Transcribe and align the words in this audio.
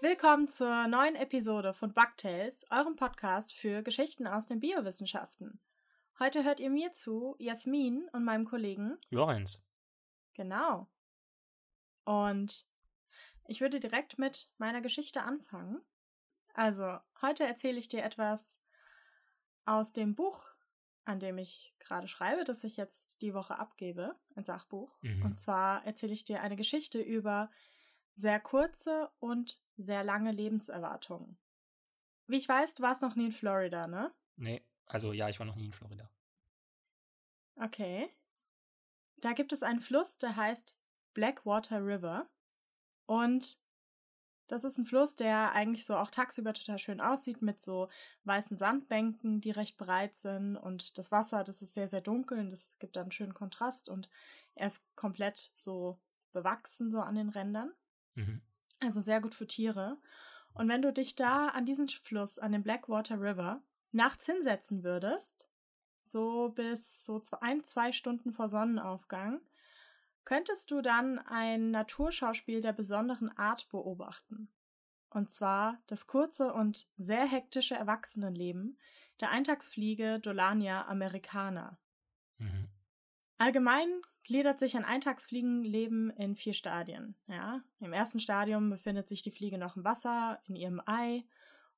Willkommen 0.00 0.46
zur 0.46 0.86
neuen 0.86 1.16
Episode 1.16 1.74
von 1.74 1.92
Bugtails, 1.92 2.64
eurem 2.70 2.94
Podcast 2.94 3.52
für 3.52 3.82
Geschichten 3.82 4.28
aus 4.28 4.46
den 4.46 4.60
Biowissenschaften. 4.60 5.58
Heute 6.20 6.44
hört 6.44 6.60
ihr 6.60 6.70
mir 6.70 6.92
zu, 6.92 7.34
Jasmin 7.40 8.08
und 8.12 8.22
meinem 8.22 8.44
Kollegen 8.44 8.96
Lorenz. 9.10 9.60
Genau. 10.34 10.88
Und 12.04 12.64
ich 13.48 13.60
würde 13.60 13.80
direkt 13.80 14.20
mit 14.20 14.52
meiner 14.58 14.82
Geschichte 14.82 15.22
anfangen. 15.22 15.80
Also, 16.54 17.00
heute 17.20 17.44
erzähle 17.44 17.78
ich 17.78 17.88
dir 17.88 18.04
etwas 18.04 18.60
aus 19.64 19.92
dem 19.92 20.14
Buch, 20.14 20.52
an 21.06 21.18
dem 21.18 21.38
ich 21.38 21.74
gerade 21.80 22.06
schreibe, 22.06 22.44
das 22.44 22.62
ich 22.62 22.76
jetzt 22.76 23.20
die 23.20 23.34
Woche 23.34 23.58
abgebe, 23.58 24.14
ein 24.36 24.44
Sachbuch. 24.44 24.96
Mhm. 25.02 25.24
Und 25.24 25.40
zwar 25.40 25.84
erzähle 25.84 26.12
ich 26.12 26.24
dir 26.24 26.40
eine 26.40 26.54
Geschichte 26.54 27.00
über 27.00 27.50
sehr 28.14 28.38
kurze 28.38 29.10
und 29.18 29.60
sehr 29.78 30.04
lange 30.04 30.32
Lebenserwartungen. 30.32 31.38
Wie 32.26 32.36
ich 32.36 32.48
weiß, 32.48 32.74
du 32.74 32.82
warst 32.82 33.00
noch 33.00 33.16
nie 33.16 33.26
in 33.26 33.32
Florida, 33.32 33.86
ne? 33.86 34.12
Nee, 34.36 34.62
also 34.86 35.12
ja, 35.12 35.28
ich 35.28 35.38
war 35.38 35.46
noch 35.46 35.56
nie 35.56 35.66
in 35.66 35.72
Florida. 35.72 36.10
Okay. 37.56 38.10
Da 39.16 39.32
gibt 39.32 39.52
es 39.52 39.62
einen 39.62 39.80
Fluss, 39.80 40.18
der 40.18 40.36
heißt 40.36 40.76
Blackwater 41.14 41.84
River. 41.84 42.28
Und 43.06 43.58
das 44.46 44.64
ist 44.64 44.78
ein 44.78 44.86
Fluss, 44.86 45.16
der 45.16 45.52
eigentlich 45.52 45.84
so 45.84 45.96
auch 45.96 46.10
tagsüber 46.10 46.54
total 46.54 46.78
schön 46.78 47.00
aussieht, 47.00 47.42
mit 47.42 47.60
so 47.60 47.88
weißen 48.24 48.56
Sandbänken, 48.56 49.40
die 49.40 49.50
recht 49.50 49.76
breit 49.76 50.16
sind. 50.16 50.56
Und 50.56 50.98
das 50.98 51.10
Wasser, 51.10 51.44
das 51.44 51.62
ist 51.62 51.74
sehr, 51.74 51.88
sehr 51.88 52.00
dunkel 52.00 52.38
und 52.38 52.50
das 52.50 52.76
gibt 52.78 52.96
dann 52.96 53.04
einen 53.04 53.12
schönen 53.12 53.34
Kontrast. 53.34 53.88
Und 53.88 54.08
er 54.54 54.68
ist 54.68 54.84
komplett 54.96 55.50
so 55.54 55.98
bewachsen, 56.32 56.90
so 56.90 57.00
an 57.00 57.14
den 57.14 57.28
Rändern. 57.28 57.72
Mhm. 58.14 58.42
Also 58.80 59.00
sehr 59.00 59.20
gut 59.20 59.34
für 59.34 59.46
Tiere. 59.46 59.98
Und 60.54 60.68
wenn 60.68 60.82
du 60.82 60.92
dich 60.92 61.14
da 61.14 61.48
an 61.48 61.66
diesen 61.66 61.88
Fluss, 61.88 62.38
an 62.38 62.52
den 62.52 62.62
Blackwater 62.62 63.20
River, 63.20 63.62
nachts 63.92 64.26
hinsetzen 64.26 64.82
würdest, 64.82 65.48
so 66.02 66.50
bis 66.50 67.04
so 67.04 67.20
ein, 67.40 67.64
zwei 67.64 67.92
Stunden 67.92 68.32
vor 68.32 68.48
Sonnenaufgang, 68.48 69.40
könntest 70.24 70.70
du 70.70 70.82
dann 70.82 71.18
ein 71.18 71.70
Naturschauspiel 71.70 72.60
der 72.60 72.72
besonderen 72.72 73.36
Art 73.36 73.68
beobachten. 73.70 74.50
Und 75.10 75.30
zwar 75.30 75.80
das 75.86 76.06
kurze 76.06 76.52
und 76.52 76.86
sehr 76.98 77.24
hektische 77.26 77.74
Erwachsenenleben 77.74 78.78
der 79.20 79.30
Eintagsfliege 79.30 80.20
Dolania 80.20 80.86
americana. 80.86 81.78
Mhm. 82.38 82.68
Allgemein 83.38 84.02
gliedert 84.28 84.58
sich 84.58 84.76
ein 84.76 84.84
Eintagsfliegenleben 84.84 86.10
in 86.10 86.36
vier 86.36 86.52
Stadien. 86.52 87.14
Ja? 87.28 87.62
Im 87.80 87.94
ersten 87.94 88.20
Stadium 88.20 88.68
befindet 88.68 89.08
sich 89.08 89.22
die 89.22 89.30
Fliege 89.30 89.56
noch 89.56 89.76
im 89.76 89.84
Wasser, 89.84 90.38
in 90.46 90.54
ihrem 90.54 90.82
Ei 90.84 91.24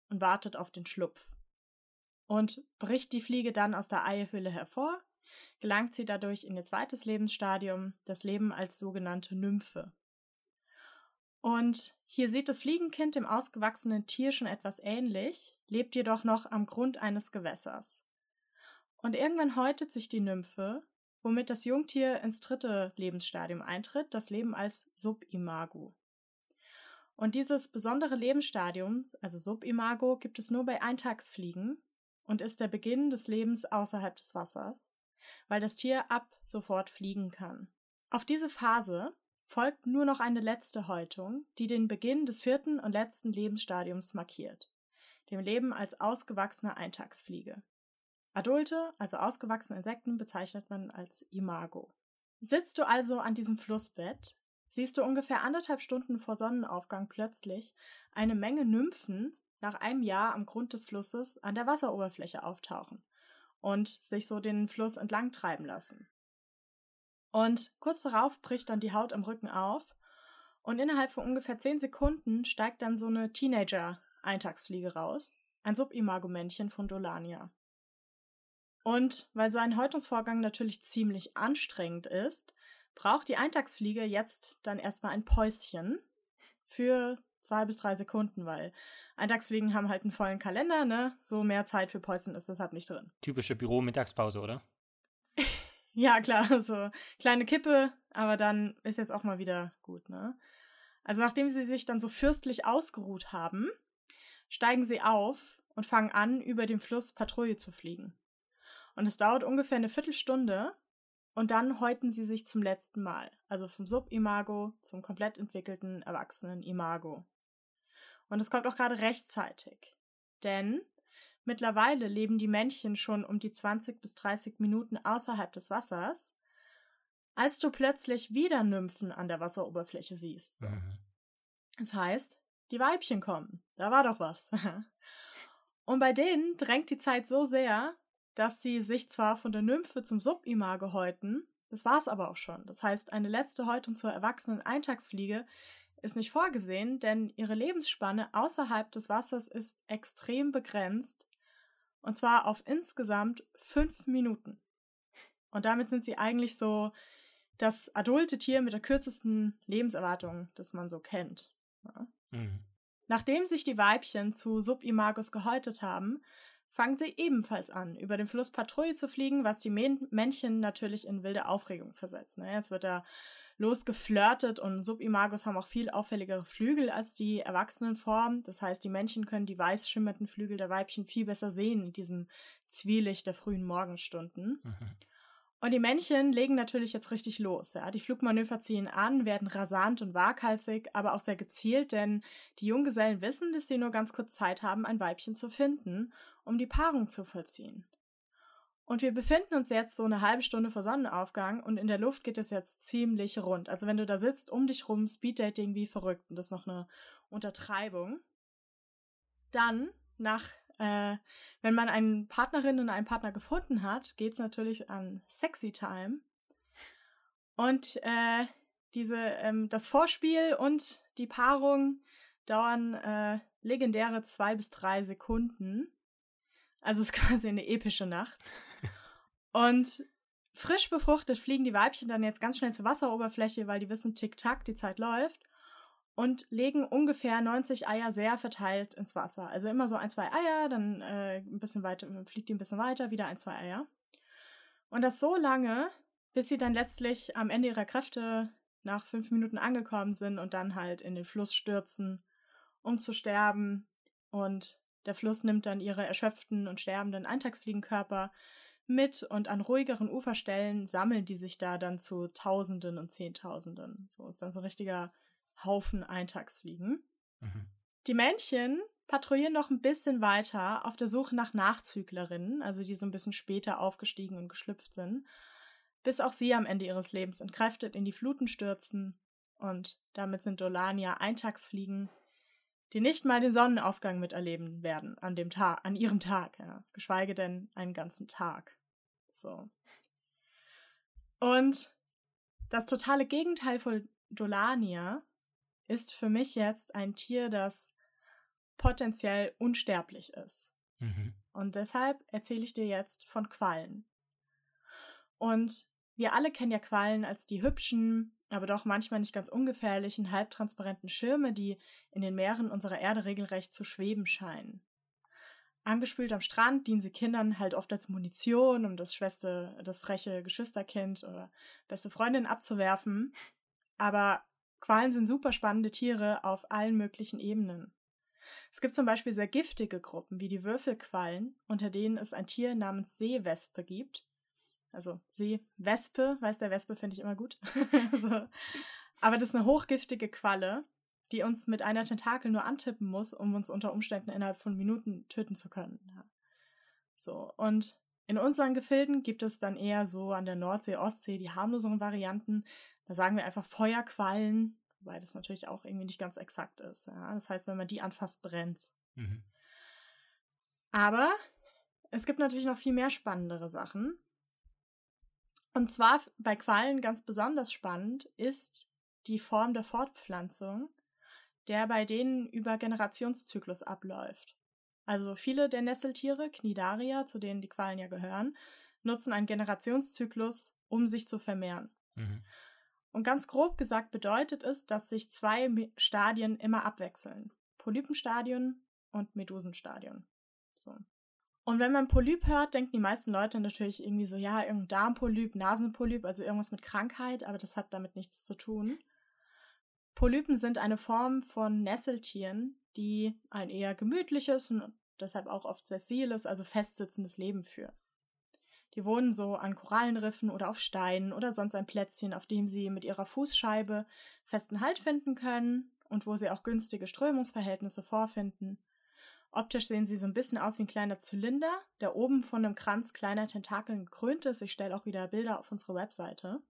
und 0.08 0.20
wartet 0.20 0.56
auf 0.56 0.72
den 0.72 0.84
Schlupf. 0.84 1.28
Und 2.26 2.60
bricht 2.80 3.12
die 3.12 3.20
Fliege 3.20 3.52
dann 3.52 3.72
aus 3.72 3.86
der 3.86 4.04
Eihülle 4.04 4.50
hervor, 4.50 5.00
gelangt 5.60 5.94
sie 5.94 6.04
dadurch 6.04 6.42
in 6.42 6.56
ihr 6.56 6.64
zweites 6.64 7.04
Lebensstadium, 7.04 7.94
das 8.04 8.24
Leben 8.24 8.52
als 8.52 8.80
sogenannte 8.80 9.36
Nymphe. 9.36 9.92
Und 11.42 11.94
hier 12.06 12.28
sieht 12.28 12.48
das 12.48 12.62
Fliegenkind 12.62 13.14
dem 13.14 13.26
ausgewachsenen 13.26 14.08
Tier 14.08 14.32
schon 14.32 14.48
etwas 14.48 14.80
ähnlich, 14.82 15.56
lebt 15.68 15.94
jedoch 15.94 16.24
noch 16.24 16.50
am 16.50 16.66
Grund 16.66 16.98
eines 16.98 17.30
Gewässers. 17.30 18.04
Und 18.96 19.14
irgendwann 19.14 19.54
häutet 19.54 19.92
sich 19.92 20.08
die 20.08 20.20
Nymphe, 20.20 20.82
womit 21.22 21.50
das 21.50 21.64
Jungtier 21.64 22.20
ins 22.22 22.40
dritte 22.40 22.92
Lebensstadium 22.96 23.62
eintritt, 23.62 24.14
das 24.14 24.30
Leben 24.30 24.54
als 24.54 24.90
Subimago. 24.94 25.94
Und 27.16 27.34
dieses 27.34 27.68
besondere 27.68 28.14
Lebensstadium, 28.16 29.10
also 29.20 29.38
Subimago, 29.38 30.16
gibt 30.16 30.38
es 30.38 30.50
nur 30.50 30.64
bei 30.64 30.80
Eintagsfliegen 30.80 31.76
und 32.24 32.40
ist 32.40 32.60
der 32.60 32.68
Beginn 32.68 33.10
des 33.10 33.28
Lebens 33.28 33.66
außerhalb 33.66 34.16
des 34.16 34.34
Wassers, 34.34 34.90
weil 35.48 35.60
das 35.60 35.76
Tier 35.76 36.10
ab 36.10 36.34
sofort 36.42 36.88
fliegen 36.88 37.30
kann. 37.30 37.68
Auf 38.08 38.24
diese 38.24 38.48
Phase 38.48 39.14
folgt 39.44 39.86
nur 39.86 40.04
noch 40.04 40.20
eine 40.20 40.40
letzte 40.40 40.88
Häutung, 40.88 41.44
die 41.58 41.66
den 41.66 41.88
Beginn 41.88 42.24
des 42.24 42.40
vierten 42.40 42.80
und 42.80 42.92
letzten 42.92 43.32
Lebensstadiums 43.32 44.14
markiert, 44.14 44.70
dem 45.30 45.40
Leben 45.40 45.72
als 45.72 46.00
ausgewachsene 46.00 46.76
Eintagsfliege. 46.76 47.62
Adulte, 48.32 48.92
also 48.98 49.16
ausgewachsene 49.16 49.78
Insekten, 49.78 50.18
bezeichnet 50.18 50.68
man 50.70 50.90
als 50.90 51.22
Imago. 51.30 51.92
Sitzt 52.40 52.78
du 52.78 52.86
also 52.86 53.18
an 53.20 53.34
diesem 53.34 53.58
Flussbett, 53.58 54.36
siehst 54.68 54.96
du 54.96 55.04
ungefähr 55.04 55.42
anderthalb 55.42 55.80
Stunden 55.80 56.18
vor 56.18 56.36
Sonnenaufgang 56.36 57.08
plötzlich 57.08 57.74
eine 58.12 58.34
Menge 58.34 58.64
Nymphen 58.64 59.36
nach 59.60 59.74
einem 59.74 60.02
Jahr 60.02 60.34
am 60.34 60.46
Grund 60.46 60.72
des 60.72 60.86
Flusses 60.86 61.42
an 61.42 61.54
der 61.54 61.66
Wasseroberfläche 61.66 62.42
auftauchen 62.42 63.02
und 63.60 63.88
sich 63.88 64.26
so 64.26 64.40
den 64.40 64.68
Fluss 64.68 64.96
entlang 64.96 65.32
treiben 65.32 65.64
lassen. 65.64 66.06
Und 67.32 67.72
kurz 67.78 68.02
darauf 68.02 68.40
bricht 68.40 68.70
dann 68.70 68.80
die 68.80 68.92
Haut 68.92 69.12
am 69.12 69.22
Rücken 69.22 69.48
auf 69.48 69.94
und 70.62 70.78
innerhalb 70.78 71.12
von 71.12 71.24
ungefähr 71.24 71.58
zehn 71.58 71.78
Sekunden 71.78 72.44
steigt 72.44 72.82
dann 72.82 72.96
so 72.96 73.06
eine 73.06 73.32
Teenager-Eintagsfliege 73.32 74.94
raus, 74.94 75.38
ein 75.62 75.76
Subimago-Männchen 75.76 76.70
von 76.70 76.88
Dolania. 76.88 77.50
Und 78.82 79.28
weil 79.34 79.50
so 79.50 79.58
ein 79.58 79.76
Häutungsvorgang 79.76 80.40
natürlich 80.40 80.82
ziemlich 80.82 81.36
anstrengend 81.36 82.06
ist, 82.06 82.54
braucht 82.94 83.28
die 83.28 83.36
Eintagsfliege 83.36 84.04
jetzt 84.04 84.60
dann 84.62 84.78
erstmal 84.78 85.12
ein 85.12 85.24
Päuschen 85.24 85.98
für 86.62 87.16
zwei 87.40 87.64
bis 87.64 87.76
drei 87.76 87.94
Sekunden, 87.94 88.46
weil 88.46 88.72
Eintagsfliegen 89.16 89.74
haben 89.74 89.88
halt 89.88 90.02
einen 90.02 90.12
vollen 90.12 90.38
Kalender, 90.38 90.84
ne? 90.84 91.16
So 91.22 91.42
mehr 91.42 91.64
Zeit 91.64 91.90
für 91.90 92.00
Päuschen 92.00 92.34
ist 92.34 92.48
deshalb 92.48 92.72
nicht 92.72 92.88
drin. 92.88 93.10
Typische 93.20 93.56
Büro-Mittagspause, 93.56 94.40
oder? 94.40 94.62
Ja, 95.92 96.20
klar, 96.20 96.62
so 96.62 96.88
kleine 97.18 97.44
Kippe, 97.44 97.92
aber 98.12 98.36
dann 98.36 98.76
ist 98.84 98.96
jetzt 98.96 99.10
auch 99.10 99.24
mal 99.24 99.38
wieder 99.38 99.72
gut, 99.82 100.08
ne? 100.08 100.38
Also 101.02 101.20
nachdem 101.20 101.48
sie 101.48 101.64
sich 101.64 101.84
dann 101.84 101.98
so 101.98 102.08
fürstlich 102.08 102.64
ausgeruht 102.64 103.32
haben, 103.32 103.68
steigen 104.48 104.86
sie 104.86 105.00
auf 105.00 105.58
und 105.74 105.86
fangen 105.86 106.12
an, 106.12 106.40
über 106.40 106.66
den 106.66 106.78
Fluss 106.78 107.12
Patrouille 107.12 107.56
zu 107.56 107.72
fliegen. 107.72 108.16
Und 109.00 109.06
es 109.06 109.16
dauert 109.16 109.44
ungefähr 109.44 109.76
eine 109.76 109.88
Viertelstunde 109.88 110.76
und 111.32 111.50
dann 111.50 111.80
häuten 111.80 112.10
sie 112.10 112.26
sich 112.26 112.44
zum 112.44 112.62
letzten 112.62 113.02
Mal, 113.02 113.30
also 113.48 113.66
vom 113.66 113.86
Subimago 113.86 114.74
zum 114.82 115.00
komplett 115.00 115.38
entwickelten 115.38 116.02
erwachsenen 116.02 116.62
Imago. 116.62 117.24
Und 118.28 118.40
es 118.40 118.50
kommt 118.50 118.66
auch 118.66 118.76
gerade 118.76 118.98
rechtzeitig, 118.98 119.96
denn 120.42 120.82
mittlerweile 121.46 122.08
leben 122.08 122.36
die 122.36 122.46
Männchen 122.46 122.94
schon 122.94 123.24
um 123.24 123.38
die 123.38 123.50
20 123.50 124.02
bis 124.02 124.16
30 124.16 124.58
Minuten 124.58 124.98
außerhalb 124.98 125.50
des 125.50 125.70
Wassers, 125.70 126.34
als 127.34 127.58
du 127.58 127.70
plötzlich 127.70 128.34
wieder 128.34 128.64
Nymphen 128.64 129.12
an 129.12 129.28
der 129.28 129.40
Wasseroberfläche 129.40 130.18
siehst. 130.18 130.60
Mhm. 130.60 130.98
Das 131.78 131.94
heißt, 131.94 132.38
die 132.70 132.80
Weibchen 132.80 133.22
kommen. 133.22 133.62
Da 133.76 133.90
war 133.90 134.02
doch 134.02 134.20
was. 134.20 134.50
Und 135.86 136.00
bei 136.00 136.12
denen 136.12 136.58
drängt 136.58 136.90
die 136.90 136.98
Zeit 136.98 137.26
so 137.26 137.46
sehr, 137.46 137.96
dass 138.34 138.62
sie 138.62 138.82
sich 138.82 139.08
zwar 139.08 139.36
von 139.36 139.52
der 139.52 139.62
Nymphe 139.62 140.02
zum 140.02 140.20
Subimago 140.20 140.92
häuten, 140.92 141.46
das 141.68 141.84
war's 141.84 142.08
aber 142.08 142.30
auch 142.30 142.36
schon. 142.36 142.64
Das 142.66 142.82
heißt, 142.82 143.12
eine 143.12 143.28
letzte 143.28 143.66
Häutung 143.66 143.94
zur 143.96 144.10
erwachsenen 144.10 144.60
Eintagsfliege 144.60 145.46
ist 146.02 146.16
nicht 146.16 146.30
vorgesehen, 146.32 146.98
denn 146.98 147.32
ihre 147.36 147.54
Lebensspanne 147.54 148.28
außerhalb 148.32 148.90
des 148.90 149.08
Wassers 149.08 149.48
ist 149.48 149.76
extrem 149.86 150.50
begrenzt. 150.50 151.26
Und 152.02 152.16
zwar 152.16 152.46
auf 152.46 152.62
insgesamt 152.66 153.44
fünf 153.54 154.06
Minuten. 154.06 154.58
Und 155.50 155.64
damit 155.64 155.90
sind 155.90 156.04
sie 156.04 156.16
eigentlich 156.16 156.56
so 156.56 156.92
das 157.58 157.94
adulte 157.94 158.38
Tier 158.38 158.62
mit 158.62 158.72
der 158.72 158.80
kürzesten 158.80 159.58
Lebenserwartung, 159.66 160.48
das 160.54 160.72
man 160.72 160.88
so 160.88 160.98
kennt. 160.98 161.50
Ja. 161.84 162.06
Mhm. 162.30 162.60
Nachdem 163.06 163.44
sich 163.44 163.64
die 163.64 163.76
Weibchen 163.76 164.32
zu 164.32 164.60
Subimagos 164.60 165.30
gehäutet 165.32 165.82
haben, 165.82 166.22
fangen 166.70 166.96
sie 166.96 167.12
ebenfalls 167.16 167.68
an, 167.70 167.96
über 167.96 168.16
den 168.16 168.26
Fluss 168.26 168.50
Patrouille 168.50 168.94
zu 168.94 169.08
fliegen, 169.08 169.44
was 169.44 169.60
die 169.60 169.70
Männchen 169.70 170.60
natürlich 170.60 171.06
in 171.06 171.22
wilde 171.22 171.46
Aufregung 171.46 171.92
versetzt. 171.92 172.38
Ne? 172.38 172.52
Jetzt 172.52 172.70
wird 172.70 172.84
da 172.84 173.04
losgeflirtet 173.58 174.58
und 174.58 174.82
Subimagos 174.82 175.44
haben 175.44 175.58
auch 175.58 175.66
viel 175.66 175.90
auffälligere 175.90 176.44
Flügel 176.44 176.88
als 176.88 177.14
die 177.14 177.40
Erwachsenenform. 177.40 178.42
Das 178.44 178.62
heißt, 178.62 178.82
die 178.82 178.88
Männchen 178.88 179.26
können 179.26 179.44
die 179.44 179.58
weiß 179.58 179.88
schimmernden 179.88 180.26
Flügel 180.26 180.56
der 180.56 180.70
Weibchen 180.70 181.04
viel 181.04 181.26
besser 181.26 181.50
sehen 181.50 181.84
in 181.84 181.92
diesem 181.92 182.26
Zwielicht 182.68 183.26
der 183.26 183.34
frühen 183.34 183.64
Morgenstunden. 183.64 184.60
Mhm. 184.62 184.90
Und 185.62 185.72
die 185.72 185.78
Männchen 185.78 186.32
legen 186.32 186.54
natürlich 186.54 186.94
jetzt 186.94 187.10
richtig 187.10 187.38
los. 187.38 187.74
Ja? 187.74 187.90
Die 187.90 188.00
Flugmanöver 188.00 188.60
ziehen 188.60 188.88
an, 188.88 189.26
werden 189.26 189.46
rasant 189.46 190.00
und 190.00 190.14
waghalsig, 190.14 190.88
aber 190.94 191.12
auch 191.12 191.20
sehr 191.20 191.36
gezielt, 191.36 191.92
denn 191.92 192.22
die 192.60 192.66
Junggesellen 192.66 193.20
wissen, 193.20 193.52
dass 193.52 193.68
sie 193.68 193.76
nur 193.76 193.90
ganz 193.90 194.14
kurz 194.14 194.34
Zeit 194.34 194.62
haben, 194.62 194.86
ein 194.86 195.00
Weibchen 195.00 195.34
zu 195.34 195.50
finden, 195.50 196.14
um 196.50 196.58
die 196.58 196.66
Paarung 196.66 197.08
zu 197.08 197.24
vollziehen. 197.24 197.84
Und 198.84 199.02
wir 199.02 199.14
befinden 199.14 199.54
uns 199.54 199.68
jetzt 199.68 199.94
so 199.94 200.04
eine 200.04 200.20
halbe 200.20 200.42
Stunde 200.42 200.72
vor 200.72 200.82
Sonnenaufgang 200.82 201.62
und 201.62 201.76
in 201.76 201.86
der 201.86 201.98
Luft 201.98 202.24
geht 202.24 202.38
es 202.38 202.50
jetzt 202.50 202.80
ziemlich 202.80 203.38
rund. 203.38 203.68
Also 203.68 203.86
wenn 203.86 203.96
du 203.96 204.04
da 204.04 204.18
sitzt, 204.18 204.50
um 204.50 204.66
dich 204.66 204.88
rum, 204.88 205.06
Speeddating 205.06 205.76
wie 205.76 205.86
verrückt. 205.86 206.28
Und 206.28 206.34
das 206.34 206.46
ist 206.46 206.50
noch 206.50 206.66
eine 206.66 206.88
Untertreibung. 207.28 208.18
Dann, 209.52 209.90
nach, 210.18 210.44
äh, 210.78 211.18
wenn 211.62 211.74
man 211.74 211.88
eine 211.88 212.24
Partnerin 212.24 212.80
und 212.80 212.88
einen 212.88 213.06
Partner 213.06 213.30
gefunden 213.30 213.84
hat, 213.84 214.16
geht 214.16 214.32
es 214.32 214.40
natürlich 214.40 214.90
an 214.90 215.22
Sexy 215.28 215.70
Time. 215.70 216.18
Und 217.54 217.96
äh, 218.02 218.46
diese, 218.94 219.18
ähm, 219.18 219.68
das 219.68 219.86
Vorspiel 219.86 220.56
und 220.58 221.00
die 221.16 221.28
Paarung 221.28 222.00
dauern 222.46 222.94
äh, 222.94 223.38
legendäre 223.62 224.22
zwei 224.22 224.56
bis 224.56 224.70
drei 224.70 225.04
Sekunden. 225.04 225.92
Also 226.80 227.02
es 227.02 227.08
ist 227.08 227.12
quasi 227.14 227.48
eine 227.48 227.66
epische 227.66 228.06
Nacht. 228.06 228.38
Und 229.52 230.04
frisch 230.52 230.90
befruchtet 230.90 231.38
fliegen 231.38 231.64
die 231.64 231.72
Weibchen 231.72 232.08
dann 232.08 232.22
jetzt 232.22 232.40
ganz 232.40 232.58
schnell 232.58 232.72
zur 232.72 232.84
Wasseroberfläche, 232.84 233.66
weil 233.66 233.80
die 233.80 233.88
wissen, 233.88 234.14
tick-tack, 234.14 234.64
die 234.64 234.74
Zeit 234.74 234.98
läuft. 234.98 235.46
Und 236.14 236.46
legen 236.50 236.84
ungefähr 236.84 237.40
90 237.40 237.88
Eier 237.88 238.12
sehr 238.12 238.36
verteilt 238.36 238.94
ins 238.94 239.14
Wasser. 239.14 239.48
Also 239.48 239.68
immer 239.68 239.88
so 239.88 239.96
ein, 239.96 240.10
zwei 240.10 240.30
Eier, 240.30 240.68
dann 240.68 241.00
äh, 241.00 241.38
ein 241.38 241.58
bisschen 241.58 241.82
weiter, 241.82 242.08
fliegt 242.26 242.48
die 242.48 242.54
ein 242.54 242.58
bisschen 242.58 242.78
weiter, 242.78 243.10
wieder 243.10 243.26
ein, 243.26 243.38
zwei 243.38 243.54
Eier. 243.56 243.86
Und 244.90 245.02
das 245.02 245.18
so 245.18 245.36
lange, 245.36 245.88
bis 246.34 246.48
sie 246.48 246.58
dann 246.58 246.74
letztlich 246.74 247.36
am 247.36 247.48
Ende 247.48 247.68
ihrer 247.68 247.86
Kräfte 247.86 248.52
nach 248.82 249.06
fünf 249.06 249.30
Minuten 249.30 249.56
angekommen 249.56 250.12
sind 250.12 250.38
und 250.38 250.52
dann 250.52 250.74
halt 250.74 251.00
in 251.00 251.14
den 251.14 251.24
Fluss 251.24 251.54
stürzen, 251.54 252.22
um 252.82 252.98
zu 252.98 253.12
sterben. 253.12 253.86
Und 254.30 254.78
der 255.06 255.14
Fluss 255.14 255.44
nimmt 255.44 255.66
dann 255.66 255.80
ihre 255.80 256.06
erschöpften 256.06 256.68
und 256.68 256.80
sterbenden 256.80 257.26
Eintagsfliegenkörper 257.26 258.30
mit 258.86 259.22
und 259.22 259.48
an 259.48 259.60
ruhigeren 259.60 260.10
Uferstellen 260.10 260.86
sammeln 260.86 261.24
die 261.24 261.36
sich 261.36 261.58
da 261.58 261.78
dann 261.78 261.98
zu 261.98 262.26
Tausenden 262.28 262.98
und 262.98 263.10
Zehntausenden. 263.10 264.06
So 264.08 264.28
ist 264.28 264.42
dann 264.42 264.50
so 264.52 264.60
ein 264.60 264.64
richtiger 264.64 265.12
Haufen 265.64 266.02
Eintagsfliegen. 266.02 267.02
Mhm. 267.40 267.66
Die 268.06 268.14
Männchen 268.14 268.80
patrouillieren 269.06 269.52
noch 269.52 269.70
ein 269.70 269.80
bisschen 269.80 270.20
weiter 270.20 270.84
auf 270.86 270.96
der 270.96 271.08
Suche 271.08 271.34
nach 271.34 271.54
Nachzüglerinnen, 271.54 272.62
also 272.62 272.82
die 272.82 272.94
so 272.94 273.06
ein 273.06 273.10
bisschen 273.10 273.32
später 273.32 273.80
aufgestiegen 273.80 274.36
und 274.36 274.48
geschlüpft 274.48 274.94
sind, 274.94 275.26
bis 276.02 276.20
auch 276.20 276.32
sie 276.32 276.54
am 276.54 276.66
Ende 276.66 276.86
ihres 276.86 277.12
Lebens 277.12 277.40
entkräftet 277.40 277.94
in 277.94 278.04
die 278.04 278.12
Fluten 278.12 278.46
stürzen. 278.46 279.18
Und 279.58 280.00
damit 280.14 280.42
sind 280.42 280.60
Dolania 280.60 281.14
Eintagsfliegen, 281.14 282.08
die 282.92 283.00
nicht 283.00 283.24
mal 283.24 283.40
den 283.40 283.52
Sonnenaufgang 283.52 284.18
miterleben 284.18 284.82
werden 284.82 285.18
an 285.18 285.36
dem 285.36 285.50
Tag, 285.50 285.80
an 285.84 285.96
ihrem 285.96 286.20
Tag, 286.20 286.58
ja, 286.58 286.84
geschweige 286.92 287.34
denn 287.34 287.70
einen 287.74 287.94
ganzen 287.94 288.26
Tag. 288.28 288.76
So. 289.28 289.70
Und 291.38 291.92
das 292.68 292.86
totale 292.86 293.26
Gegenteil 293.26 293.78
von 293.78 294.08
Dolania 294.30 295.22
ist 295.86 296.14
für 296.14 296.28
mich 296.28 296.54
jetzt 296.54 296.94
ein 296.94 297.14
Tier, 297.14 297.48
das 297.48 297.94
potenziell 298.76 299.54
unsterblich 299.58 300.32
ist. 300.34 300.72
Mhm. 300.98 301.34
Und 301.52 301.74
deshalb 301.74 302.22
erzähle 302.28 302.62
ich 302.62 302.74
dir 302.74 302.86
jetzt 302.86 303.26
von 303.26 303.48
Quallen. 303.48 304.06
Und 305.38 305.88
wir 306.16 306.34
alle 306.34 306.52
kennen 306.52 306.70
ja 306.70 306.78
Quallen 306.78 307.24
als 307.24 307.46
die 307.46 307.62
hübschen, 307.62 308.36
aber 308.50 308.66
doch 308.66 308.84
manchmal 308.84 309.20
nicht 309.20 309.32
ganz 309.32 309.48
ungefährlichen, 309.48 310.30
halbtransparenten 310.30 311.08
Schirme, 311.08 311.52
die 311.52 311.78
in 312.10 312.20
den 312.20 312.34
Meeren 312.34 312.70
unserer 312.70 313.00
Erde 313.00 313.24
regelrecht 313.24 313.72
zu 313.72 313.84
schweben 313.84 314.26
scheinen. 314.26 314.82
Angespült 315.84 316.32
am 316.32 316.40
Strand 316.40 316.86
dienen 316.86 317.00
sie 317.00 317.10
Kindern 317.10 317.58
halt 317.58 317.74
oft 317.74 317.90
als 317.92 318.08
Munition, 318.08 318.84
um 318.84 318.96
das 318.96 319.14
Schwester, 319.14 319.74
das 319.82 319.98
freche 319.98 320.42
Geschwisterkind 320.42 321.24
oder 321.24 321.50
beste 321.88 322.10
Freundin 322.10 322.44
abzuwerfen. 322.44 323.32
Aber 323.96 324.42
Qualen 324.80 325.10
sind 325.10 325.26
super 325.26 325.52
spannende 325.52 325.90
Tiere 325.90 326.44
auf 326.44 326.70
allen 326.70 326.96
möglichen 326.96 327.38
Ebenen. 327.38 327.92
Es 328.72 328.80
gibt 328.80 328.94
zum 328.94 329.06
Beispiel 329.06 329.32
sehr 329.32 329.46
giftige 329.46 330.00
Gruppen 330.00 330.40
wie 330.40 330.48
die 330.48 330.64
Würfelquallen, 330.64 331.56
unter 331.66 331.88
denen 331.88 332.18
es 332.18 332.32
ein 332.32 332.46
Tier 332.46 332.74
namens 332.74 333.16
Seewespe 333.16 333.84
gibt, 333.84 334.24
also 334.92 335.20
Seewespe, 335.30 336.36
weiß 336.40 336.58
der 336.58 336.70
Wespe 336.70 336.96
finde 336.96 337.14
ich 337.14 337.20
immer 337.20 337.36
gut. 337.36 337.58
also, 338.12 338.46
aber 339.20 339.38
das 339.38 339.50
ist 339.50 339.54
eine 339.54 339.64
hochgiftige 339.64 340.28
Qualle, 340.28 340.84
die 341.32 341.42
uns 341.42 341.66
mit 341.66 341.82
einer 341.82 342.04
Tentakel 342.04 342.50
nur 342.50 342.64
antippen 342.64 343.08
muss, 343.08 343.32
um 343.32 343.54
uns 343.54 343.70
unter 343.70 343.92
Umständen 343.92 344.30
innerhalb 344.30 344.58
von 344.58 344.76
Minuten 344.76 345.26
töten 345.28 345.54
zu 345.54 345.68
können. 345.68 346.00
Ja. 346.14 346.24
So, 347.16 347.52
und 347.56 347.96
in 348.26 348.38
unseren 348.38 348.74
Gefilden 348.74 349.22
gibt 349.22 349.42
es 349.42 349.58
dann 349.58 349.76
eher 349.76 350.06
so 350.06 350.32
an 350.32 350.44
der 350.44 350.56
Nordsee, 350.56 350.96
Ostsee 350.96 351.38
die 351.38 351.50
harmloseren 351.50 352.00
Varianten. 352.00 352.64
Da 353.06 353.14
sagen 353.14 353.36
wir 353.36 353.44
einfach 353.44 353.64
Feuerquallen, 353.64 354.78
wobei 355.00 355.18
das 355.18 355.34
natürlich 355.34 355.68
auch 355.68 355.84
irgendwie 355.84 356.06
nicht 356.06 356.18
ganz 356.18 356.36
exakt 356.36 356.80
ist. 356.80 357.06
Ja. 357.06 357.34
Das 357.34 357.50
heißt, 357.50 357.66
wenn 357.66 357.76
man 357.76 357.88
die 357.88 358.00
anfasst, 358.00 358.42
brennt 358.42 358.80
mhm. 359.16 359.42
Aber 360.92 361.32
es 362.10 362.26
gibt 362.26 362.38
natürlich 362.38 362.66
noch 362.66 362.78
viel 362.78 362.92
mehr 362.92 363.10
spannendere 363.10 363.68
Sachen. 363.68 364.18
Und 365.72 365.90
zwar 365.90 366.20
bei 366.38 366.56
Quallen 366.56 367.00
ganz 367.00 367.22
besonders 367.22 367.72
spannend 367.72 368.26
ist 368.36 368.88
die 369.26 369.38
Form 369.38 369.74
der 369.74 369.84
Fortpflanzung, 369.84 370.88
der 371.68 371.86
bei 371.86 372.04
denen 372.04 372.48
über 372.48 372.78
Generationszyklus 372.78 373.82
abläuft. 373.82 374.56
Also 375.06 375.34
viele 375.34 375.68
der 375.68 375.82
Nesseltiere, 375.82 376.50
Cnidaria, 376.50 377.26
zu 377.26 377.38
denen 377.38 377.60
die 377.60 377.68
Quallen 377.68 377.98
ja 377.98 378.08
gehören, 378.08 378.56
nutzen 379.02 379.32
einen 379.32 379.46
Generationszyklus, 379.46 380.74
um 380.88 381.06
sich 381.06 381.28
zu 381.28 381.38
vermehren. 381.38 381.90
Mhm. 382.14 382.44
Und 383.12 383.24
ganz 383.24 383.46
grob 383.46 383.76
gesagt 383.76 384.10
bedeutet 384.10 384.62
es, 384.62 384.86
dass 384.86 385.08
sich 385.08 385.30
zwei 385.30 385.68
Stadien 385.96 386.56
immer 386.58 386.84
abwechseln. 386.84 387.52
Polypenstadion 387.78 388.82
und 389.10 389.34
Medusenstadion. 389.34 390.24
So. 390.74 390.96
Und 391.70 391.78
wenn 391.78 391.92
man 391.92 392.08
Polyp 392.08 392.48
hört, 392.48 392.74
denken 392.74 392.90
die 392.90 392.98
meisten 392.98 393.30
Leute 393.30 393.60
natürlich 393.60 394.02
irgendwie 394.02 394.26
so, 394.26 394.34
ja, 394.34 394.62
irgendein 394.62 394.88
Darmpolyp, 394.88 395.54
Nasenpolyp, 395.54 396.24
also 396.24 396.42
irgendwas 396.42 396.72
mit 396.72 396.82
Krankheit, 396.82 397.44
aber 397.44 397.58
das 397.58 397.76
hat 397.76 397.94
damit 397.94 398.16
nichts 398.16 398.44
zu 398.44 398.54
tun. 398.56 398.98
Polypen 400.16 400.58
sind 400.58 400.78
eine 400.78 400.96
Form 400.96 401.42
von 401.42 401.84
Nesseltieren, 401.84 402.74
die 402.96 403.38
ein 403.50 403.70
eher 403.70 403.94
gemütliches 403.94 404.72
und 404.72 404.92
deshalb 405.20 405.46
auch 405.46 405.64
oft 405.64 405.86
sessiles, 405.86 406.44
also 406.44 406.64
festsitzendes 406.64 407.38
Leben 407.38 407.62
führen. 407.62 407.94
Die 408.96 409.04
wohnen 409.04 409.32
so 409.32 409.54
an 409.54 409.76
Korallenriffen 409.76 410.50
oder 410.50 410.70
auf 410.70 410.80
Steinen 410.80 411.32
oder 411.32 411.52
sonst 411.52 411.76
ein 411.76 411.86
Plätzchen, 411.86 412.34
auf 412.34 412.46
dem 412.46 412.66
sie 412.66 412.90
mit 412.90 413.04
ihrer 413.04 413.26
Fußscheibe 413.26 414.06
festen 414.44 414.80
Halt 414.80 414.98
finden 414.98 415.36
können 415.36 415.92
und 416.08 416.26
wo 416.26 416.34
sie 416.34 416.50
auch 416.50 416.64
günstige 416.64 417.06
Strömungsverhältnisse 417.06 418.02
vorfinden 418.02 418.76
Optisch 419.52 419.88
sehen 419.88 420.06
sie 420.06 420.16
so 420.16 420.26
ein 420.26 420.34
bisschen 420.34 420.58
aus 420.58 420.78
wie 420.78 420.84
ein 420.84 420.88
kleiner 420.88 421.18
Zylinder, 421.18 421.82
der 422.00 422.14
oben 422.14 422.44
von 422.44 422.64
einem 422.64 422.76
Kranz 422.76 423.12
kleiner 423.12 423.48
Tentakeln 423.48 424.04
gekrönt 424.04 424.46
ist. 424.46 424.62
Ich 424.62 424.72
stelle 424.72 424.94
auch 424.94 425.06
wieder 425.06 425.26
Bilder 425.28 425.58
auf 425.58 425.72
unsere 425.72 425.94
Webseite. 425.94 426.62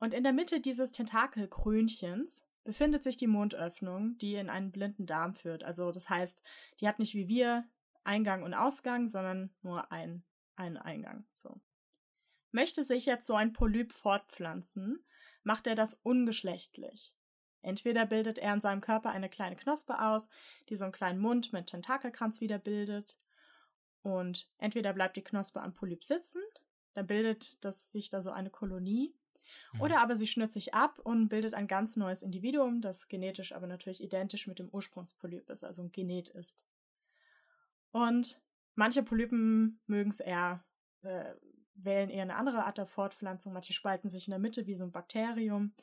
Und 0.00 0.14
in 0.14 0.24
der 0.24 0.32
Mitte 0.32 0.60
dieses 0.60 0.92
Tentakelkrönchens 0.92 2.46
befindet 2.64 3.02
sich 3.04 3.16
die 3.16 3.26
Mundöffnung, 3.26 4.18
die 4.18 4.34
in 4.34 4.50
einen 4.50 4.72
blinden 4.72 5.06
Darm 5.06 5.34
führt. 5.34 5.62
Also 5.62 5.92
das 5.92 6.08
heißt, 6.08 6.42
die 6.80 6.88
hat 6.88 6.98
nicht 6.98 7.14
wie 7.14 7.28
wir 7.28 7.68
Eingang 8.04 8.42
und 8.42 8.54
Ausgang, 8.54 9.06
sondern 9.06 9.50
nur 9.62 9.92
ein, 9.92 10.24
einen 10.56 10.76
Eingang. 10.76 11.26
So. 11.34 11.60
Möchte 12.50 12.82
sich 12.84 13.06
jetzt 13.06 13.26
so 13.26 13.34
ein 13.34 13.52
Polyp 13.52 13.92
fortpflanzen, 13.92 15.04
macht 15.42 15.66
er 15.66 15.74
das 15.74 15.94
ungeschlechtlich. 15.94 17.17
Entweder 17.62 18.06
bildet 18.06 18.38
er 18.38 18.54
in 18.54 18.60
seinem 18.60 18.80
Körper 18.80 19.10
eine 19.10 19.28
kleine 19.28 19.56
Knospe 19.56 20.00
aus, 20.00 20.28
die 20.68 20.76
so 20.76 20.84
einen 20.84 20.92
kleinen 20.92 21.18
Mund 21.18 21.52
mit 21.52 21.66
Tentakelkranz 21.66 22.40
wieder 22.40 22.58
bildet. 22.58 23.18
Und 24.02 24.48
entweder 24.58 24.92
bleibt 24.92 25.16
die 25.16 25.24
Knospe 25.24 25.60
am 25.60 25.74
Polyp 25.74 26.04
sitzen, 26.04 26.40
dann 26.94 27.06
bildet 27.06 27.62
das 27.64 27.92
sich 27.92 28.10
da 28.10 28.22
so 28.22 28.30
eine 28.30 28.50
Kolonie. 28.50 29.14
Mhm. 29.72 29.80
Oder 29.80 30.00
aber 30.00 30.16
sie 30.16 30.26
schnürt 30.26 30.52
sich 30.52 30.74
ab 30.74 30.98
und 31.02 31.28
bildet 31.28 31.54
ein 31.54 31.66
ganz 31.66 31.96
neues 31.96 32.22
Individuum, 32.22 32.80
das 32.80 33.08
genetisch 33.08 33.52
aber 33.52 33.66
natürlich 33.66 34.02
identisch 34.02 34.46
mit 34.46 34.58
dem 34.58 34.68
Ursprungspolyp 34.68 35.50
ist, 35.50 35.64
also 35.64 35.82
ein 35.82 35.92
Genet 35.92 36.28
ist. 36.28 36.64
Und 37.90 38.40
manche 38.74 39.02
Polypen 39.02 39.80
mögen 39.86 40.10
es 40.10 40.20
eher, 40.20 40.64
äh, 41.02 41.34
wählen 41.74 42.10
eher 42.10 42.22
eine 42.22 42.36
andere 42.36 42.64
Art 42.64 42.78
der 42.78 42.86
Fortpflanzung. 42.86 43.52
Manche 43.52 43.72
spalten 43.72 44.10
sich 44.10 44.26
in 44.26 44.32
der 44.32 44.40
Mitte 44.40 44.66
wie 44.66 44.74
so 44.74 44.84
ein 44.84 44.92
Bakterium. 44.92 45.74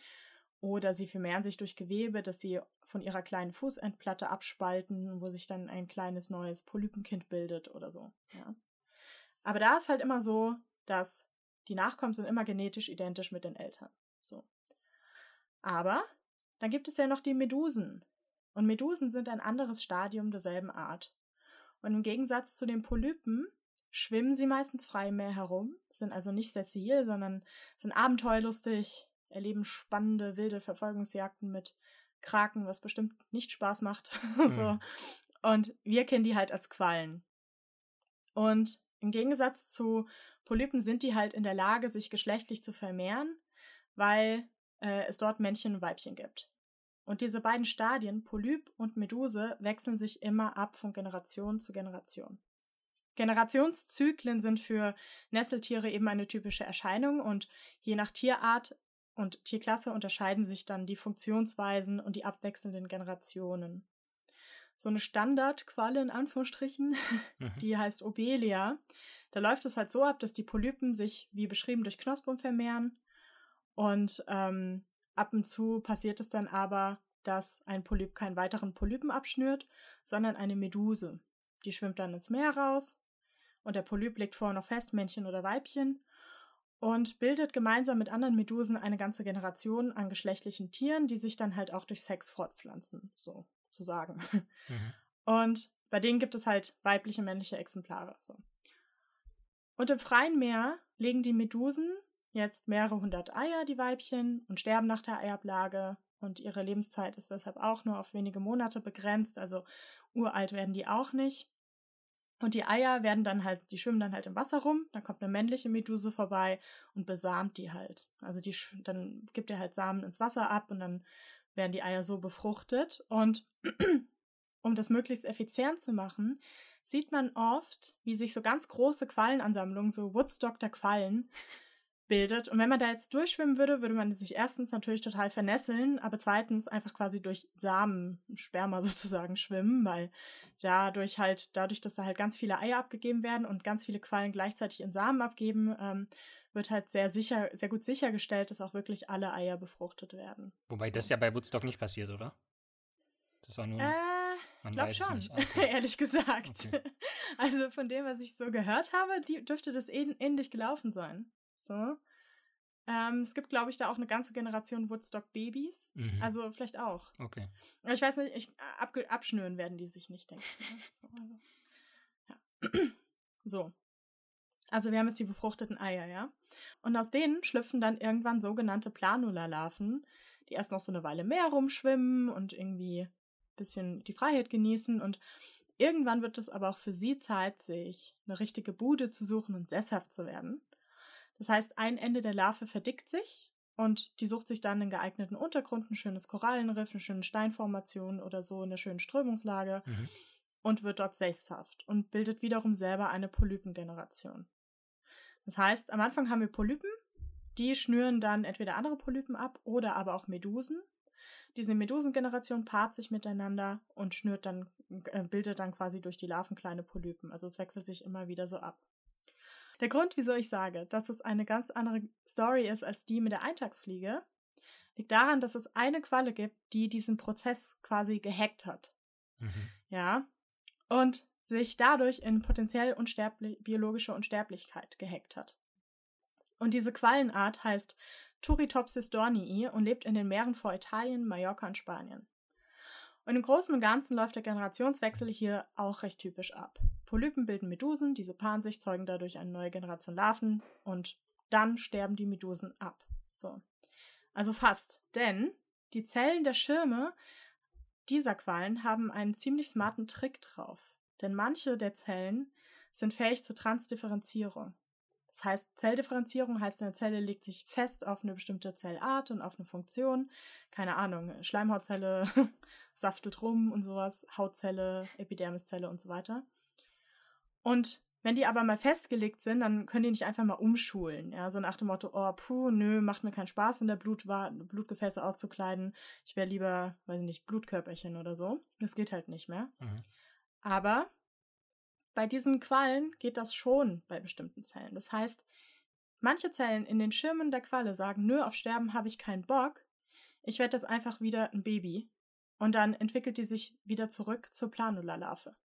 Oder 0.65 0.95
sie 0.95 1.05
vermehren 1.05 1.43
sich 1.43 1.57
durch 1.57 1.75
Gewebe, 1.75 2.24
das 2.24 2.39
sie 2.39 2.60
von 2.81 3.03
ihrer 3.03 3.22
kleinen 3.22 3.53
Fußendplatte 3.53 4.31
abspalten, 4.31 5.22
wo 5.22 5.27
sich 5.27 5.45
dann 5.45 5.69
ein 5.69 5.88
kleines 5.88 6.31
neues 6.31 6.63
Polypenkind 6.63 7.29
bildet 7.29 7.67
oder 7.75 7.91
so. 7.91 8.12
Ja. 8.34 8.55
Aber 9.43 9.60
da 9.60 9.77
ist 9.77 9.89
halt 9.89 10.01
immer 10.01 10.22
so, 10.22 10.55
dass 10.88 11.27
die 11.67 11.75
Nachkommen 11.75 12.15
sind 12.15 12.25
immer 12.25 12.43
genetisch 12.45 12.89
identisch 12.89 13.31
mit 13.31 13.43
den 13.43 13.55
Eltern. 13.55 13.91
So. 14.24 14.43
Aber 15.62 16.03
dann 16.57 16.72
gibt 16.72 16.88
es 16.88 16.98
ja 16.98 17.05
noch 17.05 17.19
die 17.19 17.36
Medusen. 17.36 18.03
Und 18.55 18.65
Medusen 18.65 19.12
sind 19.12 19.29
ein 19.29 19.41
anderes 19.41 19.84
Stadium 19.84 20.31
derselben 20.31 20.72
Art. 20.72 21.13
Und 21.84 21.93
im 21.93 22.01
Gegensatz 22.01 22.57
zu 22.57 22.65
den 22.65 22.81
Polypen 22.81 23.48
schwimmen 23.91 24.34
sie 24.34 24.48
meistens 24.48 24.84
frei 24.84 25.10
im 25.10 25.17
Meer 25.17 25.36
herum, 25.36 25.75
sind 25.91 26.12
also 26.12 26.31
nicht 26.31 26.51
sessil, 26.51 27.05
sondern 27.05 27.43
sind 27.77 27.91
abenteuerlustig, 27.91 29.07
erleben 29.36 29.63
spannende, 29.63 30.38
wilde 30.38 30.62
Verfolgungsjagden 30.62 31.51
mit 31.51 31.75
Kraken, 32.22 32.65
was 32.65 32.82
bestimmt 32.82 33.13
nicht 33.32 33.51
Spaß 33.51 33.82
macht. 33.82 34.20
Mhm. 34.38 34.50
so. 34.50 34.80
Und 35.42 35.75
wir 35.84 36.06
kennen 36.06 36.24
die 36.24 36.36
halt 36.36 36.51
als 36.51 36.70
Quallen. 36.70 37.24
Und 38.34 38.80
im 39.00 39.12
Gegensatz 39.12 39.70
zu 39.70 40.08
Polypen 40.44 40.82
sind 40.82 41.04
die 41.04 41.13
halt 41.13 41.34
in 41.34 41.44
der 41.44 41.54
Lage, 41.54 41.89
sich 41.89 42.10
geschlechtlich 42.10 42.63
zu 42.63 42.74
vermehren, 42.74 43.38
weil 43.96 44.50
äh, 44.80 45.06
es 45.08 45.18
dort 45.18 45.39
Männchen 45.39 45.75
und 45.75 45.82
Weibchen 45.82 46.15
gibt. 46.15 46.50
Und 47.06 47.22
diese 47.22 47.42
beiden 47.42 47.65
Stadien, 47.65 48.24
Polyp 48.24 48.72
und 48.77 48.98
Meduse, 48.98 49.56
wechseln 49.60 49.98
sich 49.98 50.24
immer 50.24 50.58
ab 50.58 50.75
von 50.75 50.94
Generation 50.94 51.60
zu 51.60 51.72
Generation. 51.72 52.39
Generationszyklen 53.15 54.42
sind 54.42 54.60
für 54.60 54.96
Nesseltiere 55.32 55.89
eben 55.89 56.08
eine 56.08 56.27
typische 56.27 56.65
Erscheinung 56.65 57.22
und 57.22 57.48
je 57.82 57.96
nach 57.96 58.12
Tierart 58.12 58.75
und 59.15 59.43
Tierklasse 59.45 59.91
unterscheiden 59.91 60.43
sich 60.43 60.65
dann 60.65 60.86
die 60.86 60.95
Funktionsweisen 60.95 62.00
und 62.00 62.15
die 62.15 62.25
abwechselnden 62.25 62.88
Generationen. 62.88 63.86
So 64.77 64.89
eine 64.89 65.00
Standardqualle 65.00 66.01
in 66.01 66.10
Anführungsstrichen, 66.10 66.95
mhm. 67.39 67.51
die 67.62 67.77
heißt 67.77 68.03
Obelia. 68.03 68.77
Da 69.31 69.39
läuft 69.39 69.65
es 69.65 69.77
halt 69.77 69.89
so 69.89 70.03
ab, 70.03 70.19
dass 70.19 70.34
die 70.34 70.43
Polypen 70.43 70.93
sich, 70.93 71.29
wie 71.31 71.48
beschrieben, 71.48 71.84
durch 71.84 71.98
Knospung 71.98 72.38
vermehren. 72.38 73.00
Und 73.74 74.24
ähm, 74.27 74.86
ab 75.15 75.34
und 75.34 75.45
zu 75.45 75.79
passiert 75.79 76.19
es 76.19 76.29
dann 76.29 76.48
aber, 76.48 77.00
dass 77.24 77.65
ein 77.65 77.84
Polyp 77.84 78.15
keinen 78.15 78.36
weiteren 78.36 78.74
Polypen 78.74 79.12
abschnürt, 79.12 79.67
sondern 80.03 80.36
eine 80.36 80.55
Meduse. 80.55 81.19
Die 81.63 81.72
schwimmt 81.72 82.00
dann 82.00 82.13
ins 82.13 82.29
Meer 82.29 82.55
raus 82.55 83.00
und 83.63 83.75
der 83.75 83.81
Polyp 83.81 84.17
legt 84.17 84.36
vorher 84.36 84.53
noch 84.53 84.65
fest, 84.65 84.93
Männchen 84.93 85.25
oder 85.25 85.41
Weibchen 85.41 86.03
und 86.86 87.18
bildet 87.18 87.51
gemeinsam 87.51 87.98
mit 87.98 88.10
anderen 88.10 88.36
Medusen 88.36 88.77
eine 88.77 88.98
ganze 88.98 89.24
Generation 89.24 89.92
an 89.94 90.08
geschlechtlichen 90.08 90.70
Tieren, 90.70 91.08
die 91.08 91.18
sich 91.18 91.36
dann 91.36 91.56
halt 91.56 91.74
auch 91.74 91.84
durch 91.84 92.04
Sex 92.04 92.30
fortpflanzen, 92.30 93.12
so 93.15 93.48
zu 93.72 93.84
sagen. 93.84 94.20
Mhm. 94.68 94.94
Und 95.25 95.72
bei 95.89 96.00
denen 96.00 96.20
gibt 96.20 96.36
es 96.36 96.46
halt 96.46 96.77
weibliche, 96.84 97.24
männliche 97.24 97.58
Exemplare. 97.58 98.15
So. 98.22 98.38
Und 99.77 99.89
im 99.89 99.98
freien 99.98 100.38
Meer 100.38 100.77
legen 101.00 101.24
die 101.24 101.34
Medusen 101.34 101.92
jetzt 102.34 102.68
mehrere 102.68 103.01
hundert 103.01 103.36
Eier, 103.36 103.65
die 103.65 103.80
Weibchen, 103.80 104.46
und 104.48 104.60
sterben 104.60 104.86
nach 104.86 105.01
der 105.01 105.18
Eiablage. 105.18 105.98
Und 106.20 106.39
ihre 106.39 106.62
Lebenszeit 106.62 107.18
ist 107.18 107.32
deshalb 107.32 107.58
auch 107.58 107.84
nur 107.86 107.98
auf 107.98 108.13
wenige 108.13 108.39
Monate 108.39 108.80
begrenzt, 108.80 109.39
also 109.39 109.63
uralt 110.13 110.54
werden 110.54 110.75
die 110.75 110.86
auch 110.86 111.13
nicht. 111.13 111.50
Und 112.42 112.54
die 112.54 112.65
Eier 112.65 113.01
werden 113.01 113.24
dann 113.24 113.44
halt, 113.44 113.62
die 113.72 113.77
schwimmen 113.77 114.00
dann 114.00 114.12
halt 114.12 114.25
im 114.25 114.36
Wasser 114.36 114.60
rum, 114.60 114.86
dann 114.92 115.04
kommt 115.04 115.22
eine 115.22 115.32
männliche 115.32 115.70
Meduse 115.70 116.12
vorbei 116.12 116.60
und 116.94 117.06
besamt 117.06 117.58
die 117.58 117.72
halt. 117.72 118.10
Also 118.20 118.42
die, 118.42 118.56
dann 118.84 119.25
gibt 119.34 119.50
er 119.50 119.60
halt 119.60 119.74
Samen 119.74 120.04
ins 120.04 120.20
Wasser 120.20 120.50
ab 120.50 120.70
und 120.70 120.80
dann 120.80 121.06
werden 121.56 121.72
die 121.72 121.84
Eier 121.84 122.04
so 122.04 122.18
befruchtet. 122.18 123.06
Und 123.08 123.48
um 124.62 124.75
das 124.75 124.89
möglichst 124.89 125.24
effizient 125.24 125.80
zu 125.80 125.94
machen, 125.94 126.42
sieht 126.84 127.12
man 127.12 127.32
oft, 127.36 127.96
wie 128.04 128.15
sich 128.15 128.34
so 128.34 128.42
ganz 128.42 128.68
große 128.68 129.08
Quallenansammlungen, 129.08 129.92
so 129.92 130.13
Woodstock 130.13 130.60
der 130.60 130.70
Quallen, 130.70 131.30
bildet. 132.07 132.47
Und 132.47 132.59
wenn 132.59 132.69
man 132.69 132.79
da 132.79 132.89
jetzt 132.89 133.13
durchschwimmen 133.13 133.57
würde, 133.57 133.81
würde 133.81 133.95
man 133.95 134.12
sich 134.13 134.35
erstens 134.35 134.71
natürlich 134.71 135.01
total 135.01 135.29
vernässeln, 135.29 136.00
aber 136.00 136.17
zweitens 136.17 136.67
einfach 136.67 136.93
quasi 136.93 137.21
durch 137.21 137.47
Samen, 137.55 138.21
Sperma 138.35 138.81
sozusagen 138.81 139.38
schwimmen, 139.38 139.83
weil 139.85 140.12
dadurch 140.62 141.19
halt, 141.19 141.55
dadurch, 141.55 141.81
dass 141.81 141.95
da 141.95 142.05
halt 142.05 142.17
ganz 142.17 142.38
viele 142.38 142.59
Eier 142.59 142.77
abgegeben 142.77 143.24
werden 143.24 143.45
und 143.45 143.63
ganz 143.63 143.85
viele 143.85 144.00
Quallen 144.00 144.31
gleichzeitig 144.31 144.81
in 144.81 144.91
Samen 144.91 145.21
abgeben, 145.21 145.75
ähm, 145.79 146.07
wird 146.53 146.71
halt 146.71 146.89
sehr 146.89 147.09
sicher, 147.09 147.50
sehr 147.53 147.69
gut 147.69 147.83
sichergestellt, 147.83 148.50
dass 148.50 148.62
auch 148.62 148.74
wirklich 148.74 149.09
alle 149.09 149.33
Eier 149.33 149.57
befruchtet 149.57 150.13
werden. 150.13 150.53
Wobei 150.69 150.89
das 150.89 151.09
ja 151.09 151.17
bei 151.17 151.33
Woodstock 151.33 151.65
nicht 151.65 151.79
passiert, 151.79 152.09
oder? 152.09 152.33
Das 153.41 153.57
war 153.57 153.67
nur. 153.67 153.79
Äh, 153.79 153.91
man 154.63 154.74
glaub 154.74 154.93
schon, 154.93 155.29
ah, 155.31 155.38
okay. 155.38 155.69
ehrlich 155.69 155.97
gesagt. 155.97 156.65
Okay. 156.65 156.81
Also 157.38 157.69
von 157.69 157.88
dem, 157.88 158.05
was 158.05 158.19
ich 158.19 158.35
so 158.35 158.50
gehört 158.50 158.93
habe, 158.93 159.21
die, 159.27 159.43
dürfte 159.43 159.71
das 159.71 159.89
ähnlich 159.89 160.50
gelaufen 160.50 160.91
sein. 160.91 161.31
So. 161.59 161.97
Ähm, 162.88 163.21
es 163.21 163.33
gibt, 163.33 163.50
glaube 163.50 163.71
ich, 163.71 163.77
da 163.77 163.89
auch 163.89 163.95
eine 163.95 164.05
ganze 164.05 164.31
Generation 164.31 164.89
Woodstock-Babys. 164.89 165.91
Mhm. 165.95 166.21
Also 166.21 166.51
vielleicht 166.51 166.77
auch. 166.77 167.12
Okay. 167.17 167.50
Ich 167.91 168.01
weiß 168.01 168.17
nicht, 168.17 168.35
ich, 168.35 168.53
ab, 168.77 168.95
abschnüren 169.09 169.57
werden 169.57 169.77
die 169.77 169.88
sich 169.88 170.09
nicht, 170.09 170.29
denken. 170.29 170.45
Ne? 170.59 170.77
So, 171.01 171.09
also, 171.17 172.79
ja. 172.83 172.89
so. 173.43 173.74
Also 174.69 174.91
wir 174.91 175.00
haben 175.00 175.07
jetzt 175.07 175.19
die 175.19 175.25
befruchteten 175.25 175.77
Eier, 175.77 176.05
ja. 176.05 176.31
Und 176.81 176.95
aus 176.95 177.12
denen 177.12 177.43
schlüpfen 177.43 177.81
dann 177.81 178.00
irgendwann 178.00 178.39
sogenannte 178.39 178.89
Planula-Larven, 178.89 180.05
die 180.50 180.53
erst 180.53 180.71
noch 180.71 180.81
so 180.81 180.91
eine 180.91 181.03
Weile 181.03 181.24
mehr 181.24 181.45
rumschwimmen 181.45 182.29
und 182.29 182.53
irgendwie 182.53 183.01
ein 183.01 183.12
bisschen 183.55 184.03
die 184.03 184.13
Freiheit 184.13 184.50
genießen. 184.50 185.01
Und 185.01 185.19
irgendwann 185.77 186.21
wird 186.21 186.38
es 186.38 186.50
aber 186.50 186.69
auch 186.69 186.77
für 186.77 186.93
sie 186.93 187.17
Zeit, 187.17 187.62
sich 187.62 188.15
eine 188.27 188.39
richtige 188.39 188.74
Bude 188.74 189.09
zu 189.09 189.25
suchen 189.25 189.55
und 189.55 189.67
sesshaft 189.67 190.12
zu 190.12 190.25
werden. 190.25 190.62
Das 191.38 191.50
heißt, 191.50 191.77
ein 191.77 191.98
Ende 191.98 192.22
der 192.22 192.34
Larve 192.34 192.68
verdickt 192.68 193.10
sich 193.10 193.51
und 193.75 194.20
die 194.20 194.25
sucht 194.25 194.48
sich 194.48 194.62
dann 194.62 194.82
einen 194.82 194.89
geeigneten 194.89 195.36
Untergrund, 195.36 195.92
ein 195.92 195.96
schönes 195.96 196.27
Korallenriff, 196.27 196.92
eine 196.92 197.01
schöne 197.01 197.24
Steinformation 197.24 198.22
oder 198.22 198.42
so, 198.42 198.62
eine 198.62 198.77
schöne 198.77 199.00
Strömungslage 199.00 199.84
mhm. 199.86 200.10
und 200.62 200.84
wird 200.84 201.00
dort 201.00 201.15
sesshaft 201.15 201.84
und 201.88 202.12
bildet 202.12 202.42
wiederum 202.42 202.74
selber 202.74 203.10
eine 203.10 203.27
Polypengeneration. 203.27 204.48
Das 205.46 205.58
heißt, 205.58 205.92
am 205.94 206.01
Anfang 206.01 206.30
haben 206.30 206.42
wir 206.42 206.48
Polypen, 206.48 206.89
die 207.58 207.75
schnüren 207.75 208.20
dann 208.20 208.44
entweder 208.44 208.75
andere 208.75 208.98
Polypen 208.98 209.36
ab 209.36 209.60
oder 209.63 209.96
aber 209.96 210.15
auch 210.15 210.27
Medusen. 210.27 210.82
Diese 211.56 211.74
Medusengeneration 211.74 212.65
paart 212.65 212.94
sich 212.94 213.12
miteinander 213.12 213.80
und 213.94 214.13
schnürt 214.13 214.46
dann, 214.46 214.70
äh, 214.89 215.24
bildet 215.24 215.60
dann 215.60 215.72
quasi 215.72 216.01
durch 216.01 216.18
die 216.18 216.27
Larven 216.27 216.56
kleine 216.58 216.84
Polypen. 216.84 217.32
Also 217.32 217.48
es 217.48 217.60
wechselt 217.60 217.86
sich 217.86 218.04
immer 218.04 218.27
wieder 218.27 218.48
so 218.48 218.58
ab. 218.58 218.77
Der 219.79 219.89
Grund, 219.89 220.17
wieso 220.17 220.34
ich 220.34 220.50
sage, 220.50 220.86
dass 220.88 221.10
es 221.10 221.22
eine 221.22 221.46
ganz 221.46 221.70
andere 221.72 222.01
Story 222.27 222.67
ist 222.67 222.84
als 222.84 223.05
die 223.05 223.22
mit 223.22 223.32
der 223.32 223.41
Eintagsfliege, 223.41 224.24
liegt 224.96 225.12
daran, 225.12 225.41
dass 225.41 225.55
es 225.55 225.75
eine 225.75 226.01
Qualle 226.01 226.34
gibt, 226.34 226.55
die 226.74 226.88
diesen 226.88 227.17
Prozess 227.17 227.77
quasi 227.82 228.20
gehackt 228.20 228.65
hat. 228.65 228.94
Mhm. 229.39 229.70
Ja. 229.89 230.27
Und 230.88 231.27
sich 231.44 231.77
dadurch 231.77 232.20
in 232.20 232.41
potenziell 232.41 232.94
unsterblich, 232.94 233.58
biologische 233.62 234.13
Unsterblichkeit 234.13 234.98
gehackt 234.98 235.36
hat. 235.36 235.55
Und 236.58 236.74
diese 236.74 236.91
Quallenart 236.91 237.63
heißt 237.63 237.96
Turritopsis 238.41 239.10
dornii 239.10 239.67
und 239.67 239.84
lebt 239.84 240.05
in 240.05 240.13
den 240.13 240.27
Meeren 240.27 240.55
vor 240.55 240.74
Italien, 240.74 241.25
Mallorca 241.25 241.67
und 241.67 241.77
Spanien. 241.77 242.27
Und 243.25 243.36
im 243.36 243.41
Großen 243.41 243.74
und 243.74 243.82
Ganzen 243.82 244.15
läuft 244.15 244.36
der 244.36 244.44
Generationswechsel 244.44 245.27
hier 245.27 245.65
auch 245.75 246.03
recht 246.03 246.20
typisch 246.20 246.53
ab. 246.53 246.79
Polypen 247.05 247.46
bilden 247.46 247.70
Medusen, 247.70 248.13
diese 248.13 248.34
paaren 248.34 248.62
sich, 248.62 248.79
zeugen 248.79 249.05
dadurch 249.05 249.38
eine 249.38 249.51
neue 249.51 249.72
Generation 249.72 250.15
Larven 250.15 250.62
und 250.84 251.17
dann 251.50 251.77
sterben 251.77 252.15
die 252.15 252.25
Medusen 252.25 252.74
ab. 252.79 253.03
So. 253.32 253.62
Also 254.34 254.53
fast. 254.53 255.01
Denn 255.15 255.51
die 255.94 256.03
Zellen 256.03 256.44
der 256.44 256.53
Schirme 256.53 257.13
dieser 258.10 258.36
Quallen 258.36 258.84
haben 258.84 259.12
einen 259.12 259.34
ziemlich 259.34 259.70
smarten 259.70 260.08
Trick 260.08 260.41
drauf. 260.41 260.79
Denn 261.22 261.34
manche 261.34 261.77
der 261.77 261.94
Zellen 261.94 262.51
sind 262.91 263.13
fähig 263.13 263.44
zur 263.44 263.55
Transdifferenzierung. 263.55 264.74
Das 265.36 265.44
heißt, 265.44 265.77
Zelldifferenzierung 265.77 266.62
heißt, 266.62 266.82
eine 266.82 266.94
Zelle 266.94 267.20
legt 267.20 267.44
sich 267.44 267.65
fest 267.68 268.08
auf 268.08 268.24
eine 268.24 268.36
bestimmte 268.36 268.74
Zellart 268.74 269.32
und 269.32 269.42
auf 269.42 269.60
eine 269.60 269.65
Funktion. 269.65 270.32
Keine 270.72 270.96
Ahnung, 270.96 271.34
Schleimhautzelle 271.44 272.25
saftet 272.94 273.42
rum 273.42 273.74
und 273.74 273.82
sowas, 273.82 274.25
Hautzelle, 274.38 275.10
Epidermiszelle 275.18 275.89
und 275.89 276.00
so 276.00 276.08
weiter. 276.08 276.44
Und 277.63 278.01
wenn 278.24 278.36
die 278.36 278.46
aber 278.46 278.63
mal 278.63 278.77
festgelegt 278.77 279.42
sind, 279.42 279.60
dann 279.60 279.86
können 279.86 280.04
die 280.04 280.12
nicht 280.12 280.24
einfach 280.24 280.46
mal 280.46 280.54
umschulen. 280.54 281.34
Ja, 281.34 281.51
so 281.51 281.60
nach 281.60 281.75
dem 281.75 281.88
Motto, 281.88 282.12
oh, 282.13 282.32
puh, 282.32 282.72
nö, 282.72 283.01
macht 283.01 283.25
mir 283.25 283.32
keinen 283.32 283.48
Spaß, 283.48 283.82
in 283.82 283.88
der 283.88 283.98
Blutwa 283.98 284.51
Blutgefäße 284.51 285.22
auszukleiden. 285.22 285.94
Ich 286.24 286.38
wäre 286.38 286.48
lieber, 286.48 286.98
weiß 287.08 287.20
ich 287.20 287.25
nicht, 287.25 287.46
Blutkörperchen 287.46 288.15
oder 288.15 288.38
so. 288.38 288.63
Das 288.80 288.96
geht 288.96 289.12
halt 289.12 289.27
nicht 289.27 289.50
mehr. 289.50 289.68
Mhm. 289.82 290.06
Aber 290.62 291.12
bei 292.15 292.25
diesen 292.25 292.60
Quallen 292.60 293.12
geht 293.19 293.38
das 293.38 293.53
schon 293.53 294.01
bei 294.07 294.19
bestimmten 294.19 294.63
Zellen. 294.63 294.95
Das 294.95 295.12
heißt, 295.12 295.45
manche 296.22 296.50
Zellen 296.50 296.86
in 296.86 296.98
den 296.98 297.12
Schirmen 297.12 297.51
der 297.51 297.62
Qualle 297.62 297.93
sagen, 297.93 298.25
nö, 298.25 298.41
auf 298.41 298.55
Sterben 298.55 298.93
habe 298.93 299.07
ich 299.07 299.19
keinen 299.19 299.45
Bock. 299.45 299.86
Ich 300.41 300.57
werde 300.57 300.77
jetzt 300.77 300.89
einfach 300.89 301.22
wieder 301.22 301.53
ein 301.53 301.62
Baby. 301.62 302.10
Und 302.57 302.74
dann 302.74 302.93
entwickelt 302.93 303.38
die 303.38 303.45
sich 303.45 303.77
wieder 303.84 304.10
zurück 304.10 304.48
zur 304.53 304.72
Planula-Larve. 304.72 305.55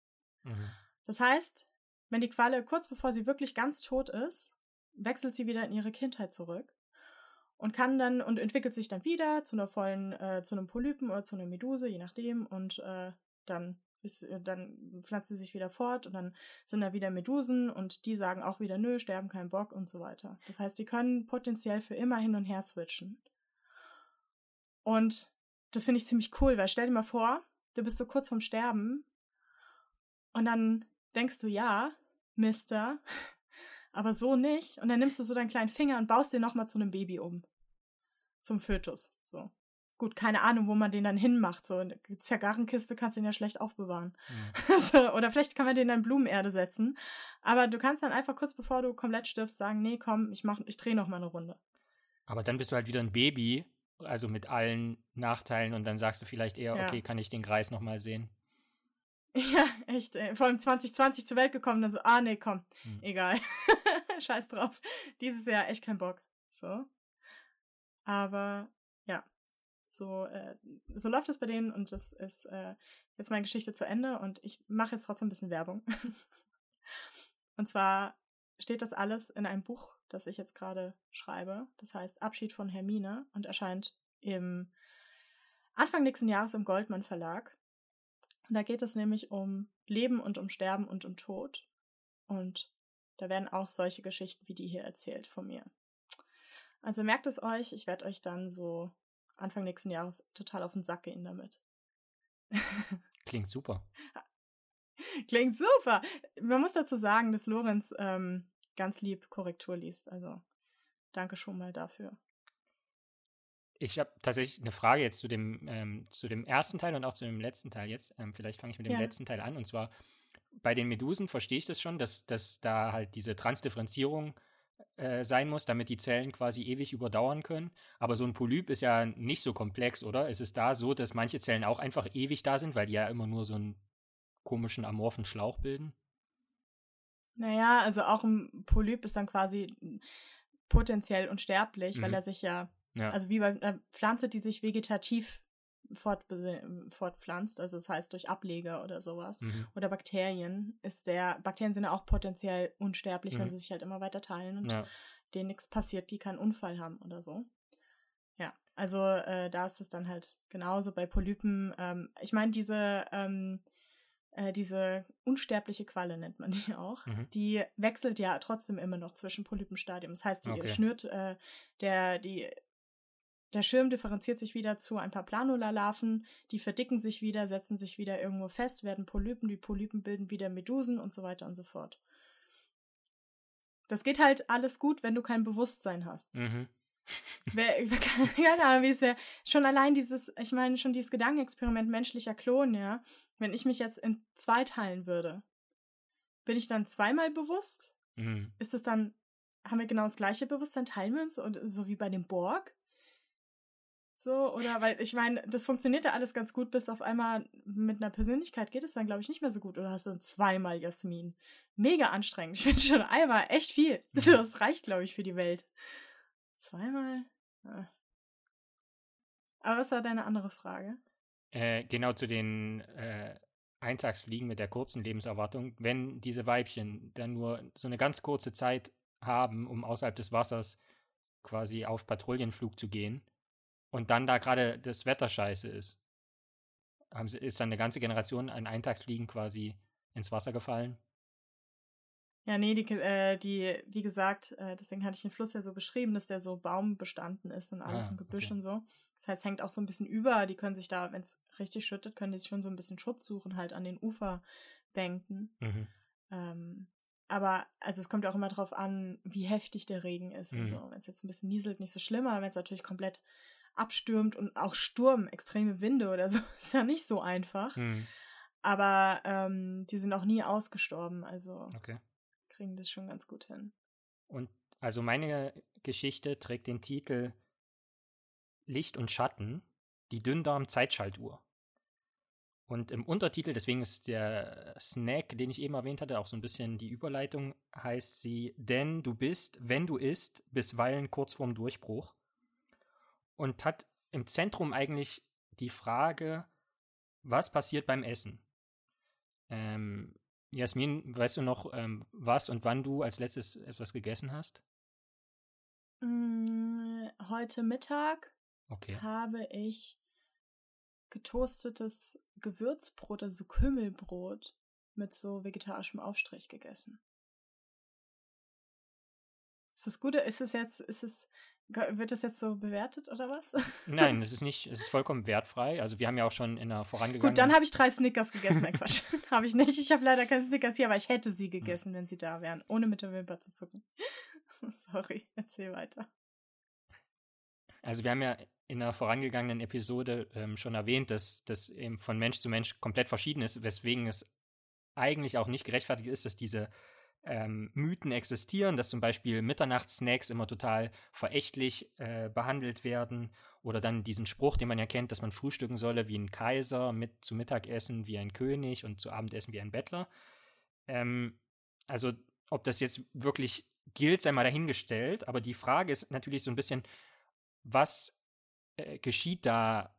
Mhm. 0.43 0.71
Das 1.07 1.21
heißt, 1.21 1.67
wenn 2.09 2.21
die 2.21 2.29
Qualle 2.29 2.65
kurz 2.65 2.89
bevor 2.89 3.13
sie 3.13 3.27
wirklich 3.27 3.55
ganz 3.55 3.81
tot 3.81 4.09
ist, 4.09 4.53
wechselt 4.95 5.35
sie 5.35 5.47
wieder 5.47 5.65
in 5.65 5.73
ihre 5.73 5.93
Kindheit 5.93 6.33
zurück 6.33 6.75
und 7.57 7.73
kann 7.73 7.99
dann 7.99 8.21
und 8.21 8.39
entwickelt 8.39 8.75
sich 8.75 8.89
dann 8.89 9.05
wieder 9.05 9.45
zu 9.45 9.55
einer 9.55 9.69
vollen, 9.69 10.13
äh, 10.15 10.43
zu 10.43 10.57
einem 10.57 10.67
Polypen 10.67 11.11
oder 11.11 11.23
zu 11.23 11.37
einer 11.37 11.47
Meduse, 11.47 11.87
je 11.87 11.99
nachdem, 11.99 12.47
und 12.47 12.81
äh, 12.81 13.13
dann 13.47 13.81
Ist, 14.03 14.23
äh, 14.23 14.41
dann 14.41 15.03
pflanzt 15.03 15.29
sie 15.29 15.37
sich 15.37 15.55
wieder 15.55 15.71
fort 15.71 16.07
und 16.07 16.15
dann 16.15 16.35
sind 16.65 16.81
da 16.81 16.93
wieder 16.93 17.11
Medusen 17.11 17.71
und 17.71 18.07
die 18.07 18.17
sagen 18.17 18.43
auch 18.43 18.61
wieder, 18.61 18.79
nö, 18.79 18.99
sterben 18.99 19.29
keinen 19.29 19.51
Bock 19.51 19.73
und 19.73 19.89
so 19.89 20.01
weiter. 20.01 20.39
Das 20.47 20.59
heißt, 20.59 20.79
die 20.79 20.85
können 20.85 21.27
potenziell 21.27 21.81
für 21.81 21.95
immer 21.95 22.17
hin 22.17 22.35
und 22.35 22.45
her 22.45 22.63
switchen. 22.63 23.23
Und 24.83 25.29
das 25.71 25.85
finde 25.85 25.99
ich 25.99 26.07
ziemlich 26.07 26.41
cool, 26.41 26.57
weil 26.57 26.69
stell 26.69 26.87
dir 26.87 26.93
mal 26.93 27.03
vor, 27.03 27.45
du 27.75 27.83
bist 27.83 27.99
so 27.99 28.07
kurz 28.07 28.29
vorm 28.29 28.41
Sterben 28.41 29.05
und 30.33 30.45
dann 30.45 30.85
denkst 31.15 31.39
du, 31.39 31.47
ja, 31.47 31.93
Mister, 32.37 32.99
aber 33.93 34.15
so 34.15 34.37
nicht. 34.37 34.79
Und 34.79 34.89
dann 34.89 34.99
nimmst 34.99 35.19
du 35.19 35.23
so 35.23 35.35
deinen 35.35 35.49
kleinen 35.49 35.69
Finger 35.69 35.99
und 35.99 36.07
baust 36.07 36.33
den 36.33 36.41
nochmal 36.41 36.69
zu 36.69 36.79
einem 36.79 36.91
Baby 36.91 37.19
um. 37.19 37.43
Zum 38.41 38.61
Fötus. 38.61 39.13
So. 39.25 39.51
Gut, 40.01 40.17
keine 40.17 40.41
Ahnung, 40.41 40.67
wo 40.67 40.75
man 40.75 40.91
den 40.91 41.05
dann 41.05 41.19
hinmacht. 41.19 41.67
So 41.67 41.77
eine 41.77 42.01
Zigarrenkiste 42.19 42.97
kannst 42.97 43.19
du 43.19 43.21
den 43.21 43.27
ja 43.27 43.35
schlecht 43.35 43.61
aufbewahren. 43.61 44.17
Mhm. 44.31 44.79
so, 44.81 45.13
oder 45.13 45.31
vielleicht 45.31 45.55
kann 45.55 45.67
man 45.67 45.75
den 45.75 45.91
in 45.91 46.01
Blumenerde 46.01 46.51
setzen. 46.51 46.97
Aber 47.43 47.69
du 47.69 47.77
kannst 47.77 48.03
dann 48.03 48.11
einfach 48.11 48.35
kurz 48.35 48.55
bevor 48.55 48.81
du 48.81 48.95
komplett 48.95 49.29
stirbst 49.29 49.59
sagen, 49.59 49.83
nee, 49.83 49.99
komm, 49.99 50.33
ich 50.33 50.43
mach, 50.43 50.59
ich 50.65 50.79
drehe 50.79 50.95
noch 50.95 51.07
mal 51.07 51.17
eine 51.17 51.27
Runde. 51.27 51.59
Aber 52.25 52.43
dann 52.43 52.57
bist 52.57 52.73
du 52.73 52.77
halt 52.77 52.87
wieder 52.87 53.01
ein 53.01 53.13
Baby, 53.13 53.67
also 53.99 54.27
mit 54.27 54.49
allen 54.49 55.05
Nachteilen 55.13 55.75
und 55.75 55.85
dann 55.85 55.99
sagst 55.99 56.23
du 56.23 56.25
vielleicht 56.25 56.57
eher, 56.57 56.77
ja. 56.77 56.85
okay, 56.85 57.03
kann 57.03 57.19
ich 57.19 57.29
den 57.29 57.43
Kreis 57.43 57.71
noch 57.71 57.81
mal 57.81 58.01
sehen? 58.01 58.31
Ja, 59.37 59.67
echt. 59.87 60.17
Ey. 60.17 60.35
Vor 60.35 60.47
allem 60.47 60.59
2020 60.59 61.27
zur 61.27 61.37
Welt 61.37 61.53
gekommen, 61.53 61.83
dann 61.83 61.93
so, 61.93 62.01
ah 62.03 62.23
nee, 62.23 62.37
komm, 62.37 62.65
hm. 62.83 62.99
egal. 63.03 63.39
Scheiß 64.19 64.49
drauf. 64.49 64.81
Dieses 65.21 65.45
Jahr 65.45 65.69
echt 65.69 65.85
kein 65.85 65.99
Bock. 65.99 66.23
So. 66.49 66.87
Aber 68.07 68.69
ja, 68.71 68.80
so, 70.01 70.25
äh, 70.25 70.57
so 70.95 71.11
läuft 71.11 71.29
es 71.29 71.39
bei 71.39 71.45
denen 71.45 71.71
und 71.71 71.93
das 71.93 72.15
ist 72.15 72.47
äh, 72.47 72.75
jetzt 73.19 73.31
meine 73.31 73.43
Geschichte 73.43 73.75
zu 73.75 73.85
Ende 73.85 74.19
und 74.19 74.41
ich 74.43 74.65
mache 74.67 74.93
jetzt 74.93 75.05
trotzdem 75.05 75.27
ein 75.27 75.29
bisschen 75.29 75.51
Werbung. 75.51 75.85
und 77.59 77.69
zwar 77.69 78.17
steht 78.59 78.81
das 78.81 78.95
alles 78.95 79.29
in 79.29 79.45
einem 79.45 79.63
Buch, 79.63 79.95
das 80.09 80.27
ich 80.27 80.39
jetzt 80.39 80.55
gerade 80.55 80.95
schreibe. 81.11 81.69
Das 81.77 81.93
heißt 81.93 82.23
Abschied 82.23 82.55
von 82.55 82.71
Hermine 82.71 83.27
und 83.35 83.45
erscheint 83.45 83.95
im 84.21 84.73
Anfang 85.75 86.03
nächsten 86.03 86.29
Jahres 86.29 86.55
im 86.55 86.65
Goldman 86.65 87.03
Verlag. 87.03 87.55
Und 88.49 88.55
da 88.55 88.63
geht 88.63 88.81
es 88.81 88.97
nämlich 88.97 89.31
um 89.31 89.69
Leben 89.87 90.19
und 90.19 90.39
um 90.39 90.49
Sterben 90.49 90.89
und 90.89 91.05
um 91.05 91.19
Tod. 91.19 91.69
Und 92.27 92.73
da 93.19 93.29
werden 93.29 93.49
auch 93.49 93.69
solche 93.69 94.01
Geschichten 94.01 94.49
wie 94.49 94.55
die 94.55 94.67
hier 94.67 94.83
erzählt 94.83 95.27
von 95.27 95.47
mir. 95.47 95.63
Also 96.81 97.03
merkt 97.03 97.27
es 97.27 97.43
euch, 97.43 97.75
ich 97.75 97.87
werde 97.87 98.07
euch 98.07 98.23
dann 98.23 98.49
so 98.49 98.91
Anfang 99.41 99.65
nächsten 99.65 99.91
Jahres 99.91 100.25
total 100.35 100.63
auf 100.63 100.73
den 100.73 100.83
Sack 100.83 101.05
gehen 101.05 101.25
damit. 101.25 101.61
Klingt 103.27 103.49
super. 103.49 103.85
Klingt 105.29 105.57
super. 105.57 106.03
Man 106.41 106.61
muss 106.61 106.73
dazu 106.73 106.97
sagen, 106.97 107.33
dass 107.33 107.47
Lorenz 107.47 107.95
ähm, 107.99 108.51
ganz 108.77 109.01
lieb 109.01 109.31
Korrektur 109.31 109.77
liest. 109.77 110.11
Also 110.11 110.43
danke 111.13 111.37
schon 111.37 111.59
mal 111.59 111.73
dafür. 111.73 112.17
Ich 113.79 113.99
habe 113.99 114.13
tatsächlich 114.21 114.61
eine 114.61 114.73
Frage 114.73 115.03
jetzt 115.03 115.21
zu 115.21 115.29
dem, 115.29 115.67
ähm, 115.67 116.07
zu 116.11 116.29
dem 116.29 116.45
ersten 116.45 116.79
Teil 116.79 116.95
und 116.95 117.05
auch 117.05 117.15
zu 117.15 117.25
dem 117.25 117.41
letzten 117.41 117.71
Teil 117.71 117.89
jetzt. 117.89 118.15
Ähm, 118.19 118.35
vielleicht 118.35 118.61
fange 118.61 118.73
ich 118.73 118.79
mit 118.79 118.87
dem 118.87 118.93
ja. 118.93 118.99
letzten 118.99 119.25
Teil 119.25 119.41
an. 119.41 119.57
Und 119.57 119.67
zwar 119.67 119.91
bei 120.63 120.75
den 120.75 120.89
Medusen 120.89 121.29
verstehe 121.29 121.59
ich 121.59 121.65
das 121.65 121.81
schon, 121.81 121.99
dass, 121.99 122.27
dass 122.27 122.61
da 122.61 122.93
halt 122.93 123.15
diese 123.15 123.37
Transdifferenzierung 123.37 124.39
äh, 124.97 125.25
sein 125.25 125.49
muss, 125.49 125.65
damit 125.65 125.89
die 125.89 125.97
Zellen 125.97 126.33
quasi 126.33 126.63
ewig 126.63 126.93
überdauern 126.93 127.43
können. 127.43 127.71
Aber 127.99 128.17
so 128.17 128.25
ein 128.25 128.35
Polyp 128.35 128.71
ist 128.71 128.83
ja 128.83 129.07
nicht 129.07 129.43
so 129.43 129.53
komplex, 129.53 130.03
oder? 130.03 130.29
Ist 130.29 130.41
es 130.41 130.53
da 130.53 130.75
so, 130.75 130.95
dass 130.95 131.15
manche 131.15 131.41
Zellen 131.41 131.65
auch 131.65 131.79
einfach 131.79 132.09
ewig 132.15 132.43
da 132.43 132.59
sind, 132.59 132.75
weil 132.75 132.87
die 132.87 132.95
ja 132.95 133.07
immer 133.09 133.27
nur 133.27 133.45
so 133.45 133.55
einen 133.55 133.77
komischen 134.45 134.85
amorphen 134.85 135.25
Schlauch 135.25 135.59
bilden? 135.59 135.93
Naja, 137.37 137.81
also 137.83 138.03
auch 138.03 138.25
ein 138.25 138.65
Polyp 138.67 139.05
ist 139.05 139.17
dann 139.17 139.27
quasi 139.27 139.77
potenziell 140.69 141.29
unsterblich, 141.29 141.97
mhm. 141.97 142.03
weil 142.03 142.15
er 142.15 142.23
sich 142.23 142.43
ja 142.43 142.71
ja. 142.95 143.11
Also 143.11 143.29
wie 143.29 143.39
bei 143.39 143.61
einer 143.61 143.79
Pflanze, 143.93 144.29
die 144.29 144.41
sich 144.41 144.63
vegetativ 144.63 145.41
fortpflanzt, 145.93 147.61
also 147.61 147.77
das 147.77 147.89
heißt 147.89 148.13
durch 148.13 148.29
Ableger 148.29 148.83
oder 148.85 149.01
sowas. 149.01 149.41
Mhm. 149.41 149.67
Oder 149.75 149.89
Bakterien 149.89 150.79
ist 150.83 151.07
der, 151.07 151.39
Bakterien 151.43 151.75
sind 151.75 151.85
ja 151.85 151.93
auch 151.93 152.07
potenziell 152.07 152.73
unsterblich, 152.79 153.35
mhm. 153.35 153.41
wenn 153.41 153.51
sie 153.51 153.57
sich 153.57 153.71
halt 153.71 153.83
immer 153.83 154.01
weiter 154.01 154.21
teilen 154.21 154.59
und 154.59 154.71
ja. 154.71 154.85
denen 155.35 155.49
nichts 155.49 155.69
passiert, 155.69 156.11
die 156.11 156.19
keinen 156.19 156.39
Unfall 156.39 156.79
haben 156.79 156.99
oder 156.99 157.23
so. 157.23 157.47
Ja, 158.39 158.55
also 158.77 159.05
äh, 159.05 159.51
da 159.51 159.67
ist 159.67 159.81
es 159.81 159.89
dann 159.89 160.09
halt 160.09 160.39
genauso 160.49 160.93
bei 160.93 161.07
Polypen. 161.07 161.75
Ähm, 161.79 162.11
ich 162.21 162.33
meine, 162.33 162.53
diese 162.53 163.05
ähm, 163.13 163.61
äh, 164.33 164.53
diese 164.53 165.05
unsterbliche 165.25 165.85
Qualle 165.85 166.17
nennt 166.17 166.39
man 166.39 166.53
die 166.53 166.75
auch, 166.75 167.05
mhm. 167.07 167.29
die 167.35 167.63
wechselt 167.77 168.19
ja 168.19 168.39
trotzdem 168.39 168.79
immer 168.79 168.97
noch 168.97 169.15
zwischen 169.15 169.45
Polypenstadien. 169.45 170.13
Das 170.13 170.25
heißt, 170.25 170.47
die 170.47 170.51
okay. 170.51 170.69
schnürt 170.69 171.05
äh, 171.05 171.37
der, 171.81 172.19
die 172.19 172.49
der 173.53 173.63
Schirm 173.63 173.91
differenziert 173.91 174.39
sich 174.39 174.55
wieder 174.55 174.79
zu 174.79 174.99
ein 174.99 175.11
paar 175.11 175.25
Planula-Larven, 175.25 176.25
die 176.51 176.59
verdicken 176.59 176.99
sich 176.99 177.21
wieder, 177.21 177.47
setzen 177.47 177.77
sich 177.77 177.99
wieder 177.99 178.21
irgendwo 178.21 178.49
fest, 178.49 178.85
werden 178.85 179.07
Polypen, 179.07 179.49
die 179.49 179.57
Polypen 179.57 180.03
bilden 180.03 180.31
wieder 180.31 180.49
Medusen 180.49 180.99
und 180.99 181.13
so 181.13 181.23
weiter 181.23 181.47
und 181.47 181.55
so 181.55 181.65
fort. 181.65 181.99
Das 183.89 184.05
geht 184.05 184.21
halt 184.21 184.49
alles 184.49 184.79
gut, 184.79 185.03
wenn 185.03 185.17
du 185.17 185.23
kein 185.23 185.43
Bewusstsein 185.43 186.05
hast. 186.05 186.37
Mhm. 186.37 186.69
Wer, 187.53 187.85
keine 188.37 188.65
Ahnung, 188.65 188.85
wie 188.85 188.91
es 188.91 189.01
wäre. 189.01 189.17
Schon 189.49 189.67
allein 189.67 189.95
dieses, 189.95 190.33
ich 190.39 190.53
meine, 190.53 190.79
schon 190.79 190.93
dieses 190.93 191.11
Gedankenexperiment 191.11 191.89
menschlicher 191.89 192.35
Klon, 192.35 192.75
ja. 192.75 193.03
Wenn 193.39 193.53
ich 193.53 193.65
mich 193.65 193.81
jetzt 193.81 193.99
in 193.99 194.25
zwei 194.35 194.63
teilen 194.65 195.07
würde, 195.07 195.43
bin 196.45 196.57
ich 196.57 196.69
dann 196.69 196.87
zweimal 196.87 197.31
bewusst? 197.31 197.93
Mhm. 198.15 198.53
Ist 198.61 198.75
es 198.75 198.83
dann, 198.85 199.15
haben 199.67 199.81
wir 199.81 199.87
genau 199.87 200.05
das 200.05 200.17
gleiche 200.17 200.47
Bewusstsein, 200.47 200.85
teilen 200.85 201.15
wir 201.15 201.23
uns, 201.23 201.39
und, 201.39 201.59
so 201.69 201.89
wie 201.89 201.97
bei 201.97 202.09
dem 202.09 202.25
Borg? 202.25 202.77
So, 204.23 204.55
oder 204.55 204.83
weil 204.83 205.01
ich 205.01 205.15
meine, 205.15 205.43
das 205.47 205.65
funktioniert 205.65 206.05
ja 206.05 206.13
alles 206.13 206.35
ganz 206.35 206.53
gut, 206.53 206.71
bis 206.71 206.91
auf 206.91 207.01
einmal 207.01 207.49
mit 207.65 208.03
einer 208.03 208.11
Persönlichkeit 208.11 208.71
geht 208.71 208.85
es 208.85 208.93
dann, 208.93 209.07
glaube 209.07 209.23
ich, 209.23 209.31
nicht 209.31 209.41
mehr 209.41 209.51
so 209.51 209.61
gut. 209.61 209.79
Oder 209.79 209.93
hast 209.93 210.05
du 210.05 210.19
zweimal 210.19 210.79
Jasmin? 210.79 211.35
Mega 211.77 212.11
anstrengend. 212.11 212.59
Ich 212.59 212.65
finde 212.65 212.81
schon 212.83 213.01
einmal 213.01 213.47
echt 213.49 213.73
viel. 213.73 214.05
Mhm. 214.13 214.33
das 214.33 214.61
reicht, 214.61 214.85
glaube 214.85 215.05
ich, 215.05 215.15
für 215.15 215.23
die 215.23 215.37
Welt. 215.37 215.67
Zweimal? 216.57 217.25
Ja. 217.65 217.91
Aber 219.61 219.81
was 219.81 219.91
war 219.91 220.03
deine 220.03 220.27
andere 220.27 220.51
Frage? 220.51 220.99
Äh, 221.53 221.85
genau 221.85 222.13
zu 222.13 222.27
den 222.27 222.81
äh, 222.81 223.41
Eintagsfliegen 223.81 224.47
mit 224.47 224.59
der 224.59 224.69
kurzen 224.69 225.03
Lebenserwartung. 225.03 225.75
Wenn 225.79 226.21
diese 226.21 226.45
Weibchen 226.45 227.11
dann 227.15 227.33
nur 227.33 227.71
so 227.75 227.89
eine 227.89 227.97
ganz 227.97 228.21
kurze 228.21 228.53
Zeit 228.53 228.93
haben, 229.23 229.67
um 229.67 229.83
außerhalb 229.83 230.15
des 230.15 230.31
Wassers 230.31 230.79
quasi 231.43 231.87
auf 231.87 232.07
Patrouillenflug 232.07 232.79
zu 232.79 232.87
gehen, 232.87 233.25
und 233.91 234.11
dann 234.11 234.27
da 234.27 234.39
gerade 234.39 234.79
das 234.79 235.07
Wetter 235.07 235.29
scheiße 235.29 235.69
ist, 235.69 235.99
haben 237.13 237.29
sie, 237.29 237.39
ist 237.39 237.61
dann 237.61 237.69
eine 237.69 237.77
ganze 237.77 238.01
Generation 238.01 238.49
an 238.49 238.67
Eintagsfliegen 238.67 239.27
quasi 239.27 239.75
ins 240.15 240.33
Wasser 240.33 240.53
gefallen. 240.53 240.97
Ja, 242.47 242.57
nee, 242.57 242.75
die, 242.75 242.89
äh, 242.95 243.37
die 243.37 243.77
wie 243.87 244.03
gesagt, 244.03 244.53
äh, 244.53 244.77
deswegen 244.77 245.05
hatte 245.05 245.17
ich 245.17 245.23
den 245.23 245.31
Fluss 245.31 245.53
ja 245.53 245.63
so 245.63 245.73
beschrieben, 245.73 246.15
dass 246.15 246.27
der 246.27 246.41
so 246.41 246.57
baumbestanden 246.57 247.51
ist 247.51 247.73
und 247.73 247.83
alles 247.83 248.07
ah, 248.07 248.11
im 248.11 248.17
Gebüsch 248.17 248.47
okay. 248.47 248.55
und 248.55 248.63
so. 248.63 248.83
Das 249.19 249.29
heißt, 249.29 249.45
hängt 249.45 249.61
auch 249.61 249.69
so 249.69 249.81
ein 249.81 249.87
bisschen 249.87 250.07
über. 250.07 250.47
Die 250.47 250.57
können 250.57 250.75
sich 250.75 250.89
da, 250.89 251.13
wenn 251.13 251.21
es 251.21 251.39
richtig 251.59 251.85
schüttet, 251.85 252.17
können 252.17 252.33
die 252.33 252.39
sich 252.39 252.49
schon 252.49 252.63
so 252.63 252.71
ein 252.71 252.77
bisschen 252.77 252.99
Schutz 252.99 253.27
suchen, 253.27 253.57
halt 253.57 253.75
an 253.75 253.85
den 253.85 253.99
Uferbänken. 254.01 255.55
Mhm. 255.61 255.87
Ähm, 256.31 256.87
aber 257.29 257.67
also 257.79 258.01
es 258.01 258.09
kommt 258.09 258.25
ja 258.25 258.31
auch 258.31 258.35
immer 258.35 258.49
darauf 258.49 258.73
an, 258.73 259.19
wie 259.23 259.45
heftig 259.45 259.85
der 259.87 260.03
Regen 260.03 260.33
ist. 260.33 260.55
Mhm. 260.55 260.67
So. 260.67 260.91
Wenn 260.91 260.99
es 260.99 261.07
jetzt 261.07 261.23
ein 261.23 261.29
bisschen 261.29 261.51
nieselt, 261.51 261.79
nicht 261.79 261.93
so 261.93 262.01
schlimm, 262.01 262.27
aber 262.27 262.41
wenn 262.41 262.49
es 262.49 262.57
natürlich 262.57 262.83
komplett 262.83 263.21
abstürmt 263.81 264.37
und 264.37 264.55
auch 264.57 264.75
Sturm, 264.75 265.27
extreme 265.29 265.81
Winde 265.81 266.11
oder 266.11 266.29
so, 266.29 266.39
ist 266.57 266.75
ja 266.75 266.85
nicht 266.85 267.07
so 267.07 267.21
einfach. 267.21 267.77
Mhm. 267.77 268.07
Aber 268.63 269.23
ähm, 269.25 269.87
die 269.87 269.99
sind 269.99 270.13
auch 270.13 270.27
nie 270.27 270.43
ausgestorben, 270.43 271.25
also 271.25 271.71
okay. 271.75 271.99
kriegen 272.51 272.77
das 272.77 272.91
schon 272.91 273.07
ganz 273.07 273.27
gut 273.27 273.45
hin. 273.45 273.73
Und 274.27 274.51
also 274.81 275.03
meine 275.03 275.55
Geschichte 275.83 276.39
trägt 276.39 276.67
den 276.67 276.83
Titel 276.83 277.33
Licht 278.67 278.99
und 278.99 279.11
Schatten, 279.11 279.63
die 280.13 280.23
Dünndarm-Zeitschaltuhr. 280.23 281.43
Und 282.67 282.93
im 282.93 283.03
Untertitel, 283.03 283.53
deswegen 283.53 283.83
ist 283.83 284.07
der 284.07 284.77
Snack, 284.79 285.37
den 285.37 285.51
ich 285.51 285.61
eben 285.61 285.75
erwähnt 285.75 286.01
hatte, 286.01 286.21
auch 286.21 286.29
so 286.29 286.37
ein 286.37 286.41
bisschen 286.41 286.79
die 286.79 286.89
Überleitung, 286.89 287.55
heißt 287.75 288.21
sie, 288.21 288.55
denn 288.59 289.03
du 289.03 289.15
bist, 289.15 289.59
wenn 289.61 289.89
du 289.89 289.97
isst, 289.97 290.45
bisweilen 290.53 291.11
kurz 291.11 291.33
vorm 291.33 291.55
Durchbruch 291.55 292.15
und 293.41 293.65
hat 293.65 293.87
im 294.11 294.27
Zentrum 294.27 294.75
eigentlich 294.75 295.27
die 295.61 295.71
Frage, 295.71 296.47
was 297.23 297.51
passiert 297.51 297.87
beim 297.87 298.03
Essen? 298.03 298.45
Ähm, 299.49 300.15
Jasmin, 300.51 301.17
weißt 301.17 301.39
du 301.39 301.43
noch, 301.43 301.73
ähm, 301.73 302.07
was 302.13 302.51
und 302.51 302.67
wann 302.67 302.83
du 302.83 303.03
als 303.03 303.19
letztes 303.19 303.57
etwas 303.57 303.95
gegessen 303.95 304.31
hast? 304.31 304.63
Mm, 306.01 307.07
heute 307.31 307.63
Mittag 307.63 308.31
okay. 308.69 308.97
habe 308.97 309.47
ich 309.51 309.99
getoastetes 311.09 312.21
Gewürzbrot, 312.37 313.23
also 313.23 313.47
Kümmelbrot 313.47 314.55
mit 314.97 315.15
so 315.15 315.45
vegetarischem 315.45 315.99
Aufstrich 315.99 316.51
gegessen. 316.51 317.01
Ist 319.75 319.87
das 319.87 319.99
gut? 319.99 320.15
Ist 320.15 320.43
es 320.43 320.53
jetzt, 320.53 320.81
ist 320.81 321.03
es, 321.03 321.27
wird 321.75 322.13
das 322.13 322.23
jetzt 322.23 322.39
so 322.39 322.57
bewertet 322.57 323.09
oder 323.09 323.29
was? 323.29 323.53
Nein, 323.87 324.23
es 324.23 324.33
ist 324.33 324.43
nicht, 324.43 324.67
es 324.67 324.81
ist 324.81 324.89
vollkommen 324.89 325.27
wertfrei. 325.27 325.81
Also 325.81 325.99
wir 325.99 326.07
haben 326.07 326.19
ja 326.19 326.25
auch 326.25 326.33
schon 326.33 326.57
in 326.57 326.71
einer 326.71 326.85
vorangegangenen. 326.85 327.31
Gut, 327.31 327.39
dann 327.39 327.53
habe 327.53 327.65
ich 327.65 327.71
drei 327.71 327.91
Snickers 327.91 328.33
gegessen. 328.33 328.63
Nein, 328.63 328.75
Quatsch. 328.75 329.03
habe 329.31 329.47
ich 329.47 329.55
nicht. 329.55 329.79
Ich 329.79 329.91
habe 329.93 330.05
leider 330.05 330.27
keine 330.27 330.43
Snickers 330.43 330.77
hier, 330.77 330.87
aber 330.87 330.97
ich 330.97 331.09
hätte 331.09 331.31
sie 331.31 331.47
hm. 331.47 331.51
gegessen, 331.53 331.95
wenn 331.95 332.07
sie 332.07 332.19
da 332.19 332.41
wären, 332.41 332.63
ohne 332.69 332.87
mit 332.87 333.03
der 333.03 333.13
Wimper 333.13 333.39
zu 333.39 333.53
zucken. 333.53 333.83
Sorry, 334.71 335.27
erzähl 335.37 335.73
weiter. 335.73 336.09
Also 337.83 338.05
wir 338.05 338.11
haben 338.11 338.23
ja 338.23 338.37
in 338.67 338.83
einer 338.83 338.93
vorangegangenen 338.93 339.61
Episode 339.61 340.29
ähm, 340.35 340.57
schon 340.57 340.75
erwähnt, 340.75 341.11
dass 341.11 341.45
das 341.45 341.71
eben 341.71 341.99
von 341.99 342.19
Mensch 342.19 342.41
zu 342.41 342.49
Mensch 342.49 342.79
komplett 342.81 343.09
verschieden 343.09 343.43
ist, 343.43 343.63
weswegen 343.63 344.07
es 344.07 344.31
eigentlich 344.95 345.39
auch 345.39 345.49
nicht 345.49 345.65
gerechtfertigt 345.65 346.09
ist, 346.09 346.25
dass 346.25 346.37
diese 346.37 346.71
ähm, 347.25 347.71
Mythen 347.75 348.13
existieren, 348.13 348.77
dass 348.77 348.91
zum 348.91 349.01
Beispiel 349.01 349.43
Mitternachtssnacks 349.43 350.31
immer 350.31 350.47
total 350.47 350.91
verächtlich 351.13 351.91
äh, 351.99 352.29
behandelt 352.29 352.83
werden 352.85 353.31
oder 353.63 353.81
dann 353.81 354.05
diesen 354.05 354.27
Spruch, 354.27 354.57
den 354.57 354.69
man 354.69 354.79
ja 354.79 354.87
kennt, 354.87 355.13
dass 355.13 355.23
man 355.23 355.33
frühstücken 355.33 355.77
solle 355.77 356.09
wie 356.09 356.19
ein 356.19 356.31
Kaiser, 356.31 356.93
mit 356.93 357.25
zu 357.25 357.35
Mittagessen 357.35 358.07
wie 358.07 358.19
ein 358.19 358.33
König 358.33 358.85
und 358.85 359.01
zu 359.01 359.11
Abendessen 359.11 359.53
wie 359.53 359.61
ein 359.61 359.71
Bettler. 359.71 360.09
Ähm, 360.89 361.39
also 361.87 362.13
ob 362.49 362.65
das 362.65 362.81
jetzt 362.81 363.03
wirklich 363.13 363.67
gilt, 363.95 364.23
sei 364.23 364.33
mal 364.33 364.45
dahingestellt, 364.45 365.29
aber 365.29 365.41
die 365.41 365.55
Frage 365.55 365.93
ist 365.93 366.11
natürlich 366.11 366.43
so 366.43 366.51
ein 366.51 366.57
bisschen, 366.57 366.83
was 367.65 368.17
äh, 368.77 368.99
geschieht 368.99 369.45
da 369.47 369.95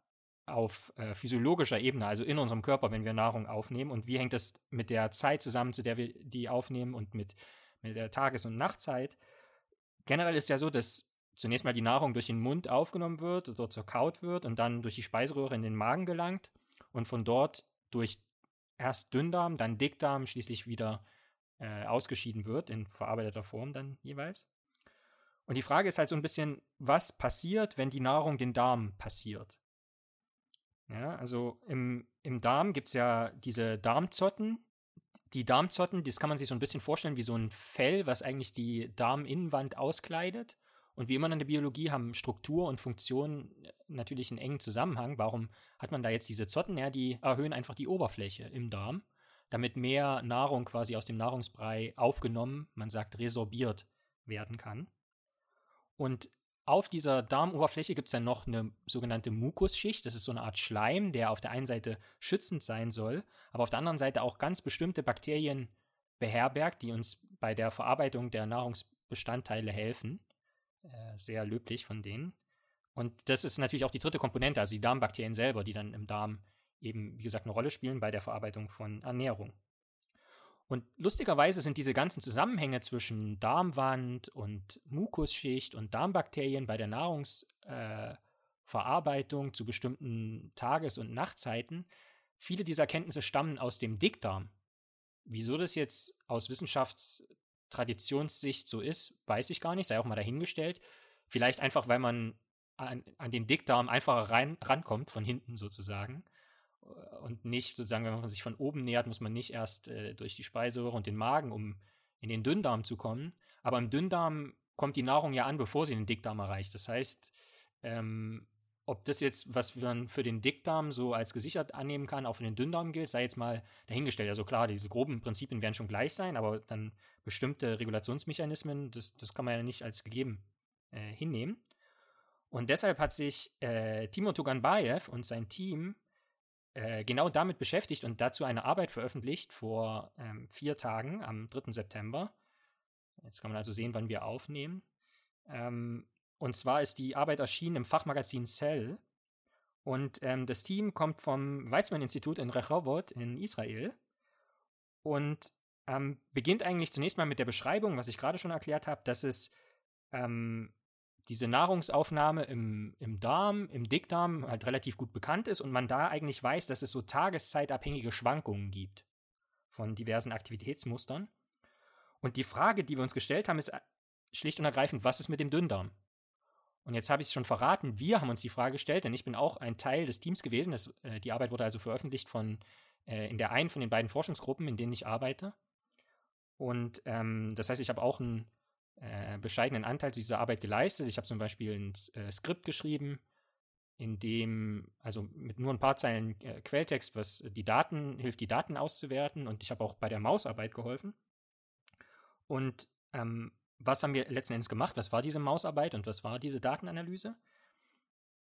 auf 0.46 0.92
äh, 0.98 1.14
physiologischer 1.14 1.80
Ebene, 1.80 2.08
also 2.08 2.24
in 2.24 2.38
unserem 2.38 2.62
Körper, 2.62 2.92
wenn 2.92 3.06
wir 3.06 3.14
Nahrung 3.14 3.48
aufnehmen 3.48 3.92
und 3.92 4.08
wie 4.08 4.18
hängt 4.18 4.34
das 4.34 4.54
mit 4.70 4.90
der 4.90 5.12
Zeit 5.12 5.42
zusammen, 5.42 5.74
zu 5.74 5.84
der 5.84 5.98
wir 5.98 6.14
die 6.20 6.50
aufnehmen 6.50 6.94
und 6.94 7.14
mit, 7.14 7.36
mit 7.82 7.96
der 7.96 8.12
Tages- 8.12 8.46
und 8.46 8.58
Nachtzeit. 8.58 9.18
Generell 10.06 10.36
ist 10.36 10.50
ja 10.50 10.58
so, 10.58 10.70
dass 10.70 11.08
zunächst 11.36 11.64
mal 11.66 11.74
die 11.74 11.82
Nahrung 11.82 12.14
durch 12.14 12.28
den 12.28 12.40
Mund 12.40 12.70
aufgenommen 12.70 13.20
wird, 13.20 13.58
dort 13.58 13.72
zerkaut 13.72 14.22
wird 14.22 14.46
und 14.46 14.60
dann 14.60 14.82
durch 14.82 14.96
die 14.96 15.04
Speiseröhre 15.04 15.56
in 15.56 15.64
den 15.64 15.76
Magen 15.76 16.06
gelangt 16.06 16.52
und 16.92 17.08
von 17.08 17.24
dort 17.24 17.66
durch 17.92 18.20
erst 18.78 19.14
Dünndarm, 19.14 19.58
dann 19.58 19.78
Dickdarm, 19.78 20.26
schließlich 20.26 20.68
wieder 20.68 21.04
äh, 21.60 21.86
ausgeschieden 21.86 22.46
wird, 22.46 22.70
in 22.70 22.88
verarbeiteter 22.88 23.44
Form 23.44 23.74
dann 23.74 23.98
jeweils. 24.02 24.48
Und 25.46 25.56
die 25.56 25.62
Frage 25.62 25.90
ist 25.90 25.98
halt 25.98 26.10
so 26.10 26.16
ein 26.16 26.22
bisschen, 26.22 26.62
was 26.80 27.12
passiert, 27.12 27.78
wenn 27.78 27.90
die 27.90 28.00
Nahrung 28.00 28.38
den 28.38 28.54
Darm 28.54 28.94
passiert? 28.98 29.58
Ja, 30.92 31.16
also 31.16 31.58
im, 31.68 32.08
im 32.22 32.42
Darm 32.42 32.74
gibt 32.74 32.88
es 32.88 32.94
ja 32.94 33.30
diese 33.32 33.78
Darmzotten. 33.78 34.66
Die 35.34 35.46
Darmzotten, 35.46 36.04
das 36.04 36.20
kann 36.20 36.28
man 36.28 36.38
sich 36.38 36.50
so 36.50 36.56
ein 36.56 36.60
bisschen 36.60 36.82
vorstellen 36.82 37.16
wie 37.16 37.24
so 37.24 37.36
ein 37.36 37.50
Fell, 37.50 38.06
was 38.06 38.22
eigentlich 38.22 38.52
die 38.52 38.94
Darminnenwand 38.96 39.78
auskleidet. 39.78 40.58
Und 40.94 41.08
wie 41.08 41.16
immer 41.16 41.32
in 41.32 41.40
der 41.40 41.46
Biologie 41.46 41.90
haben 41.90 42.14
Struktur 42.14 42.68
und 42.68 42.82
Funktion 42.82 43.56
natürlich 43.88 44.32
einen 44.32 44.40
engen 44.40 44.60
Zusammenhang. 44.60 45.18
Warum 45.18 45.50
hat 45.80 45.92
man 45.92 46.04
da 46.04 46.10
jetzt 46.10 46.28
diese 46.28 46.48
Zotten? 46.48 46.78
Ja, 46.78 46.90
die 46.90 47.18
erhöhen 47.22 47.54
einfach 47.54 47.76
die 47.76 47.88
Oberfläche 47.88 48.44
im 48.44 48.70
Darm, 48.70 49.04
damit 49.50 49.78
mehr 49.78 50.22
Nahrung 50.24 50.66
quasi 50.66 50.98
aus 50.98 51.06
dem 51.06 51.16
Nahrungsbrei 51.16 51.94
aufgenommen, 51.96 52.68
man 52.74 52.90
sagt 52.90 53.18
resorbiert 53.18 53.88
werden 54.26 54.58
kann. 54.58 54.90
Und 55.96 56.30
auf 56.66 56.90
dieser 56.90 57.24
Darmoberfläche 57.24 57.96
gibt 57.96 58.08
es 58.08 58.12
dann 58.12 58.24
noch 58.24 58.48
eine 58.48 58.72
sogenannte 58.86 59.32
Mukusschicht. 59.32 60.06
Das 60.06 60.16
ist 60.16 60.26
so 60.26 60.32
eine 60.32 60.42
Art 60.42 60.58
Schleim, 60.58 61.12
der 61.12 61.32
auf 61.32 61.42
der 61.42 61.52
einen 61.52 61.66
Seite 61.66 61.98
schützend 62.20 62.64
sein 62.64 62.92
soll, 62.92 63.24
aber 63.52 63.64
auf 63.64 63.70
der 63.70 63.80
anderen 63.80 63.98
Seite 63.98 64.22
auch 64.22 64.38
ganz 64.38 64.62
bestimmte 64.62 65.04
Bakterien 65.04 65.70
beherbergt, 66.20 66.82
die 66.82 66.92
uns 66.92 67.22
bei 67.40 67.56
der 67.56 67.72
Verarbeitung 67.72 68.32
der 68.32 68.46
Nahrungsbestandteile 68.46 69.72
helfen. 69.72 70.20
Äh, 70.84 71.18
sehr 71.18 71.46
löblich 71.46 71.86
von 71.86 72.02
denen. 72.02 72.34
Und 72.94 73.14
das 73.26 73.44
ist 73.44 73.58
natürlich 73.58 73.86
auch 73.86 73.92
die 73.92 74.00
dritte 74.00 74.20
Komponente, 74.20 74.60
also 74.60 74.76
die 74.76 74.82
Darmbakterien 74.82 75.34
selber, 75.34 75.64
die 75.64 75.74
dann 75.74 75.94
im 75.94 76.08
Darm 76.08 76.44
eben, 76.80 77.18
wie 77.18 77.24
gesagt, 77.24 77.46
eine 77.46 77.54
Rolle 77.54 77.72
spielen 77.72 78.00
bei 78.00 78.12
der 78.12 78.22
Verarbeitung 78.22 78.70
von 78.70 79.02
Ernährung. 79.04 79.54
Und 80.72 80.86
lustigerweise 80.96 81.62
sind 81.62 81.76
diese 81.76 81.94
ganzen 81.94 82.22
Zusammenhänge 82.22 82.80
zwischen 82.80 83.38
Darmwand 83.42 84.30
und 84.30 84.80
Mukusschicht 84.86 85.76
und 85.76 85.94
Darmbakterien 85.94 86.66
bei 86.66 86.78
der 86.78 86.88
Nahrungsverarbeitung 86.88 89.50
äh, 89.50 89.52
zu 89.52 89.66
bestimmten 89.66 90.54
Tages- 90.56 90.98
und 90.98 91.12
Nachtzeiten, 91.12 91.86
viele 92.38 92.64
dieser 92.64 92.84
Erkenntnisse 92.84 93.22
stammen 93.22 93.60
aus 93.60 93.80
dem 93.80 94.00
Dickdarm. 94.00 94.50
Wieso 95.26 95.58
das 95.58 95.76
jetzt 95.76 96.14
aus 96.28 96.50
Wissenschaftstraditionssicht 96.50 98.70
so 98.70 98.80
ist, 98.80 99.14
weiß 99.26 99.50
ich 99.50 99.60
gar 99.60 99.76
nicht, 99.76 99.88
sei 99.88 100.00
auch 100.00 100.06
mal 100.06 100.16
dahingestellt. 100.16 100.80
Vielleicht 101.28 101.60
einfach, 101.60 101.90
weil 101.90 102.00
man 102.00 102.40
an, 102.78 103.04
an 103.18 103.32
den 103.32 103.46
Dickdarm 103.46 103.90
einfacher 103.90 104.32
rein, 104.32 104.58
rankommt, 104.62 105.12
von 105.12 105.26
hinten 105.26 105.58
sozusagen 105.58 106.24
und 107.22 107.46
nicht 107.46 107.76
sozusagen, 107.76 108.06
wenn 108.06 108.20
man 108.20 108.28
sich 108.28 108.44
von 108.44 108.56
oben 108.56 108.84
nähert, 108.84 109.08
muss 109.08 109.22
man 109.22 109.34
nicht 109.34 109.54
erst 109.54 109.88
äh, 109.88 110.14
durch 110.16 110.36
die 110.36 110.44
Speiseröhre 110.44 110.96
und 110.96 111.08
den 111.08 111.16
Magen, 111.16 111.52
um 111.52 111.76
in 112.20 112.30
den 112.30 112.44
Dünndarm 112.44 112.84
zu 112.84 112.98
kommen. 112.98 113.34
Aber 113.64 113.78
im 113.78 113.90
Dünndarm 113.90 114.54
kommt 114.76 114.96
die 114.96 115.04
Nahrung 115.04 115.34
ja 115.34 115.46
an, 115.46 115.58
bevor 115.58 115.86
sie 115.86 115.96
den 115.96 116.06
Dickdarm 116.06 116.40
erreicht. 116.40 116.74
Das 116.74 116.88
heißt, 116.88 117.32
ähm, 117.84 118.48
ob 118.86 119.06
das 119.06 119.20
jetzt, 119.20 119.54
was 119.54 119.76
man 119.76 120.08
für 120.08 120.24
den 120.24 120.42
Dickdarm 120.42 120.92
so 120.92 121.14
als 121.14 121.34
gesichert 121.34 121.74
annehmen 121.76 122.08
kann, 122.08 122.26
auch 122.26 122.38
für 122.38 122.44
den 122.44 122.56
Dünndarm 122.56 122.92
gilt, 122.92 123.10
sei 123.10 123.22
jetzt 123.22 123.38
mal 123.38 123.64
dahingestellt. 123.88 124.30
Also 124.30 124.44
klar, 124.44 124.68
diese 124.68 124.90
groben 124.90 125.22
Prinzipien 125.22 125.62
werden 125.62 125.74
schon 125.74 125.88
gleich 125.88 126.14
sein, 126.14 126.36
aber 126.36 126.60
dann 126.60 126.92
bestimmte 127.24 127.80
Regulationsmechanismen, 127.80 128.92
das, 128.92 129.16
das 129.16 129.34
kann 129.34 129.46
man 129.46 129.56
ja 129.56 129.64
nicht 129.64 129.84
als 129.84 130.04
gegeben 130.04 130.44
äh, 130.92 131.14
hinnehmen. 131.14 131.62
Und 132.50 132.70
deshalb 132.70 133.00
hat 133.00 133.14
sich 133.14 133.52
äh, 133.62 134.08
Timur 134.10 134.34
Tuganbayev 134.34 135.08
und 135.08 135.26
sein 135.26 135.48
Team 135.48 135.96
äh, 136.74 137.04
genau 137.04 137.30
damit 137.30 137.58
beschäftigt 137.58 138.04
und 138.04 138.22
dazu 138.22 138.46
eine 138.46 138.66
Arbeit 138.66 138.92
veröffentlicht 138.92 139.52
vor 139.52 140.12
ähm, 140.18 140.48
vier 140.50 140.78
Tagen 140.78 141.24
am 141.24 141.50
3. 141.50 141.72
September. 141.72 142.34
Jetzt 143.24 143.42
kann 143.42 143.52
man 143.52 143.58
also 143.58 143.72
sehen, 143.72 143.94
wann 143.94 144.10
wir 144.10 144.24
aufnehmen. 144.24 144.84
Ähm, 145.48 146.08
und 146.38 146.56
zwar 146.56 146.82
ist 146.82 146.98
die 146.98 147.16
Arbeit 147.16 147.40
erschienen 147.40 147.78
im 147.78 147.86
Fachmagazin 147.86 148.46
Cell. 148.46 148.98
Und 149.84 150.20
ähm, 150.22 150.46
das 150.46 150.64
Team 150.64 150.94
kommt 150.94 151.22
vom 151.22 151.70
Weizmann-Institut 151.70 152.40
in 152.40 152.50
Rehovot 152.50 153.12
in 153.12 153.38
Israel 153.38 153.94
und 155.04 155.52
ähm, 155.88 156.20
beginnt 156.32 156.64
eigentlich 156.64 156.92
zunächst 156.92 157.18
mal 157.18 157.26
mit 157.26 157.40
der 157.40 157.46
Beschreibung, 157.46 157.98
was 157.98 158.08
ich 158.08 158.18
gerade 158.18 158.38
schon 158.38 158.52
erklärt 158.52 158.88
habe, 158.88 159.02
dass 159.04 159.24
es 159.24 159.52
ähm, 160.12 160.74
diese 161.28 161.48
Nahrungsaufnahme 161.48 162.44
im, 162.44 162.96
im 163.00 163.20
Darm, 163.20 163.70
im 163.70 163.88
Dickdarm 163.88 164.48
halt 164.48 164.66
relativ 164.66 164.98
gut 164.98 165.14
bekannt 165.14 165.48
ist 165.48 165.62
und 165.62 165.72
man 165.72 165.88
da 165.88 166.08
eigentlich 166.08 166.42
weiß, 166.42 166.66
dass 166.68 166.82
es 166.82 166.92
so 166.92 167.02
tageszeitabhängige 167.02 168.12
Schwankungen 168.12 168.72
gibt 168.72 169.06
von 169.70 169.96
diversen 169.96 170.32
Aktivitätsmustern. 170.32 171.30
Und 172.20 172.38
die 172.38 172.44
Frage, 172.44 172.84
die 172.84 172.96
wir 172.98 173.04
uns 173.04 173.14
gestellt 173.14 173.50
haben, 173.50 173.60
ist 173.60 173.70
äh, 173.70 173.80
schlicht 174.34 174.60
und 174.60 174.66
ergreifend, 174.66 175.04
was 175.04 175.20
ist 175.20 175.30
mit 175.30 175.40
dem 175.40 175.50
Dünndarm? 175.50 175.92
Und 176.84 176.96
jetzt 176.96 177.10
habe 177.10 177.22
ich 177.22 177.28
es 177.28 177.34
schon 177.34 177.46
verraten, 177.46 178.00
wir 178.00 178.22
haben 178.22 178.30
uns 178.30 178.42
die 178.42 178.50
Frage 178.50 178.74
gestellt, 178.74 179.04
denn 179.04 179.14
ich 179.14 179.24
bin 179.24 179.36
auch 179.36 179.58
ein 179.58 179.78
Teil 179.78 180.06
des 180.06 180.20
Teams 180.20 180.42
gewesen. 180.42 180.72
Das, 180.72 180.94
äh, 181.04 181.20
die 181.20 181.32
Arbeit 181.32 181.52
wurde 181.52 181.64
also 181.64 181.80
veröffentlicht 181.80 182.30
von 182.30 182.60
äh, 183.06 183.30
in 183.30 183.38
der 183.38 183.52
einen 183.52 183.70
von 183.70 183.82
den 183.82 183.90
beiden 183.90 184.10
Forschungsgruppen, 184.10 184.68
in 184.68 184.78
denen 184.78 184.94
ich 184.94 185.06
arbeite. 185.06 185.54
Und 186.58 187.02
ähm, 187.06 187.54
das 187.56 187.70
heißt, 187.70 187.82
ich 187.82 187.90
habe 187.90 188.02
auch 188.02 188.20
ein 188.20 188.46
äh, 188.98 189.38
bescheidenen 189.38 189.84
Anteil 189.86 190.14
zu 190.14 190.20
dieser 190.20 190.40
Arbeit 190.40 190.62
geleistet. 190.62 191.08
Ich 191.08 191.18
habe 191.18 191.28
zum 191.28 191.40
Beispiel 191.40 191.74
ein 191.74 191.94
äh, 192.14 192.32
Skript 192.32 192.66
geschrieben, 192.66 193.20
in 193.98 194.20
dem, 194.20 194.88
also 195.02 195.30
mit 195.34 195.60
nur 195.60 195.72
ein 195.72 195.80
paar 195.80 195.96
Zeilen 195.96 196.40
äh, 196.42 196.62
Quelltext, 196.62 197.16
was 197.16 197.44
die 197.52 197.64
Daten, 197.64 198.18
hilft, 198.18 198.40
die 198.40 198.48
Daten 198.48 198.78
auszuwerten 198.78 199.48
und 199.48 199.62
ich 199.62 199.70
habe 199.70 199.84
auch 199.84 199.94
bei 199.94 200.10
der 200.10 200.20
Mausarbeit 200.20 200.74
geholfen. 200.74 201.14
Und 202.48 202.90
ähm, 203.14 203.52
was 203.78 204.04
haben 204.04 204.14
wir 204.14 204.26
letzten 204.26 204.54
Endes 204.54 204.70
gemacht? 204.70 204.98
Was 204.98 205.12
war 205.12 205.22
diese 205.22 205.40
Mausarbeit 205.40 205.94
und 205.94 206.06
was 206.06 206.24
war 206.24 206.40
diese 206.40 206.60
Datenanalyse? 206.60 207.36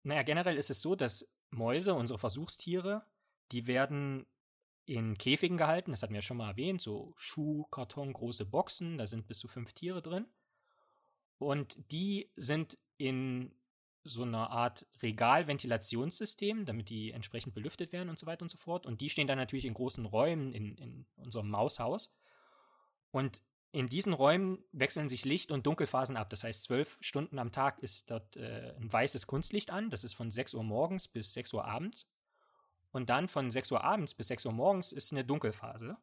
Naja, 0.02 0.22
generell 0.22 0.56
ist 0.56 0.70
es 0.70 0.82
so, 0.82 0.94
dass 0.94 1.28
Mäuse, 1.50 1.94
unsere 1.94 2.18
Versuchstiere, 2.18 3.06
die 3.52 3.66
werden 3.66 4.26
in 4.86 5.16
Käfigen 5.16 5.56
gehalten, 5.56 5.90
das 5.90 6.02
hatten 6.02 6.14
wir 6.14 6.22
schon 6.22 6.36
mal 6.36 6.50
erwähnt, 6.50 6.80
so 6.80 7.14
Schuh, 7.16 7.64
Karton, 7.70 8.12
große 8.12 8.44
Boxen, 8.44 8.98
da 8.98 9.06
sind 9.06 9.26
bis 9.26 9.38
zu 9.38 9.48
fünf 9.48 9.72
Tiere 9.72 10.02
drin. 10.02 10.26
Und 11.38 11.90
die 11.90 12.30
sind 12.36 12.78
in 12.96 13.54
so 14.04 14.22
einer 14.22 14.50
Art 14.50 14.86
Regalventilationssystem, 15.02 16.66
damit 16.66 16.90
die 16.90 17.10
entsprechend 17.12 17.54
belüftet 17.54 17.92
werden 17.92 18.10
und 18.10 18.18
so 18.18 18.26
weiter 18.26 18.42
und 18.42 18.50
so 18.50 18.58
fort. 18.58 18.84
Und 18.86 19.00
die 19.00 19.08
stehen 19.08 19.26
dann 19.26 19.38
natürlich 19.38 19.64
in 19.64 19.74
großen 19.74 20.04
Räumen 20.04 20.52
in, 20.52 20.76
in 20.76 21.06
unserem 21.16 21.48
Maushaus. 21.48 22.12
Und 23.10 23.42
in 23.72 23.88
diesen 23.88 24.12
Räumen 24.12 24.62
wechseln 24.72 25.08
sich 25.08 25.24
Licht- 25.24 25.50
und 25.50 25.66
Dunkelphasen 25.66 26.16
ab. 26.16 26.30
Das 26.30 26.44
heißt, 26.44 26.62
zwölf 26.62 26.96
Stunden 27.00 27.38
am 27.38 27.50
Tag 27.50 27.80
ist 27.80 28.10
dort 28.10 28.36
äh, 28.36 28.74
ein 28.76 28.92
weißes 28.92 29.26
Kunstlicht 29.26 29.70
an. 29.70 29.90
Das 29.90 30.04
ist 30.04 30.12
von 30.12 30.30
6 30.30 30.54
Uhr 30.54 30.62
morgens 30.62 31.08
bis 31.08 31.32
6 31.32 31.54
Uhr 31.54 31.64
abends. 31.64 32.06
Und 32.94 33.10
dann 33.10 33.26
von 33.26 33.50
6 33.50 33.72
Uhr 33.72 33.82
abends 33.82 34.14
bis 34.14 34.28
6 34.28 34.46
Uhr 34.46 34.52
morgens 34.52 34.92
ist 34.92 35.10
eine 35.12 35.24
Dunkelphase. 35.24 35.96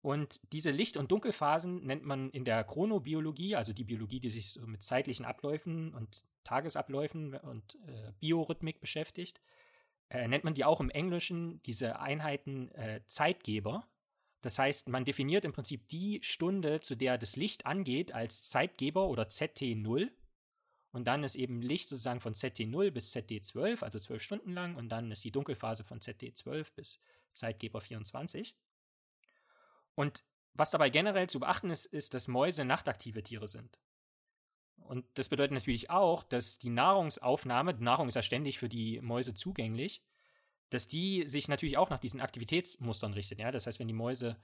Und 0.00 0.40
diese 0.52 0.70
Licht- 0.70 0.96
und 0.96 1.10
Dunkelphasen 1.10 1.84
nennt 1.84 2.04
man 2.04 2.30
in 2.30 2.44
der 2.44 2.62
Chronobiologie, 2.62 3.56
also 3.56 3.72
die 3.72 3.84
Biologie, 3.84 4.20
die 4.20 4.30
sich 4.30 4.52
so 4.52 4.64
mit 4.64 4.84
zeitlichen 4.84 5.26
Abläufen 5.26 5.92
und 5.92 6.24
Tagesabläufen 6.44 7.34
und 7.34 7.74
äh, 7.86 8.12
Biorhythmik 8.20 8.80
beschäftigt, 8.80 9.42
äh, 10.08 10.28
nennt 10.28 10.44
man 10.44 10.54
die 10.54 10.64
auch 10.64 10.80
im 10.80 10.88
Englischen 10.88 11.60
diese 11.64 11.98
Einheiten 11.98 12.70
äh, 12.70 13.00
Zeitgeber. 13.06 13.88
Das 14.42 14.56
heißt, 14.56 14.88
man 14.88 15.04
definiert 15.04 15.44
im 15.44 15.52
Prinzip 15.52 15.88
die 15.88 16.20
Stunde, 16.22 16.80
zu 16.80 16.94
der 16.94 17.18
das 17.18 17.34
Licht 17.34 17.66
angeht, 17.66 18.12
als 18.12 18.48
Zeitgeber 18.48 19.08
oder 19.08 19.24
ZT0. 19.24 20.10
Und 20.92 21.04
dann 21.04 21.22
ist 21.22 21.36
eben 21.36 21.62
Licht 21.62 21.88
sozusagen 21.88 22.20
von 22.20 22.34
ZT0 22.34 22.90
bis 22.90 23.14
ZT12, 23.14 23.82
also 23.82 23.98
zwölf 23.98 24.22
Stunden 24.22 24.52
lang. 24.52 24.76
Und 24.76 24.88
dann 24.88 25.10
ist 25.10 25.24
die 25.24 25.30
Dunkelphase 25.30 25.84
von 25.84 26.00
ZT12 26.00 26.74
bis 26.74 26.98
Zeitgeber 27.32 27.80
24. 27.80 28.56
Und 29.94 30.24
was 30.54 30.70
dabei 30.70 30.90
generell 30.90 31.28
zu 31.28 31.40
beachten 31.40 31.70
ist, 31.70 31.86
ist, 31.86 32.14
dass 32.14 32.26
Mäuse 32.26 32.64
nachtaktive 32.64 33.22
Tiere 33.22 33.46
sind. 33.46 33.78
Und 34.78 35.06
das 35.14 35.28
bedeutet 35.28 35.52
natürlich 35.52 35.90
auch, 35.90 36.24
dass 36.24 36.58
die 36.58 36.70
Nahrungsaufnahme, 36.70 37.74
die 37.74 37.84
Nahrung 37.84 38.08
ist 38.08 38.16
ja 38.16 38.22
ständig 38.22 38.58
für 38.58 38.68
die 38.68 39.00
Mäuse 39.00 39.34
zugänglich, 39.34 40.02
dass 40.70 40.88
die 40.88 41.28
sich 41.28 41.48
natürlich 41.48 41.76
auch 41.76 41.90
nach 41.90 42.00
diesen 42.00 42.20
Aktivitätsmustern 42.20 43.12
richtet. 43.12 43.38
Ja? 43.38 43.52
Das 43.52 43.66
heißt, 43.66 43.78
wenn 43.78 43.88
die 43.88 43.94
Mäuse 43.94 44.36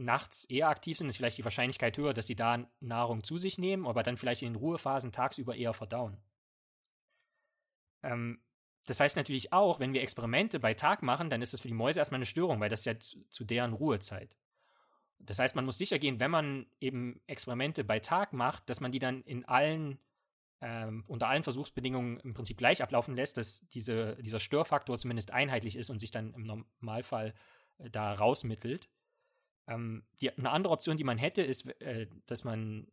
nachts 0.00 0.44
eher 0.46 0.68
aktiv 0.68 0.98
sind, 0.98 1.08
ist 1.08 1.16
vielleicht 1.16 1.38
die 1.38 1.44
Wahrscheinlichkeit 1.44 1.96
höher, 1.96 2.14
dass 2.14 2.26
sie 2.26 2.36
da 2.36 2.66
Nahrung 2.80 3.22
zu 3.22 3.38
sich 3.38 3.58
nehmen, 3.58 3.86
aber 3.86 4.02
dann 4.02 4.16
vielleicht 4.16 4.42
in 4.42 4.56
Ruhephasen 4.56 5.12
tagsüber 5.12 5.54
eher 5.54 5.74
verdauen. 5.74 6.16
Ähm, 8.02 8.40
das 8.86 8.98
heißt 8.98 9.16
natürlich 9.16 9.52
auch, 9.52 9.78
wenn 9.78 9.92
wir 9.92 10.02
Experimente 10.02 10.58
bei 10.58 10.74
Tag 10.74 11.02
machen, 11.02 11.30
dann 11.30 11.42
ist 11.42 11.52
das 11.52 11.60
für 11.60 11.68
die 11.68 11.74
Mäuse 11.74 12.00
erstmal 12.00 12.18
eine 12.18 12.26
Störung, 12.26 12.60
weil 12.60 12.70
das 12.70 12.80
ist 12.80 12.86
ja 12.86 12.98
zu, 12.98 13.24
zu 13.28 13.44
deren 13.44 13.72
Ruhezeit. 13.72 14.36
Das 15.18 15.38
heißt, 15.38 15.54
man 15.54 15.66
muss 15.66 15.78
sicher 15.78 15.98
gehen, 15.98 16.18
wenn 16.18 16.30
man 16.30 16.66
eben 16.80 17.20
Experimente 17.26 17.84
bei 17.84 18.00
Tag 18.00 18.32
macht, 18.32 18.68
dass 18.70 18.80
man 18.80 18.90
die 18.90 18.98
dann 18.98 19.22
in 19.22 19.44
allen 19.44 19.98
ähm, 20.62 21.04
unter 21.08 21.28
allen 21.28 21.42
Versuchsbedingungen 21.42 22.20
im 22.20 22.34
Prinzip 22.34 22.58
gleich 22.58 22.82
ablaufen 22.82 23.14
lässt, 23.14 23.36
dass 23.36 23.66
diese, 23.70 24.16
dieser 24.16 24.40
Störfaktor 24.40 24.98
zumindest 24.98 25.30
einheitlich 25.30 25.76
ist 25.76 25.90
und 25.90 26.00
sich 26.00 26.10
dann 26.10 26.34
im 26.34 26.42
Normalfall 26.42 27.34
äh, 27.78 27.90
da 27.90 28.12
rausmittelt. 28.12 28.88
Ähm, 29.66 30.04
die, 30.20 30.36
eine 30.36 30.50
andere 30.50 30.72
Option, 30.72 30.96
die 30.96 31.04
man 31.04 31.18
hätte, 31.18 31.42
ist, 31.42 31.66
äh, 31.80 32.06
dass 32.26 32.44
man 32.44 32.86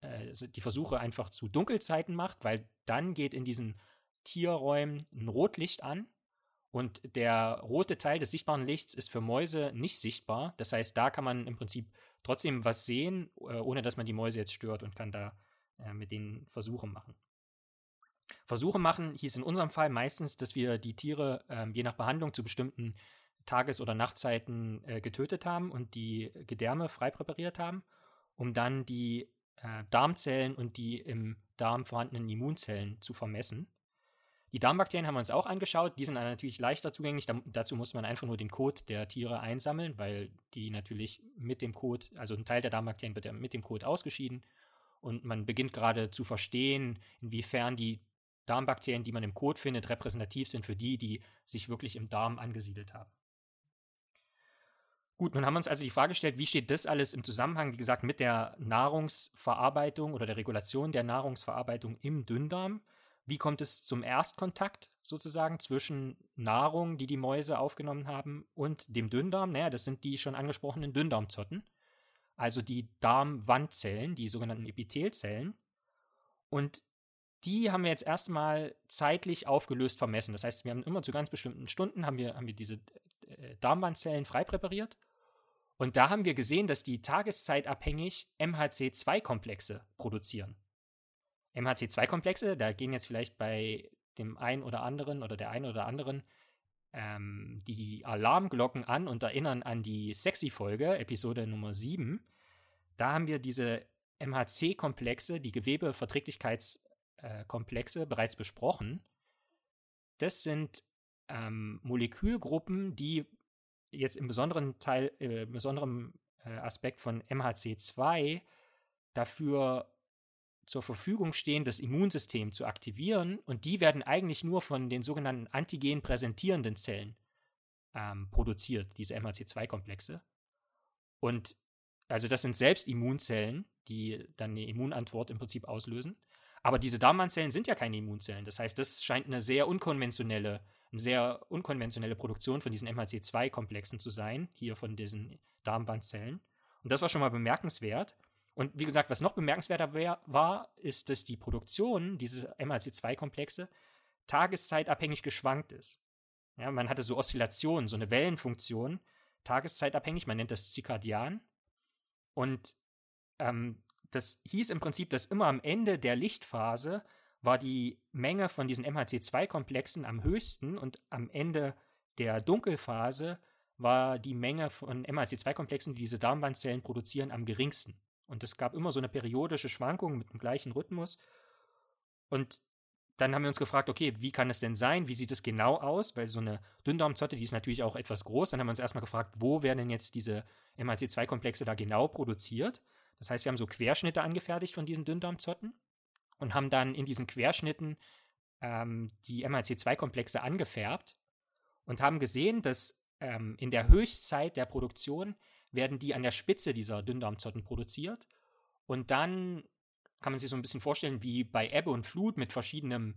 äh, 0.00 0.32
die 0.34 0.60
Versuche 0.60 1.00
einfach 1.00 1.30
zu 1.30 1.48
Dunkelzeiten 1.48 2.14
macht, 2.14 2.44
weil 2.44 2.68
dann 2.86 3.14
geht 3.14 3.34
in 3.34 3.44
diesen 3.44 3.80
Tierräumen 4.24 5.04
ein 5.12 5.28
Rotlicht 5.28 5.82
an 5.82 6.06
und 6.70 7.14
der 7.16 7.60
rote 7.62 7.96
Teil 7.96 8.18
des 8.18 8.30
sichtbaren 8.30 8.66
Lichts 8.66 8.94
ist 8.94 9.10
für 9.10 9.20
Mäuse 9.20 9.72
nicht 9.74 10.00
sichtbar. 10.00 10.54
Das 10.58 10.72
heißt, 10.72 10.96
da 10.96 11.10
kann 11.10 11.24
man 11.24 11.46
im 11.46 11.56
Prinzip 11.56 11.90
trotzdem 12.22 12.64
was 12.64 12.84
sehen, 12.84 13.30
äh, 13.40 13.54
ohne 13.54 13.82
dass 13.82 13.96
man 13.96 14.06
die 14.06 14.12
Mäuse 14.12 14.38
jetzt 14.38 14.52
stört 14.52 14.82
und 14.82 14.94
kann 14.94 15.12
da 15.12 15.36
äh, 15.78 15.92
mit 15.94 16.12
denen 16.12 16.46
Versuche 16.48 16.86
machen. 16.86 17.14
Versuche 18.44 18.78
machen 18.78 19.14
hieß 19.14 19.36
in 19.36 19.42
unserem 19.42 19.70
Fall 19.70 19.88
meistens, 19.88 20.36
dass 20.36 20.54
wir 20.54 20.78
die 20.78 20.94
Tiere 20.94 21.44
äh, 21.48 21.66
je 21.70 21.82
nach 21.82 21.94
Behandlung 21.94 22.34
zu 22.34 22.42
bestimmten 22.42 22.94
Tages- 23.48 23.80
oder 23.80 23.94
Nachtzeiten 23.94 24.84
äh, 24.86 25.00
getötet 25.00 25.46
haben 25.46 25.72
und 25.72 25.94
die 25.94 26.30
Gedärme 26.46 26.88
frei 26.88 27.10
präpariert 27.10 27.58
haben, 27.58 27.82
um 28.36 28.52
dann 28.52 28.84
die 28.84 29.28
äh, 29.56 29.84
Darmzellen 29.90 30.54
und 30.54 30.76
die 30.76 30.98
im 30.98 31.36
Darm 31.56 31.84
vorhandenen 31.84 32.28
Immunzellen 32.28 33.00
zu 33.00 33.14
vermessen. 33.14 33.66
Die 34.52 34.58
Darmbakterien 34.58 35.06
haben 35.06 35.14
wir 35.14 35.20
uns 35.20 35.30
auch 35.30 35.46
angeschaut. 35.46 35.98
Die 35.98 36.04
sind 36.04 36.14
natürlich 36.14 36.58
leichter 36.58 36.92
zugänglich. 36.92 37.26
Da, 37.26 37.40
dazu 37.44 37.76
muss 37.76 37.92
man 37.92 38.04
einfach 38.04 38.26
nur 38.26 38.36
den 38.36 38.50
Code 38.50 38.82
der 38.88 39.06
Tiere 39.08 39.40
einsammeln, 39.40 39.98
weil 39.98 40.30
die 40.54 40.70
natürlich 40.70 41.22
mit 41.36 41.60
dem 41.60 41.74
Code, 41.74 42.06
also 42.16 42.34
ein 42.34 42.44
Teil 42.44 42.62
der 42.62 42.70
Darmbakterien 42.70 43.14
wird 43.14 43.26
ja 43.26 43.32
mit 43.32 43.52
dem 43.52 43.62
Code 43.62 43.86
ausgeschieden 43.86 44.42
und 45.00 45.24
man 45.24 45.44
beginnt 45.44 45.72
gerade 45.72 46.10
zu 46.10 46.24
verstehen, 46.24 46.98
inwiefern 47.20 47.76
die 47.76 48.00
Darmbakterien, 48.46 49.04
die 49.04 49.12
man 49.12 49.22
im 49.22 49.34
Kot 49.34 49.58
findet, 49.58 49.90
repräsentativ 49.90 50.48
sind 50.48 50.64
für 50.64 50.76
die, 50.76 50.96
die 50.96 51.20
sich 51.44 51.68
wirklich 51.68 51.96
im 51.96 52.08
Darm 52.08 52.38
angesiedelt 52.38 52.94
haben. 52.94 53.10
Gut, 55.18 55.34
nun 55.34 55.44
haben 55.44 55.54
wir 55.54 55.58
uns 55.58 55.68
also 55.68 55.84
die 55.84 55.90
Frage 55.90 56.10
gestellt, 56.10 56.38
wie 56.38 56.46
steht 56.46 56.70
das 56.70 56.86
alles 56.86 57.12
im 57.12 57.24
Zusammenhang, 57.24 57.72
wie 57.72 57.76
gesagt, 57.76 58.04
mit 58.04 58.20
der 58.20 58.54
Nahrungsverarbeitung 58.58 60.14
oder 60.14 60.26
der 60.26 60.36
Regulation 60.36 60.92
der 60.92 61.02
Nahrungsverarbeitung 61.02 61.98
im 62.00 62.24
Dünndarm? 62.24 62.80
Wie 63.26 63.36
kommt 63.36 63.60
es 63.60 63.82
zum 63.82 64.02
Erstkontakt 64.02 64.88
sozusagen 65.02 65.58
zwischen 65.58 66.16
Nahrung, 66.36 66.96
die 66.96 67.06
die 67.06 67.16
Mäuse 67.16 67.58
aufgenommen 67.58 68.06
haben, 68.06 68.46
und 68.54 68.86
dem 68.88 69.10
Dünndarm? 69.10 69.52
Naja, 69.52 69.68
das 69.68 69.84
sind 69.84 70.04
die 70.04 70.16
schon 70.16 70.34
angesprochenen 70.34 70.92
Dünndarmzotten 70.92 71.64
also 72.38 72.62
die 72.62 72.88
Darmwandzellen, 73.00 74.14
die 74.14 74.28
sogenannten 74.28 74.64
Epithelzellen. 74.64 75.54
Und 76.48 76.82
die 77.44 77.70
haben 77.70 77.82
wir 77.82 77.90
jetzt 77.90 78.06
erstmal 78.06 78.74
zeitlich 78.86 79.46
aufgelöst 79.46 79.98
vermessen. 79.98 80.32
Das 80.32 80.44
heißt, 80.44 80.64
wir 80.64 80.70
haben 80.70 80.84
immer 80.84 81.02
zu 81.02 81.12
ganz 81.12 81.30
bestimmten 81.30 81.68
Stunden 81.68 82.06
haben 82.06 82.16
wir, 82.16 82.34
haben 82.34 82.46
wir 82.46 82.54
diese 82.54 82.80
äh, 83.26 83.56
Darmwandzellen 83.60 84.24
frei 84.24 84.44
präpariert. 84.44 84.96
Und 85.78 85.96
da 85.96 86.10
haben 86.10 86.24
wir 86.24 86.34
gesehen, 86.34 86.66
dass 86.66 86.82
die 86.82 87.00
tageszeitabhängig 87.00 88.28
MHC2-Komplexe 88.40 89.84
produzieren. 89.96 90.56
MHC2-Komplexe, 91.54 92.56
da 92.56 92.72
gehen 92.72 92.92
jetzt 92.92 93.06
vielleicht 93.06 93.38
bei 93.38 93.88
dem 94.18 94.36
einen 94.36 94.64
oder 94.64 94.82
anderen 94.82 95.22
oder 95.22 95.36
der 95.36 95.50
einen 95.50 95.66
oder 95.66 95.86
anderen 95.86 96.24
ähm, 96.92 97.62
die 97.66 98.04
Alarmglocken 98.04 98.82
an 98.84 99.06
und 99.06 99.22
erinnern 99.22 99.62
an 99.62 99.84
die 99.84 100.14
Sexy-Folge, 100.14 100.98
Episode 100.98 101.46
Nummer 101.46 101.72
7. 101.72 102.26
Da 102.96 103.12
haben 103.12 103.28
wir 103.28 103.38
diese 103.38 103.86
MHC-Komplexe, 104.18 105.38
die 105.40 105.52
Gewebeverträglichkeitskomplexe, 105.52 108.06
bereits 108.06 108.34
besprochen. 108.34 109.04
Das 110.18 110.42
sind 110.42 110.82
ähm, 111.28 111.78
Molekülgruppen, 111.84 112.96
die 112.96 113.26
jetzt 113.90 114.16
im 114.16 114.28
besonderen 114.28 114.78
Teil, 114.78 115.12
äh, 115.18 115.46
besonderen 115.46 116.14
äh, 116.44 116.50
Aspekt 116.50 117.00
von 117.00 117.22
MHC2 117.24 118.42
dafür 119.14 119.90
zur 120.66 120.82
Verfügung 120.82 121.32
stehen, 121.32 121.64
das 121.64 121.80
Immunsystem 121.80 122.52
zu 122.52 122.66
aktivieren. 122.66 123.38
Und 123.46 123.64
die 123.64 123.80
werden 123.80 124.02
eigentlich 124.02 124.44
nur 124.44 124.60
von 124.60 124.90
den 124.90 125.02
sogenannten 125.02 125.46
Antigen 125.48 126.02
präsentierenden 126.02 126.76
Zellen 126.76 127.16
ähm, 127.94 128.28
produziert, 128.30 128.96
diese 128.98 129.16
MHC2-Komplexe. 129.16 130.20
Und 131.20 131.56
also 132.08 132.28
das 132.28 132.42
sind 132.42 132.54
selbst 132.54 132.86
Immunzellen, 132.86 133.66
die 133.88 134.26
dann 134.36 134.52
eine 134.52 134.66
Immunantwort 134.66 135.30
im 135.30 135.38
Prinzip 135.38 135.66
auslösen. 135.66 136.16
Aber 136.62 136.78
diese 136.78 136.98
Darmwannzellen 136.98 137.50
sind 137.50 137.66
ja 137.66 137.74
keine 137.74 137.96
Immunzellen. 137.96 138.44
Das 138.44 138.58
heißt, 138.58 138.78
das 138.78 139.02
scheint 139.02 139.26
eine 139.26 139.40
sehr 139.40 139.68
unkonventionelle, 139.68 140.60
eine 140.92 141.00
sehr 141.00 141.44
unkonventionelle 141.48 142.16
Produktion 142.16 142.60
von 142.60 142.72
diesen 142.72 142.88
MHC2-Komplexen 142.88 143.98
zu 143.98 144.10
sein, 144.10 144.48
hier 144.54 144.76
von 144.76 144.96
diesen 144.96 145.38
Darmwandzellen. 145.64 146.40
Und 146.82 146.92
das 146.92 147.02
war 147.02 147.08
schon 147.08 147.20
mal 147.20 147.30
bemerkenswert. 147.30 148.16
Und 148.54 148.72
wie 148.74 148.84
gesagt, 148.84 149.10
was 149.10 149.20
noch 149.20 149.32
bemerkenswerter 149.32 149.92
wär, 149.94 150.20
war, 150.26 150.72
ist, 150.76 151.10
dass 151.10 151.24
die 151.24 151.36
Produktion 151.36 152.18
dieses 152.18 152.46
MHC2-Komplexe 152.58 153.68
tageszeitabhängig 154.26 155.22
geschwankt 155.22 155.72
ist. 155.72 156.00
Ja, 156.56 156.70
man 156.70 156.88
hatte 156.88 157.02
so 157.02 157.16
Oszillationen, 157.16 157.88
so 157.88 157.96
eine 157.96 158.10
Wellenfunktion, 158.10 159.00
tageszeitabhängig, 159.44 160.26
man 160.26 160.38
nennt 160.38 160.50
das 160.50 160.72
Zirkadian. 160.72 161.40
Und 162.34 162.74
ähm, 163.38 163.82
das 164.10 164.40
hieß 164.46 164.70
im 164.70 164.80
Prinzip, 164.80 165.10
dass 165.10 165.26
immer 165.26 165.46
am 165.46 165.60
Ende 165.60 165.98
der 165.98 166.16
Lichtphase 166.16 167.04
war 167.42 167.58
die 167.58 167.98
Menge 168.12 168.48
von 168.48 168.68
diesen 168.68 168.84
MHC2-Komplexen 168.84 170.04
am 170.04 170.22
höchsten 170.22 170.76
und 170.76 171.00
am 171.10 171.30
Ende 171.30 171.74
der 172.18 172.40
Dunkelphase 172.40 173.38
war 173.76 174.18
die 174.18 174.34
Menge 174.34 174.70
von 174.70 175.04
MHC2-Komplexen, 175.06 175.94
die 175.94 176.02
diese 176.02 176.18
Darmwandzellen 176.18 176.82
produzieren, 176.82 177.30
am 177.30 177.44
geringsten. 177.44 177.96
Und 178.26 178.42
es 178.42 178.56
gab 178.56 178.74
immer 178.74 178.90
so 178.90 179.00
eine 179.00 179.08
periodische 179.08 179.68
Schwankung 179.68 180.18
mit 180.18 180.30
dem 180.30 180.38
gleichen 180.38 180.72
Rhythmus. 180.72 181.18
Und 182.28 182.60
dann 183.16 183.34
haben 183.34 183.42
wir 183.42 183.48
uns 183.48 183.58
gefragt, 183.58 183.88
okay, 183.88 184.14
wie 184.18 184.32
kann 184.32 184.50
es 184.50 184.60
denn 184.60 184.76
sein? 184.76 185.08
Wie 185.08 185.14
sieht 185.14 185.30
es 185.30 185.42
genau 185.42 185.76
aus? 185.76 186.16
Weil 186.16 186.28
so 186.28 186.40
eine 186.40 186.60
Dünndarmzotte, 186.86 187.36
die 187.36 187.42
ist 187.42 187.52
natürlich 187.52 187.82
auch 187.82 187.96
etwas 187.96 188.24
groß. 188.24 188.50
Dann 188.50 188.60
haben 188.60 188.66
wir 188.66 188.72
uns 188.72 188.78
erstmal 188.78 189.00
gefragt, 189.00 189.36
wo 189.38 189.62
werden 189.62 189.78
denn 189.78 189.90
jetzt 189.90 190.14
diese 190.14 190.44
MHC2-Komplexe 190.76 191.64
da 191.64 191.74
genau 191.74 192.08
produziert? 192.08 192.82
Das 193.18 193.30
heißt, 193.30 193.44
wir 193.44 193.50
haben 193.50 193.56
so 193.56 193.66
Querschnitte 193.66 194.22
angefertigt 194.22 194.74
von 194.74 194.86
diesen 194.86 195.04
Dünndarmzotten 195.04 195.72
und 196.38 196.54
haben 196.54 196.70
dann 196.70 196.94
in 196.94 197.04
diesen 197.04 197.26
Querschnitten 197.26 197.96
ähm, 198.60 199.12
die 199.26 199.46
MHC2-Komplexe 199.46 200.42
angefärbt 200.42 201.16
und 201.84 202.00
haben 202.00 202.18
gesehen, 202.18 202.62
dass 202.62 202.98
ähm, 203.20 203.56
in 203.58 203.70
der 203.70 203.88
Höchstzeit 203.88 204.56
der 204.56 204.66
Produktion 204.66 205.36
werden 205.70 205.98
die 205.98 206.14
an 206.14 206.22
der 206.22 206.30
Spitze 206.30 206.72
dieser 206.72 207.02
Dünndarmzotten 207.02 207.62
produziert. 207.62 208.26
Und 208.86 209.10
dann 209.10 209.64
kann 210.20 210.32
man 210.32 210.40
sich 210.40 210.50
so 210.50 210.56
ein 210.56 210.62
bisschen 210.62 210.80
vorstellen, 210.80 211.22
wie 211.22 211.44
bei 211.44 211.70
Ebbe 211.70 211.90
und 211.90 212.06
Flut 212.06 212.36
mit 212.36 212.52
verschiedenem 212.52 213.14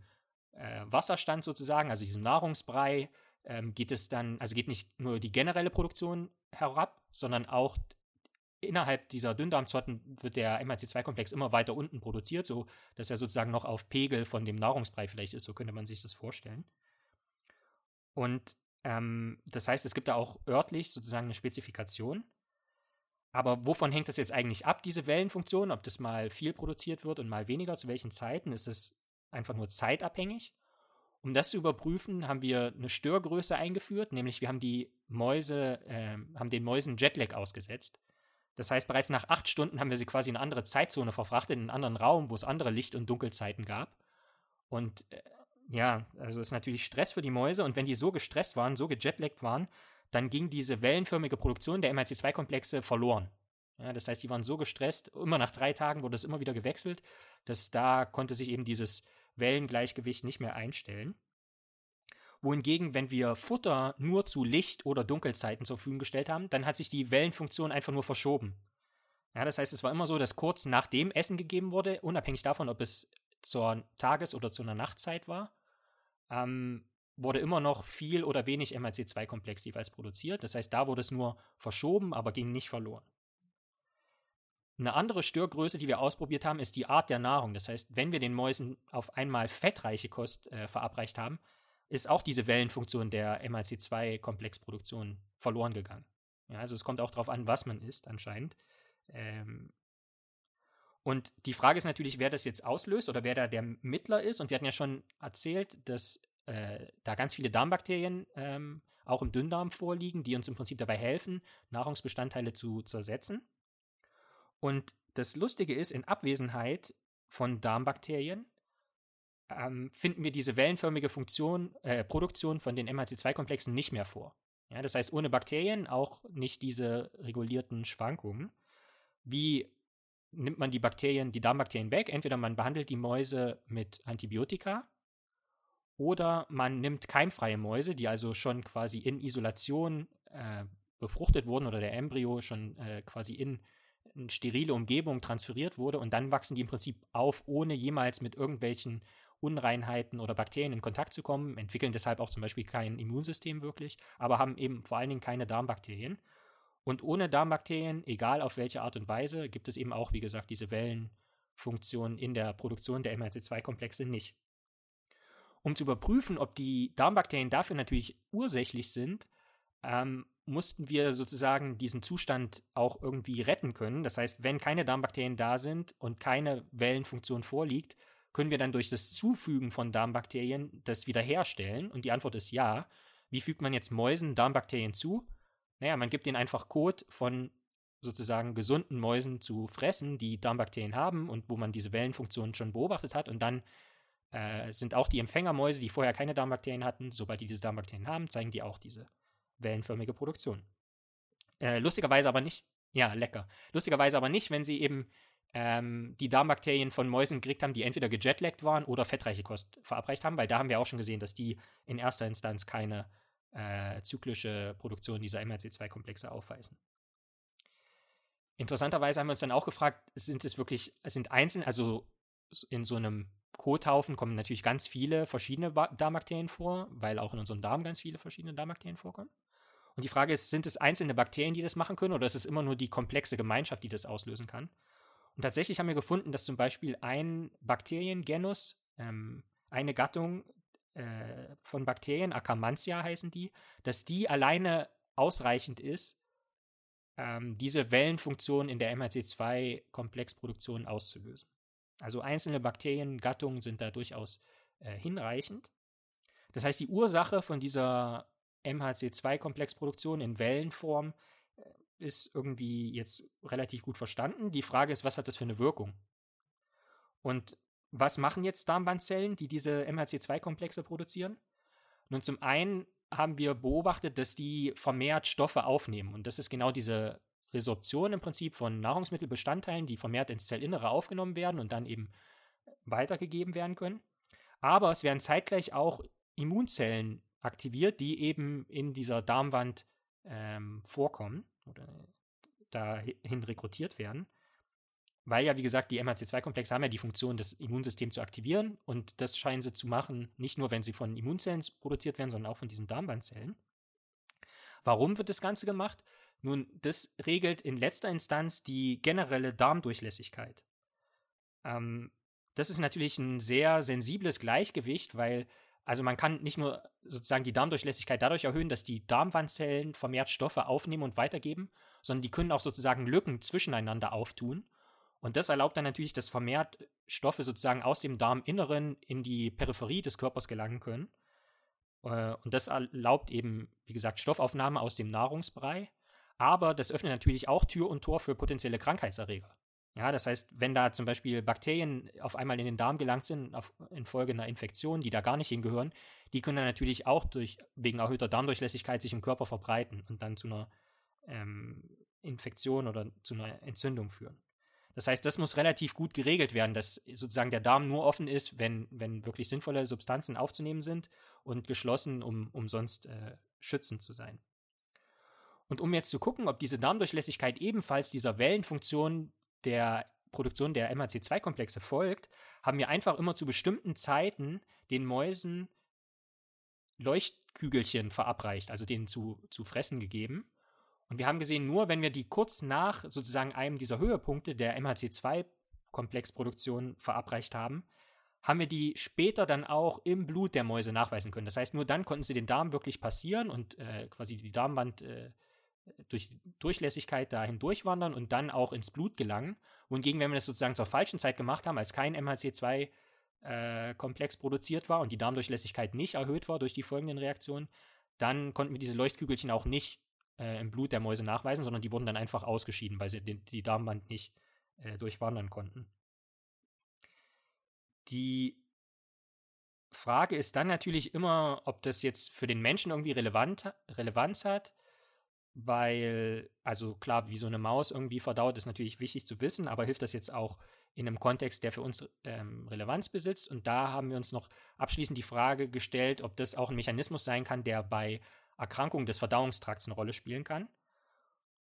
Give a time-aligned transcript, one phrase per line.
[0.51, 3.10] äh, Wasserstand sozusagen, also diesem Nahrungsbrei,
[3.45, 7.77] ähm, geht es dann, also geht nicht nur die generelle Produktion herab, sondern auch
[8.62, 13.65] innerhalb dieser Dünndarmzotten wird der MHC2-Komplex immer weiter unten produziert, so dass er sozusagen noch
[13.65, 16.63] auf Pegel von dem Nahrungsbrei vielleicht ist, so könnte man sich das vorstellen.
[18.13, 22.24] Und ähm, das heißt, es gibt da auch örtlich sozusagen eine Spezifikation.
[23.32, 25.71] Aber wovon hängt das jetzt eigentlich ab, diese Wellenfunktion?
[25.71, 28.52] Ob das mal viel produziert wird und mal weniger, zu welchen Zeiten?
[28.52, 28.95] Ist es
[29.32, 30.54] einfach nur zeitabhängig?
[31.24, 36.17] Um das zu überprüfen, haben wir eine Störgröße eingeführt, nämlich wir haben die Mäuse, äh,
[36.36, 38.00] haben den Mäusen Jetlag ausgesetzt.
[38.55, 41.55] Das heißt, bereits nach acht Stunden haben wir sie quasi in eine andere Zeitzone verfrachtet,
[41.55, 43.95] in einen anderen Raum, wo es andere Licht- und Dunkelzeiten gab.
[44.69, 45.21] Und äh,
[45.69, 47.63] ja, also ist natürlich Stress für die Mäuse.
[47.63, 49.67] Und wenn die so gestresst waren, so gejetlaggt waren,
[50.11, 53.29] dann ging diese wellenförmige Produktion der MRC2-Komplexe verloren.
[53.77, 56.53] Ja, das heißt, die waren so gestresst, immer nach drei Tagen wurde es immer wieder
[56.53, 57.01] gewechselt,
[57.45, 59.03] dass da konnte sich eben dieses
[59.37, 61.15] Wellengleichgewicht nicht mehr einstellen.
[62.41, 66.75] Wohingegen, wenn wir Futter nur zu Licht- oder Dunkelzeiten zur Verfügung gestellt haben, dann hat
[66.75, 68.56] sich die Wellenfunktion einfach nur verschoben.
[69.36, 72.67] Ja, das heißt, es war immer so, dass kurz nachdem Essen gegeben wurde, unabhängig davon,
[72.67, 73.10] ob es
[73.41, 75.54] zur Tages- oder zu einer Nachtzeit war,
[76.30, 76.84] ähm,
[77.15, 80.43] wurde immer noch viel oder wenig MHC2-Komplex jeweils produziert.
[80.43, 83.04] Das heißt, da wurde es nur verschoben, aber ging nicht verloren.
[84.80, 87.54] Eine andere Störgröße, die wir ausprobiert haben, ist die Art der Nahrung.
[87.54, 91.39] Das heißt, wenn wir den Mäusen auf einmal fettreiche Kost äh, verabreicht haben,
[91.91, 96.06] ist auch diese Wellenfunktion der MHC2-Komplexproduktion verloren gegangen.
[96.47, 98.56] Ja, also es kommt auch darauf an, was man isst anscheinend.
[99.10, 99.73] Ähm,
[101.04, 104.39] und die Frage ist natürlich, wer das jetzt auslöst oder wer da der Mittler ist.
[104.39, 109.34] Und wir hatten ja schon erzählt, dass äh, da ganz viele Darmbakterien ähm, auch im
[109.34, 113.41] Dünndarm vorliegen, die uns im Prinzip dabei helfen, Nahrungsbestandteile zu zersetzen.
[114.62, 116.93] Und das Lustige ist, in Abwesenheit
[117.27, 118.45] von Darmbakterien
[119.59, 124.35] ähm, finden wir diese wellenförmige Funktion, äh, Produktion von den MHC2-Komplexen nicht mehr vor.
[124.69, 128.51] Ja, das heißt, ohne Bakterien auch nicht diese regulierten Schwankungen.
[129.23, 129.69] Wie
[130.31, 132.09] nimmt man die Bakterien, die Darmbakterien weg?
[132.09, 134.87] Entweder man behandelt die Mäuse mit Antibiotika
[135.97, 140.63] oder man nimmt keimfreie Mäuse, die also schon quasi in Isolation äh,
[140.99, 143.59] befruchtet wurden oder der Embryo schon äh, quasi in
[144.15, 148.35] eine sterile Umgebung transferiert wurde und dann wachsen die im Prinzip auf, ohne jemals mit
[148.35, 149.01] irgendwelchen
[149.41, 153.97] Unreinheiten oder Bakterien in Kontakt zu kommen, entwickeln deshalb auch zum Beispiel kein Immunsystem wirklich,
[154.17, 156.17] aber haben eben vor allen Dingen keine Darmbakterien.
[156.84, 160.49] Und ohne Darmbakterien, egal auf welche Art und Weise, gibt es eben auch, wie gesagt,
[160.49, 164.36] diese Wellenfunktion in der Produktion der MRC2-Komplexe nicht.
[165.63, 169.27] Um zu überprüfen, ob die Darmbakterien dafür natürlich ursächlich sind,
[169.84, 174.04] ähm, mussten wir sozusagen diesen Zustand auch irgendwie retten können.
[174.04, 177.95] Das heißt, wenn keine Darmbakterien da sind und keine Wellenfunktion vorliegt,
[178.33, 181.91] können wir dann durch das Zufügen von Darmbakterien das wiederherstellen?
[181.91, 182.87] Und die Antwort ist ja.
[183.29, 185.27] Wie fügt man jetzt Mäusen Darmbakterien zu?
[185.79, 187.51] Naja, man gibt ihnen einfach Kot von
[188.01, 193.15] sozusagen gesunden Mäusen zu fressen, die Darmbakterien haben und wo man diese Wellenfunktion schon beobachtet
[193.15, 193.29] hat.
[193.29, 193.61] Und dann
[194.31, 198.29] äh, sind auch die Empfängermäuse, die vorher keine Darmbakterien hatten, sobald die diese Darmbakterien haben,
[198.29, 199.07] zeigen die auch diese
[199.59, 200.63] wellenförmige Produktion.
[201.59, 203.47] Äh, lustigerweise aber nicht, ja, lecker.
[203.71, 205.07] Lustigerweise aber nicht, wenn sie eben
[205.53, 210.23] ähm, die Darmbakterien von Mäusen gekriegt haben, die entweder gejetlaggt waren oder fettreiche Kost verabreicht
[210.23, 213.09] haben, weil da haben wir auch schon gesehen, dass die in erster Instanz keine
[213.51, 216.77] äh, zyklische Produktion dieser MRC2-Komplexe aufweisen.
[218.55, 222.07] Interessanterweise haben wir uns dann auch gefragt, sind es wirklich, sind einzeln, also
[222.69, 227.61] in so einem Kothaufen kommen natürlich ganz viele verschiedene Darmbakterien vor, weil auch in unserem
[227.61, 229.29] Darm ganz viele verschiedene Darmbakterien vorkommen.
[229.95, 232.45] Und die Frage ist, sind es einzelne Bakterien, die das machen können, oder ist es
[232.45, 234.69] immer nur die komplexe Gemeinschaft, die das auslösen kann?
[235.35, 240.43] Und tatsächlich haben wir gefunden, dass zum Beispiel ein Bakteriengenus, ähm, eine Gattung
[240.93, 243.51] äh, von Bakterien, Akkermansia heißen die,
[243.83, 246.19] dass die alleine ausreichend ist,
[247.17, 251.47] ähm, diese Wellenfunktion in der MHC2-Komplexproduktion auszulösen.
[251.99, 254.41] Also einzelne Bakteriengattungen sind da durchaus
[254.79, 255.69] äh, hinreichend.
[256.53, 258.27] Das heißt, die Ursache von dieser
[258.65, 261.13] MHC2-Komplexproduktion in Wellenform
[262.02, 264.52] ist irgendwie jetzt relativ gut verstanden.
[264.52, 265.93] Die Frage ist, was hat das für eine Wirkung?
[267.22, 267.58] Und
[267.91, 271.38] was machen jetzt Darmbandzellen, die diese MHC2-Komplexe produzieren?
[272.10, 276.14] Nun, zum einen haben wir beobachtet, dass die vermehrt Stoffe aufnehmen.
[276.14, 277.22] Und das ist genau diese
[277.54, 282.14] Resorption im Prinzip von Nahrungsmittelbestandteilen, die vermehrt ins Zellinnere aufgenommen werden und dann eben
[282.86, 284.02] weitergegeben werden können.
[284.62, 286.02] Aber es werden zeitgleich auch
[286.36, 289.86] Immunzellen aktiviert, die eben in dieser Darmwand
[290.26, 291.88] ähm, vorkommen oder
[292.72, 294.28] dahin rekrutiert werden.
[295.26, 298.80] weil ja, wie gesagt, die MHC2-Komplexe haben ja die Funktion, das Immunsystem zu aktivieren.
[298.86, 302.51] Und das scheinen sie zu machen, nicht nur, wenn sie von Immunzellen produziert werden, sondern
[302.51, 303.55] auch von diesen Darmbandzellen.
[304.84, 306.03] Warum wird das Ganze gemacht?
[306.41, 310.63] Nun, das regelt in letzter Instanz die generelle Darmdurchlässigkeit.
[311.63, 312.11] Ähm,
[312.55, 315.45] das ist natürlich ein sehr sensibles Gleichgewicht, weil
[315.91, 320.67] also man kann nicht nur sozusagen die Darmdurchlässigkeit dadurch erhöhen, dass die Darmwandzellen vermehrt Stoffe
[320.67, 321.69] aufnehmen und weitergeben,
[322.01, 324.63] sondern die können auch sozusagen Lücken zwischeneinander auftun.
[325.19, 326.77] Und das erlaubt dann natürlich, dass vermehrt
[327.07, 331.09] Stoffe sozusagen aus dem Darminneren in die Peripherie des Körpers gelangen können.
[332.03, 335.91] Äh, und das erlaubt eben, wie gesagt, Stoffaufnahme aus dem Nahrungsbrei.
[336.37, 339.53] Aber das öffnet natürlich auch Tür und Tor für potenzielle Krankheitserreger.
[339.95, 343.53] Ja, das heißt, wenn da zum Beispiel Bakterien auf einmal in den Darm gelangt sind,
[343.53, 345.91] auf, infolge einer Infektion, die da gar nicht hingehören,
[346.31, 350.37] die können dann natürlich auch durch, wegen erhöhter Darmdurchlässigkeit sich im Körper verbreiten und dann
[350.37, 350.69] zu einer
[351.27, 354.37] ähm, Infektion oder zu einer Entzündung führen.
[354.95, 358.59] Das heißt, das muss relativ gut geregelt werden, dass sozusagen der Darm nur offen ist,
[358.59, 361.09] wenn, wenn wirklich sinnvolle Substanzen aufzunehmen sind
[361.43, 364.39] und geschlossen, um, um sonst äh, schützend zu sein.
[365.67, 369.31] Und um jetzt zu gucken, ob diese Darmdurchlässigkeit ebenfalls dieser Wellenfunktion
[369.66, 372.30] der Produktion der MHC2-Komplexe folgt,
[372.64, 374.59] haben wir einfach immer zu bestimmten Zeiten
[374.89, 375.70] den Mäusen
[376.97, 380.45] Leuchtkügelchen verabreicht, also denen zu, zu fressen gegeben.
[381.09, 384.80] Und wir haben gesehen, nur wenn wir die kurz nach sozusagen einem dieser Höhepunkte der
[384.80, 387.84] MHC2-Komplexproduktion verabreicht haben,
[388.43, 391.45] haben wir die später dann auch im Blut der Mäuse nachweisen können.
[391.45, 395.01] Das heißt, nur dann konnten sie den Darm wirklich passieren und äh, quasi die Darmwand
[395.01, 395.32] äh,
[396.09, 396.29] durch
[396.59, 399.57] Durchlässigkeit dahin durchwandern und dann auch ins Blut gelangen.
[399.89, 404.89] Wohingegen, wenn wir das sozusagen zur falschen Zeit gemacht haben, als kein MHC2-Komplex äh, produziert
[404.89, 407.67] war und die Darmdurchlässigkeit nicht erhöht war durch die folgenden Reaktionen,
[408.17, 410.01] dann konnten wir diese Leuchtkügelchen auch nicht
[410.39, 413.43] äh, im Blut der Mäuse nachweisen, sondern die wurden dann einfach ausgeschieden, weil sie die,
[413.45, 414.33] die Darmwand nicht
[414.77, 415.87] äh, durchwandern konnten.
[418.07, 418.61] Die
[419.91, 424.73] Frage ist dann natürlich immer, ob das jetzt für den Menschen irgendwie relevant, Relevanz hat
[425.54, 429.86] weil, also klar, wie so eine Maus irgendwie verdaut, ist natürlich wichtig zu wissen, aber
[429.86, 430.58] hilft das jetzt auch
[430.93, 433.49] in einem Kontext, der für uns ähm, Relevanz besitzt?
[433.49, 437.26] Und da haben wir uns noch abschließend die Frage gestellt, ob das auch ein Mechanismus
[437.26, 438.22] sein kann, der bei
[438.58, 440.70] Erkrankungen des Verdauungstrakts eine Rolle spielen kann.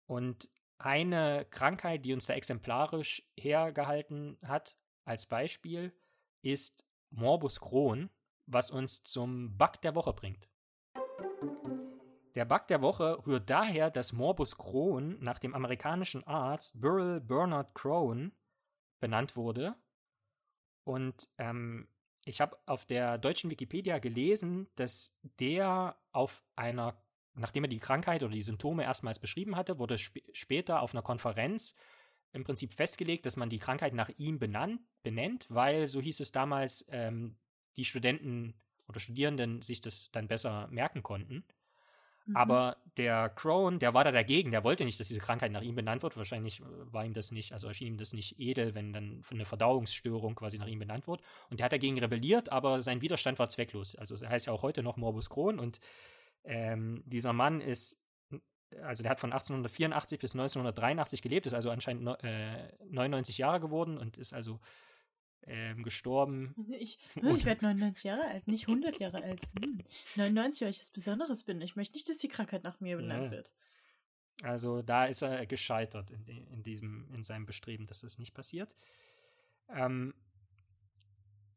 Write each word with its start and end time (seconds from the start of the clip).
Und 0.06 0.50
eine 0.78 1.46
Krankheit, 1.50 2.04
die 2.04 2.14
uns 2.14 2.26
da 2.26 2.34
exemplarisch 2.34 3.22
hergehalten 3.36 4.38
hat, 4.42 4.76
als 5.04 5.26
Beispiel, 5.26 5.92
ist 6.42 6.84
Morbus 7.10 7.60
Crohn, 7.60 8.10
was 8.46 8.70
uns 8.70 9.02
zum 9.02 9.56
Bug 9.56 9.80
der 9.82 9.94
Woche 9.94 10.12
bringt. 10.12 10.48
Der 12.38 12.44
Bug 12.44 12.68
der 12.68 12.82
Woche 12.82 13.26
rührt 13.26 13.50
daher, 13.50 13.90
dass 13.90 14.12
Morbus 14.12 14.56
Crohn 14.56 15.18
nach 15.18 15.40
dem 15.40 15.56
amerikanischen 15.56 16.24
Arzt 16.24 16.80
Burrell 16.80 17.20
Bernard 17.20 17.74
Crohn 17.74 18.30
benannt 19.00 19.34
wurde. 19.34 19.74
Und 20.84 21.28
ähm, 21.38 21.88
ich 22.24 22.40
habe 22.40 22.56
auf 22.64 22.84
der 22.84 23.18
deutschen 23.18 23.50
Wikipedia 23.50 23.98
gelesen, 23.98 24.68
dass 24.76 25.18
der 25.40 25.98
auf 26.12 26.44
einer, 26.54 27.02
nachdem 27.34 27.64
er 27.64 27.70
die 27.70 27.80
Krankheit 27.80 28.22
oder 28.22 28.34
die 28.34 28.42
Symptome 28.42 28.84
erstmals 28.84 29.18
beschrieben 29.18 29.56
hatte, 29.56 29.80
wurde 29.80 29.94
sp 29.98 30.22
später 30.32 30.80
auf 30.80 30.94
einer 30.94 31.02
Konferenz 31.02 31.74
im 32.30 32.44
Prinzip 32.44 32.72
festgelegt, 32.72 33.26
dass 33.26 33.36
man 33.36 33.50
die 33.50 33.58
Krankheit 33.58 33.94
nach 33.94 34.10
ihm 34.10 34.38
benannt, 34.38 34.80
benennt, 35.02 35.48
weil, 35.50 35.88
so 35.88 36.00
hieß 36.00 36.20
es 36.20 36.30
damals, 36.30 36.86
ähm, 36.90 37.36
die 37.76 37.84
Studenten 37.84 38.54
oder 38.86 39.00
Studierenden 39.00 39.60
sich 39.60 39.80
das 39.80 40.12
dann 40.12 40.28
besser 40.28 40.68
merken 40.68 41.02
konnten. 41.02 41.44
Mhm. 42.28 42.36
Aber 42.36 42.76
der 42.96 43.30
Crohn, 43.30 43.78
der 43.78 43.94
war 43.94 44.04
da 44.04 44.12
dagegen, 44.12 44.50
der 44.50 44.64
wollte 44.64 44.84
nicht, 44.84 45.00
dass 45.00 45.08
diese 45.08 45.20
Krankheit 45.20 45.50
nach 45.50 45.62
ihm 45.62 45.74
benannt 45.74 46.02
wird. 46.02 46.16
Wahrscheinlich 46.16 46.60
äh, 46.60 46.64
war 46.92 47.04
ihm 47.04 47.14
das 47.14 47.32
nicht, 47.32 47.52
also 47.52 47.68
erschien 47.68 47.88
ihm 47.88 47.96
das 47.96 48.12
nicht 48.12 48.38
edel, 48.38 48.74
wenn 48.74 48.92
dann 48.92 49.22
eine 49.30 49.44
Verdauungsstörung 49.44 50.34
quasi 50.34 50.58
nach 50.58 50.66
ihm 50.66 50.78
benannt 50.78 51.08
wird. 51.08 51.22
Und 51.50 51.60
der 51.60 51.64
hat 51.64 51.72
dagegen 51.72 51.98
rebelliert, 51.98 52.52
aber 52.52 52.80
sein 52.80 53.00
Widerstand 53.00 53.38
war 53.38 53.48
zwecklos. 53.48 53.94
Also 53.94 54.16
er 54.16 54.30
heißt 54.30 54.46
ja 54.46 54.52
auch 54.52 54.62
heute 54.62 54.82
noch 54.82 54.96
Morbus 54.96 55.30
Crohn 55.30 55.58
und 55.58 55.80
ähm, 56.44 57.02
dieser 57.06 57.32
Mann 57.32 57.60
ist, 57.60 57.96
also 58.82 59.02
der 59.02 59.10
hat 59.10 59.20
von 59.20 59.32
1884 59.32 60.18
bis 60.18 60.34
1983 60.34 61.22
gelebt, 61.22 61.46
ist 61.46 61.54
also 61.54 61.70
anscheinend 61.70 62.22
äh, 62.22 62.68
99 62.90 63.38
Jahre 63.38 63.60
geworden 63.60 63.96
und 63.96 64.18
ist 64.18 64.34
also 64.34 64.60
ähm, 65.46 65.82
gestorben. 65.82 66.54
Ich, 66.78 66.98
ich 67.16 67.44
werde 67.44 67.64
99 67.64 68.04
Jahre 68.04 68.24
alt, 68.24 68.46
nicht 68.48 68.68
100 68.68 68.98
Jahre 68.98 69.22
alt. 69.22 69.42
Hm. 69.60 69.80
99, 70.16 70.62
weil 70.62 70.70
ich 70.70 70.80
was 70.80 70.90
Besonderes 70.90 71.44
bin. 71.44 71.60
Ich 71.60 71.76
möchte 71.76 71.94
nicht, 71.94 72.08
dass 72.08 72.18
die 72.18 72.28
Krankheit 72.28 72.64
nach 72.64 72.80
mir 72.80 72.96
benannt 72.96 73.26
ja. 73.26 73.30
wird. 73.30 73.52
Also 74.42 74.82
da 74.82 75.06
ist 75.06 75.22
er 75.22 75.46
gescheitert 75.46 76.10
in, 76.10 76.46
in, 76.46 76.62
diesem, 76.62 77.12
in 77.12 77.24
seinem 77.24 77.46
Bestreben, 77.46 77.86
dass 77.86 78.00
das 78.00 78.18
nicht 78.18 78.34
passiert. 78.34 78.74
Ähm, 79.68 80.14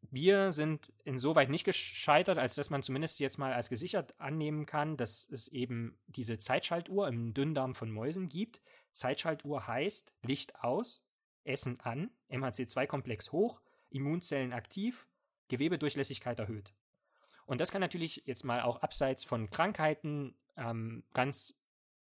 wir 0.10 0.52
sind 0.52 0.92
insoweit 1.06 1.50
nicht 1.50 1.64
gescheitert, 1.64 2.38
als 2.38 2.56
dass 2.56 2.70
man 2.70 2.84
zumindest 2.84 3.20
jetzt 3.20 3.38
mal 3.38 3.54
als 3.54 3.70
gesichert 3.70 4.20
annehmen 4.20 4.66
kann, 4.66 4.98
dass 4.98 5.30
es 5.30 5.48
eben 5.48 5.98
diese 6.08 6.38
Zeitschaltuhr 6.38 7.08
im 7.08 7.34
Dünndarm 7.34 7.76
von 7.76 7.92
Mäusen 7.92 8.28
gibt. 8.28 8.62
Zeitschaltuhr 8.92 9.68
heißt 9.68 10.14
Licht 10.24 10.56
aus, 10.64 11.06
Essen 11.44 11.80
an, 11.80 12.12
MHC2-Komplex 12.30 13.32
hoch, 13.32 13.62
Immunzellen 13.92 14.54
aktiv, 14.54 15.08
Gewebedurchlässigkeit 15.48 16.40
erhöht. 16.40 16.74
Und 17.46 17.62
das 17.62 17.72
kann 17.72 17.82
natürlich 17.82 18.24
jetzt 18.26 18.44
mal 18.44 18.62
auch 18.62 18.82
abseits 18.82 19.26
von 19.26 19.50
Krankheiten 19.50 20.36
ähm, 20.58 21.04
ganz 21.14 21.54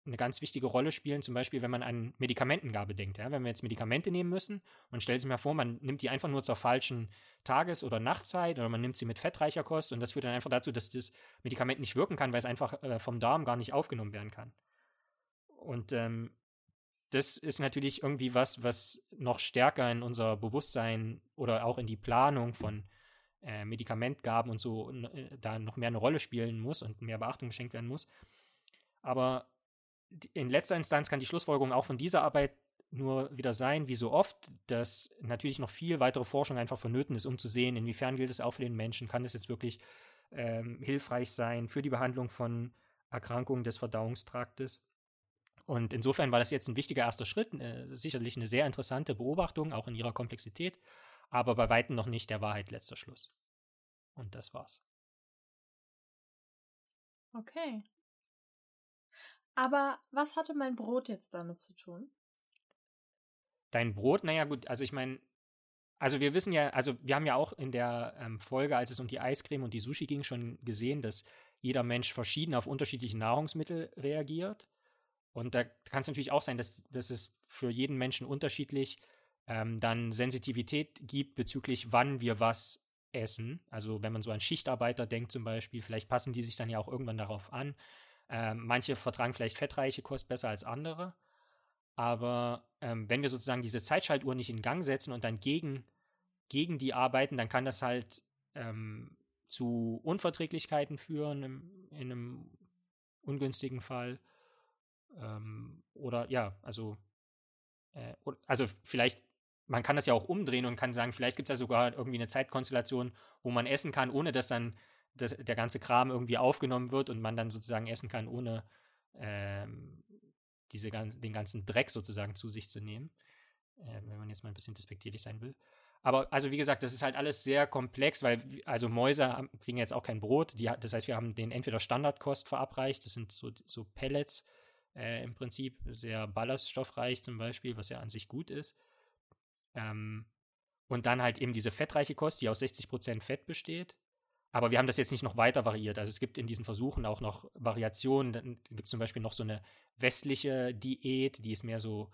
eine 0.05 0.17
ganz 0.17 0.41
wichtige 0.41 0.67
Rolle 0.67 0.91
spielen, 0.91 1.21
zum 1.21 1.33
Beispiel, 1.33 1.61
wenn 1.61 1.71
man 1.71 1.83
an 1.83 2.13
Medikamentengabe 2.17 2.95
denkt. 2.95 3.17
Ja? 3.17 3.31
Wenn 3.31 3.43
wir 3.43 3.49
jetzt 3.49 3.63
Medikamente 3.63 4.11
nehmen 4.11 4.29
müssen, 4.29 4.61
man 4.89 5.01
stellt 5.01 5.21
sich 5.21 5.27
mal 5.27 5.37
vor, 5.37 5.53
man 5.53 5.77
nimmt 5.81 6.01
die 6.01 6.09
einfach 6.09 6.29
nur 6.29 6.43
zur 6.43 6.55
falschen 6.55 7.09
Tages- 7.43 7.83
oder 7.83 7.99
Nachtzeit 7.99 8.57
oder 8.59 8.69
man 8.69 8.81
nimmt 8.81 8.95
sie 8.95 9.05
mit 9.05 9.19
fettreicher 9.19 9.63
Kost 9.63 9.93
und 9.93 9.99
das 9.99 10.13
führt 10.13 10.25
dann 10.25 10.33
einfach 10.33 10.49
dazu, 10.49 10.71
dass 10.71 10.89
das 10.89 11.11
Medikament 11.43 11.79
nicht 11.79 11.95
wirken 11.95 12.15
kann, 12.15 12.31
weil 12.31 12.39
es 12.39 12.45
einfach 12.45 12.81
äh, 12.81 12.99
vom 12.99 13.19
Darm 13.19 13.45
gar 13.45 13.55
nicht 13.55 13.73
aufgenommen 13.73 14.13
werden 14.13 14.31
kann. 14.31 14.51
Und 15.47 15.91
ähm, 15.91 16.31
das 17.11 17.37
ist 17.37 17.59
natürlich 17.59 18.03
irgendwie 18.03 18.33
was, 18.33 18.61
was 18.61 19.03
noch 19.11 19.39
stärker 19.39 19.91
in 19.91 20.03
unser 20.03 20.37
Bewusstsein 20.37 21.21
oder 21.35 21.65
auch 21.65 21.77
in 21.77 21.87
die 21.87 21.97
Planung 21.97 22.53
von 22.53 22.83
äh, 23.41 23.65
Medikamentgaben 23.65 24.51
und 24.51 24.59
so 24.59 24.91
äh, 24.91 25.37
da 25.39 25.59
noch 25.59 25.77
mehr 25.77 25.87
eine 25.87 25.97
Rolle 25.97 26.19
spielen 26.19 26.59
muss 26.59 26.83
und 26.83 27.01
mehr 27.01 27.17
Beachtung 27.17 27.49
geschenkt 27.49 27.73
werden 27.73 27.87
muss. 27.87 28.07
Aber 29.01 29.47
in 30.33 30.49
letzter 30.49 30.75
Instanz 30.75 31.09
kann 31.09 31.19
die 31.19 31.25
Schlussfolgerung 31.25 31.71
auch 31.71 31.85
von 31.85 31.97
dieser 31.97 32.21
Arbeit 32.21 32.53
nur 32.91 33.35
wieder 33.35 33.53
sein, 33.53 33.87
wie 33.87 33.95
so 33.95 34.11
oft, 34.11 34.35
dass 34.67 35.11
natürlich 35.21 35.59
noch 35.59 35.69
viel 35.69 35.99
weitere 35.99 36.25
Forschung 36.25 36.57
einfach 36.57 36.79
vonnöten 36.79 37.15
ist, 37.15 37.25
um 37.25 37.37
zu 37.37 37.47
sehen, 37.47 37.75
inwiefern 37.75 38.15
gilt 38.15 38.31
es 38.31 38.41
auch 38.41 38.55
für 38.55 38.63
den 38.63 38.75
Menschen, 38.75 39.07
kann 39.07 39.25
es 39.25 39.33
jetzt 39.33 39.49
wirklich 39.49 39.79
ähm, 40.31 40.79
hilfreich 40.81 41.31
sein 41.31 41.67
für 41.67 41.81
die 41.81 41.89
Behandlung 41.89 42.29
von 42.29 42.73
Erkrankungen 43.11 43.63
des 43.63 43.77
Verdauungstraktes 43.77 44.81
Und 45.69 45.93
insofern 45.93 46.31
war 46.31 46.39
das 46.39 46.49
jetzt 46.49 46.67
ein 46.67 46.75
wichtiger 46.75 47.03
erster 47.03 47.27
Schritt, 47.27 47.53
äh, 47.53 47.85
sicherlich 47.95 48.35
eine 48.35 48.47
sehr 48.47 48.65
interessante 48.65 49.13
Beobachtung, 49.13 49.71
auch 49.71 49.87
in 49.87 49.93
ihrer 49.93 50.11
Komplexität, 50.11 50.79
aber 51.29 51.53
bei 51.53 51.69
weitem 51.69 51.95
noch 51.95 52.07
nicht 52.07 52.31
der 52.31 52.41
Wahrheit 52.41 52.71
letzter 52.71 52.95
Schluss. 52.95 53.31
Und 54.15 54.33
das 54.33 54.51
war's. 54.55 54.81
Okay. 57.33 57.83
Aber 59.53 59.99
was 60.09 60.35
hatte 60.35 60.55
mein 60.55 60.75
Brot 60.75 61.07
jetzt 61.07 61.35
damit 61.35 61.59
zu 61.59 61.75
tun? 61.75 62.09
Dein 63.69 63.93
Brot, 63.93 64.23
naja, 64.23 64.45
gut, 64.45 64.67
also 64.67 64.83
ich 64.83 64.91
meine, 64.91 65.19
also 65.99 66.19
wir 66.19 66.33
wissen 66.33 66.51
ja, 66.51 66.69
also 66.71 66.95
wir 67.03 67.13
haben 67.13 67.27
ja 67.27 67.35
auch 67.35 67.53
in 67.53 67.71
der 67.71 68.15
ähm, 68.17 68.39
Folge, 68.39 68.75
als 68.75 68.89
es 68.89 68.99
um 68.99 69.07
die 69.07 69.19
Eiscreme 69.19 69.61
und 69.61 69.75
die 69.75 69.79
Sushi 69.79 70.07
ging, 70.07 70.23
schon 70.23 70.57
gesehen, 70.63 71.03
dass 71.03 71.23
jeder 71.61 71.83
Mensch 71.83 72.11
verschieden 72.11 72.55
auf 72.55 72.65
unterschiedliche 72.65 73.19
Nahrungsmittel 73.19 73.91
reagiert. 73.97 74.67
Und 75.39 75.55
da 75.55 75.63
kann 75.63 76.01
es 76.01 76.07
natürlich 76.07 76.31
auch 76.31 76.41
sein, 76.41 76.57
dass, 76.57 76.83
dass 76.91 77.09
es 77.09 77.33
für 77.47 77.69
jeden 77.69 77.97
Menschen 77.97 78.27
unterschiedlich 78.27 78.99
ähm, 79.47 79.79
dann 79.79 80.11
Sensitivität 80.11 80.99
gibt 81.01 81.35
bezüglich, 81.35 81.91
wann 81.91 82.19
wir 82.19 82.39
was 82.39 82.79
essen. 83.11 83.59
Also 83.69 84.03
wenn 84.03 84.13
man 84.13 84.21
so 84.21 84.31
an 84.31 84.39
Schichtarbeiter 84.39 85.05
denkt 85.05 85.31
zum 85.31 85.43
Beispiel, 85.43 85.81
vielleicht 85.81 86.09
passen 86.09 86.33
die 86.33 86.43
sich 86.43 86.55
dann 86.55 86.69
ja 86.69 86.77
auch 86.77 86.87
irgendwann 86.87 87.17
darauf 87.17 87.51
an. 87.51 87.75
Ähm, 88.29 88.65
manche 88.65 88.95
vertragen 88.95 89.33
vielleicht 89.33 89.57
fettreiche 89.57 90.01
Kost 90.01 90.27
besser 90.27 90.49
als 90.49 90.63
andere. 90.63 91.15
Aber 91.95 92.69
ähm, 92.81 93.09
wenn 93.09 93.21
wir 93.21 93.29
sozusagen 93.29 93.61
diese 93.61 93.81
Zeitschaltuhr 93.81 94.35
nicht 94.35 94.49
in 94.49 94.61
Gang 94.61 94.85
setzen 94.85 95.11
und 95.11 95.23
dann 95.23 95.39
gegen, 95.39 95.83
gegen 96.47 96.77
die 96.77 96.93
arbeiten, 96.93 97.37
dann 97.37 97.49
kann 97.49 97.65
das 97.65 97.81
halt 97.81 98.21
ähm, 98.55 99.17
zu 99.47 99.99
Unverträglichkeiten 100.03 100.97
führen 100.97 101.43
im, 101.43 101.87
in 101.91 102.11
einem 102.11 102.49
ungünstigen 103.21 103.81
Fall. 103.81 104.19
Ähm, 105.17 105.83
oder 105.93 106.29
ja, 106.29 106.57
also, 106.61 106.97
äh, 107.93 108.13
also 108.47 108.67
vielleicht, 108.83 109.21
man 109.67 109.83
kann 109.83 109.95
das 109.95 110.05
ja 110.05 110.13
auch 110.13 110.25
umdrehen 110.25 110.65
und 110.65 110.75
kann 110.75 110.93
sagen, 110.93 111.13
vielleicht 111.13 111.37
gibt 111.37 111.49
es 111.49 111.53
ja 111.53 111.57
sogar 111.59 111.93
irgendwie 111.93 112.17
eine 112.17 112.27
Zeitkonstellation, 112.27 113.13
wo 113.43 113.51
man 113.51 113.67
essen 113.67 113.91
kann, 113.91 114.09
ohne 114.09 114.31
dass 114.31 114.47
dann 114.47 114.77
das, 115.13 115.35
der 115.35 115.55
ganze 115.55 115.79
Kram 115.79 116.11
irgendwie 116.11 116.37
aufgenommen 116.37 116.91
wird 116.91 117.09
und 117.09 117.21
man 117.21 117.35
dann 117.35 117.49
sozusagen 117.49 117.87
essen 117.87 118.09
kann, 118.09 118.27
ohne 118.27 118.63
ähm, 119.15 120.03
diese, 120.71 120.89
den 120.91 121.33
ganzen 121.33 121.65
Dreck 121.65 121.89
sozusagen 121.89 122.35
zu 122.35 122.47
sich 122.47 122.69
zu 122.69 122.79
nehmen. 122.79 123.11
Äh, 123.85 124.01
wenn 124.05 124.17
man 124.17 124.29
jetzt 124.29 124.43
mal 124.43 124.49
ein 124.49 124.53
bisschen 124.53 124.73
despektierlich 124.73 125.21
sein 125.21 125.41
will. 125.41 125.55
Aber 126.01 126.31
also 126.31 126.51
wie 126.51 126.57
gesagt, 126.57 126.83
das 126.83 126.93
ist 126.93 127.01
halt 127.01 127.15
alles 127.15 127.43
sehr 127.43 127.67
komplex, 127.67 128.23
weil 128.23 128.61
also 128.65 128.87
Mäuse 128.87 129.49
kriegen 129.59 129.77
jetzt 129.77 129.93
auch 129.93 130.03
kein 130.03 130.19
Brot. 130.19 130.57
Die, 130.57 130.69
das 130.79 130.93
heißt, 130.93 131.07
wir 131.07 131.15
haben 131.15 131.35
den 131.35 131.51
entweder 131.51 131.79
Standardkost 131.79 132.47
verabreicht, 132.47 133.05
das 133.05 133.13
sind 133.13 133.31
so, 133.31 133.51
so 133.65 133.85
Pellets 133.95 134.45
äh, 134.95 135.23
im 135.23 135.33
Prinzip, 135.33 135.79
sehr 135.85 136.27
ballaststoffreich 136.27 137.23
zum 137.23 137.37
Beispiel, 137.37 137.77
was 137.77 137.89
ja 137.89 137.99
an 137.99 138.09
sich 138.09 138.27
gut 138.27 138.49
ist. 138.49 138.75
Ähm, 139.75 140.25
und 140.87 141.05
dann 141.05 141.21
halt 141.21 141.37
eben 141.37 141.53
diese 141.53 141.71
fettreiche 141.71 142.15
Kost, 142.15 142.41
die 142.41 142.49
aus 142.49 142.61
60% 142.61 143.21
Fett 143.21 143.45
besteht. 143.45 143.95
Aber 144.51 144.71
wir 144.71 144.79
haben 144.79 144.87
das 144.87 144.97
jetzt 144.97 145.11
nicht 145.11 145.21
noch 145.21 145.37
weiter 145.37 145.63
variiert. 145.63 145.99
Also 145.99 146.09
es 146.09 146.19
gibt 146.19 146.37
in 146.37 146.47
diesen 146.47 146.65
Versuchen 146.65 147.05
auch 147.05 147.21
noch 147.21 147.49
Variationen. 147.53 148.33
Dann 148.33 148.57
gibt 148.71 148.87
es 148.87 148.91
zum 148.91 148.99
Beispiel 148.99 149.21
noch 149.21 149.33
so 149.33 149.43
eine 149.43 149.61
westliche 149.97 150.73
Diät, 150.73 151.43
die 151.45 151.51
ist 151.51 151.63
mehr 151.63 151.79
so 151.79 152.09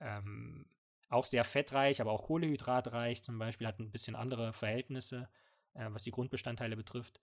ähm, 0.00 0.66
auch 1.08 1.24
sehr 1.24 1.44
fettreich, 1.44 2.00
aber 2.00 2.12
auch 2.12 2.24
kohlehydratreich 2.24 3.22
zum 3.22 3.38
Beispiel, 3.38 3.66
hat 3.66 3.78
ein 3.78 3.90
bisschen 3.90 4.16
andere 4.16 4.52
Verhältnisse, 4.52 5.28
äh, 5.74 5.86
was 5.90 6.02
die 6.02 6.10
Grundbestandteile 6.10 6.76
betrifft. 6.76 7.20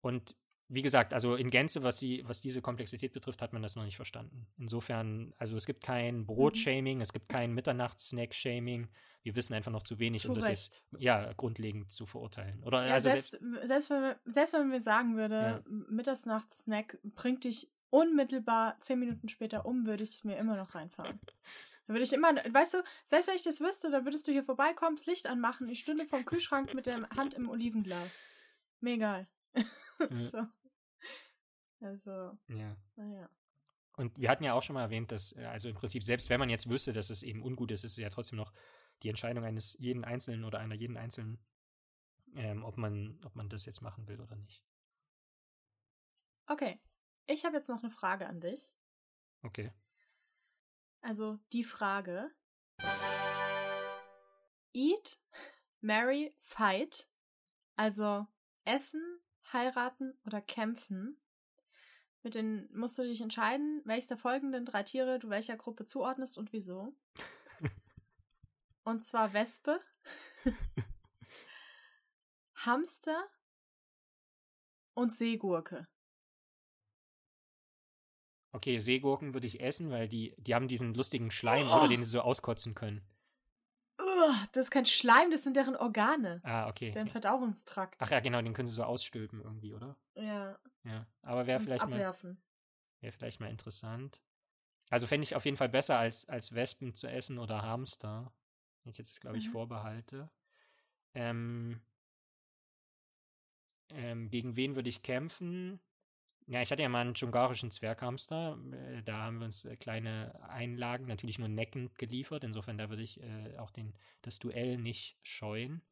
Und 0.00 0.36
wie 0.72 0.80
gesagt, 0.80 1.12
also 1.12 1.34
in 1.34 1.50
Gänze, 1.50 1.82
was, 1.82 1.98
die, 1.98 2.22
was 2.26 2.40
diese 2.40 2.62
Komplexität 2.62 3.12
betrifft, 3.12 3.42
hat 3.42 3.52
man 3.52 3.60
das 3.60 3.76
noch 3.76 3.84
nicht 3.84 3.96
verstanden. 3.96 4.46
Insofern, 4.56 5.34
also 5.36 5.54
es 5.54 5.66
gibt 5.66 5.82
kein 5.82 6.20
mhm. 6.20 6.26
Brotshaming, 6.26 6.96
mhm. 6.96 7.02
es 7.02 7.12
gibt 7.12 7.28
kein 7.28 7.52
Mitternachts-Snack-Shaming. 7.52 8.88
Wir 9.22 9.36
wissen 9.36 9.52
einfach 9.52 9.70
noch 9.70 9.82
zu 9.82 9.98
wenig, 9.98 10.22
zu 10.22 10.30
um 10.30 10.34
das 10.34 10.46
Recht. 10.46 10.82
jetzt 10.82 10.84
ja, 10.98 11.30
grundlegend 11.34 11.92
zu 11.92 12.06
verurteilen. 12.06 12.64
Oder 12.64 12.86
ja, 12.86 12.94
also 12.94 13.10
selbst, 13.10 13.38
selbst, 13.64 13.90
wenn 13.90 14.02
wir, 14.02 14.20
selbst 14.24 14.54
wenn 14.54 14.72
wir 14.72 14.80
sagen 14.80 15.16
würde, 15.16 15.34
ja. 15.34 15.62
Mittagsnachts-Snack 15.66 16.98
bringt 17.14 17.44
dich 17.44 17.70
unmittelbar 17.90 18.80
zehn 18.80 18.98
Minuten 18.98 19.28
später 19.28 19.66
um, 19.66 19.86
würde 19.86 20.04
ich 20.04 20.24
mir 20.24 20.38
immer 20.38 20.56
noch 20.56 20.74
reinfahren. 20.74 21.20
Dann 21.86 21.94
würde 21.94 22.04
ich 22.04 22.12
immer, 22.14 22.34
weißt 22.34 22.74
du, 22.74 22.82
selbst 23.04 23.28
wenn 23.28 23.34
ich 23.34 23.42
das 23.42 23.60
wüsste, 23.60 23.90
dann 23.90 24.04
würdest 24.04 24.28
du 24.28 24.32
hier 24.32 24.44
vorbeikommen, 24.44 24.94
das 24.94 25.06
Licht 25.06 25.26
anmachen, 25.26 25.68
ich 25.68 25.80
stünde 25.80 26.06
vom 26.06 26.24
Kühlschrank 26.24 26.74
mit 26.74 26.86
der 26.86 27.10
Hand 27.10 27.34
im 27.34 27.50
Olivenglas. 27.50 28.20
Mir 28.80 28.94
egal. 28.94 29.26
so. 30.10 30.46
Also, 31.82 32.38
ja. 32.48 32.76
naja. 32.96 33.28
Und 33.96 34.16
wir 34.18 34.30
hatten 34.30 34.44
ja 34.44 34.54
auch 34.54 34.62
schon 34.62 34.74
mal 34.74 34.82
erwähnt, 34.82 35.12
dass, 35.12 35.32
äh, 35.36 35.44
also 35.44 35.68
im 35.68 35.74
Prinzip, 35.74 36.02
selbst 36.02 36.30
wenn 36.30 36.40
man 36.40 36.48
jetzt 36.48 36.68
wüsste, 36.68 36.92
dass 36.92 37.10
es 37.10 37.22
eben 37.22 37.42
ungut 37.42 37.70
ist, 37.70 37.84
ist 37.84 37.92
es 37.92 37.96
ja 37.98 38.08
trotzdem 38.08 38.38
noch 38.38 38.52
die 39.02 39.08
Entscheidung 39.08 39.44
eines 39.44 39.76
jeden 39.78 40.04
Einzelnen 40.04 40.44
oder 40.44 40.60
einer 40.60 40.74
jeden 40.74 40.96
Einzelnen, 40.96 41.44
ähm, 42.34 42.64
ob, 42.64 42.78
man, 42.78 43.20
ob 43.24 43.34
man 43.34 43.48
das 43.48 43.66
jetzt 43.66 43.82
machen 43.82 44.06
will 44.08 44.20
oder 44.20 44.36
nicht. 44.36 44.64
Okay. 46.46 46.80
Ich 47.26 47.44
habe 47.44 47.56
jetzt 47.56 47.68
noch 47.68 47.82
eine 47.82 47.90
Frage 47.90 48.26
an 48.26 48.40
dich. 48.40 48.74
Okay. 49.42 49.72
Also 51.00 51.38
die 51.52 51.64
Frage. 51.64 52.30
Eat, 54.72 55.20
marry, 55.80 56.34
fight. 56.38 57.08
Also 57.76 58.26
essen, 58.64 59.20
heiraten 59.52 60.18
oder 60.24 60.40
kämpfen. 60.40 61.21
Mit 62.22 62.34
den 62.36 62.68
musst 62.72 62.98
du 62.98 63.02
dich 63.02 63.20
entscheiden, 63.20 63.82
welches 63.84 64.06
der 64.06 64.16
folgenden 64.16 64.64
drei 64.64 64.84
Tiere 64.84 65.18
du 65.18 65.28
welcher 65.28 65.56
Gruppe 65.56 65.84
zuordnest 65.84 66.38
und 66.38 66.52
wieso. 66.52 66.94
und 68.84 69.02
zwar 69.02 69.32
Wespe, 69.32 69.80
Hamster 72.54 73.28
und 74.94 75.12
Seegurke. 75.12 75.88
Okay, 78.52 78.78
Seegurken 78.78 79.34
würde 79.34 79.46
ich 79.46 79.60
essen, 79.60 79.90
weil 79.90 80.08
die, 80.08 80.34
die 80.36 80.54
haben 80.54 80.68
diesen 80.68 80.94
lustigen 80.94 81.30
Schleim, 81.30 81.68
oh. 81.68 81.78
oder 81.78 81.88
den 81.88 82.04
sie 82.04 82.10
so 82.10 82.20
auskotzen 82.20 82.74
können. 82.74 83.00
Das 84.52 84.64
ist 84.64 84.70
kein 84.70 84.86
Schleim, 84.86 85.30
das 85.30 85.42
sind 85.42 85.56
deren 85.56 85.76
Organe. 85.76 86.40
Ah, 86.44 86.68
okay. 86.68 86.90
Deren 86.90 87.08
Verdauungstrakt. 87.08 87.96
Ach 88.00 88.10
ja, 88.10 88.20
genau, 88.20 88.40
den 88.40 88.54
können 88.54 88.68
sie 88.68 88.74
so 88.74 88.84
ausstülpen 88.84 89.40
irgendwie, 89.40 89.74
oder? 89.74 89.96
Ja. 90.14 90.58
Ja, 90.84 91.06
aber 91.22 91.46
wäre 91.46 91.60
vielleicht 91.60 91.84
abwerfen. 91.84 92.30
mal 92.30 92.36
wäre 93.02 93.12
vielleicht 93.12 93.40
mal 93.40 93.50
interessant. 93.50 94.20
Also 94.90 95.06
fände 95.06 95.24
ich 95.24 95.34
auf 95.34 95.44
jeden 95.44 95.56
Fall 95.56 95.68
besser 95.68 95.98
als, 95.98 96.28
als 96.28 96.54
Wespen 96.54 96.94
zu 96.94 97.08
essen 97.08 97.38
oder 97.38 97.62
Hamster. 97.62 98.32
Wenn 98.82 98.90
ich 98.90 98.98
jetzt, 98.98 99.20
glaube 99.20 99.38
ich, 99.38 99.46
mhm. 99.46 99.52
vorbehalte. 99.52 100.30
Ähm, 101.14 101.80
ähm, 103.90 104.28
gegen 104.28 104.56
wen 104.56 104.74
würde 104.74 104.88
ich 104.88 105.02
kämpfen? 105.02 105.80
Ja, 106.46 106.60
ich 106.60 106.70
hatte 106.70 106.82
ja 106.82 106.88
mal 106.88 107.00
einen 107.00 107.14
dschungarischen 107.14 107.70
Zwerghamster. 107.70 108.58
Äh, 108.72 109.02
da 109.02 109.18
haben 109.18 109.38
wir 109.38 109.46
uns 109.46 109.64
äh, 109.64 109.76
kleine 109.76 110.40
Einlagen, 110.48 111.06
natürlich 111.06 111.38
nur 111.38 111.48
neckend 111.48 111.96
geliefert. 111.96 112.44
Insofern, 112.44 112.78
da 112.78 112.90
würde 112.90 113.02
ich 113.02 113.22
äh, 113.22 113.56
auch 113.58 113.70
den, 113.70 113.94
das 114.22 114.38
Duell 114.38 114.78
nicht 114.78 115.18
scheuen. 115.22 115.82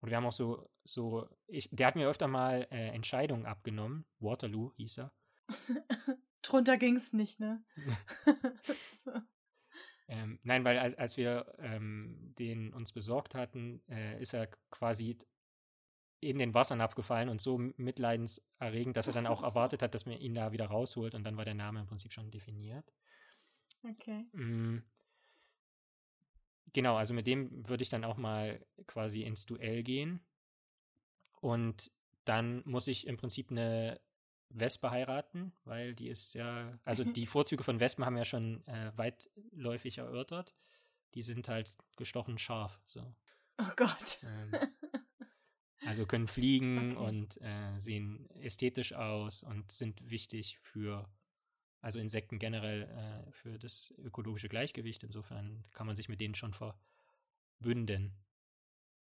Und 0.00 0.10
wir 0.10 0.16
haben 0.16 0.26
auch 0.26 0.32
so, 0.32 0.70
so 0.84 1.28
ich, 1.46 1.68
der 1.72 1.86
hat 1.86 1.96
mir 1.96 2.08
öfter 2.08 2.28
mal 2.28 2.66
äh, 2.70 2.88
Entscheidungen 2.88 3.46
abgenommen. 3.46 4.06
Waterloo 4.18 4.72
hieß 4.76 4.98
er. 4.98 5.12
Drunter 6.42 6.78
ging 6.78 6.96
es 6.96 7.12
nicht, 7.12 7.38
ne? 7.40 7.62
so. 9.04 9.12
ähm, 10.08 10.38
nein, 10.42 10.64
weil 10.64 10.78
als, 10.78 10.96
als 10.96 11.16
wir 11.16 11.54
ähm, 11.58 12.34
den 12.38 12.72
uns 12.72 12.92
besorgt 12.92 13.34
hatten, 13.34 13.82
äh, 13.88 14.20
ist 14.20 14.32
er 14.32 14.46
quasi 14.70 15.18
in 16.20 16.38
den 16.38 16.54
Wassernapf 16.54 16.94
gefallen 16.94 17.28
und 17.28 17.40
so 17.40 17.58
mitleidenserregend, 17.58 18.96
dass 18.96 19.06
er 19.06 19.12
dann 19.12 19.26
auch 19.26 19.42
erwartet 19.42 19.82
hat, 19.82 19.94
dass 19.94 20.06
man 20.06 20.18
ihn 20.18 20.34
da 20.34 20.52
wieder 20.52 20.66
rausholt 20.66 21.14
und 21.14 21.24
dann 21.24 21.36
war 21.36 21.44
der 21.44 21.54
Name 21.54 21.80
im 21.80 21.86
Prinzip 21.86 22.12
schon 22.12 22.30
definiert. 22.30 22.92
Okay. 23.82 24.26
Mhm. 24.32 24.82
Genau, 26.72 26.96
also 26.96 27.14
mit 27.14 27.26
dem 27.26 27.68
würde 27.68 27.82
ich 27.82 27.88
dann 27.88 28.04
auch 28.04 28.16
mal 28.16 28.64
quasi 28.86 29.22
ins 29.22 29.46
Duell 29.46 29.82
gehen. 29.82 30.20
Und 31.40 31.90
dann 32.24 32.62
muss 32.64 32.86
ich 32.86 33.06
im 33.06 33.16
Prinzip 33.16 33.50
eine 33.50 34.00
Wespe 34.50 34.90
heiraten, 34.90 35.52
weil 35.64 35.94
die 35.94 36.08
ist 36.08 36.34
ja, 36.34 36.78
also 36.84 37.04
die 37.04 37.26
Vorzüge 37.26 37.64
von 37.64 37.80
Wespen 37.80 38.04
haben 38.04 38.14
wir 38.14 38.20
ja 38.20 38.24
schon 38.24 38.66
äh, 38.66 38.92
weitläufig 38.96 39.98
erörtert. 39.98 40.54
Die 41.14 41.22
sind 41.22 41.48
halt 41.48 41.74
gestochen 41.96 42.38
scharf. 42.38 42.78
So. 42.86 43.14
Oh 43.58 43.70
Gott. 43.74 44.18
Ähm, 44.22 44.52
Also 45.84 46.06
können 46.06 46.28
fliegen 46.28 46.96
okay. 46.96 47.08
und 47.08 47.40
äh, 47.40 47.80
sehen 47.80 48.28
ästhetisch 48.36 48.92
aus 48.92 49.42
und 49.42 49.72
sind 49.72 50.10
wichtig 50.10 50.58
für, 50.58 51.08
also 51.80 51.98
Insekten 51.98 52.38
generell, 52.38 52.82
äh, 52.82 53.32
für 53.32 53.58
das 53.58 53.92
ökologische 53.98 54.48
Gleichgewicht. 54.48 55.02
Insofern 55.02 55.64
kann 55.72 55.86
man 55.86 55.96
sich 55.96 56.08
mit 56.08 56.20
denen 56.20 56.34
schon 56.34 56.52
verbünden. 56.52 58.14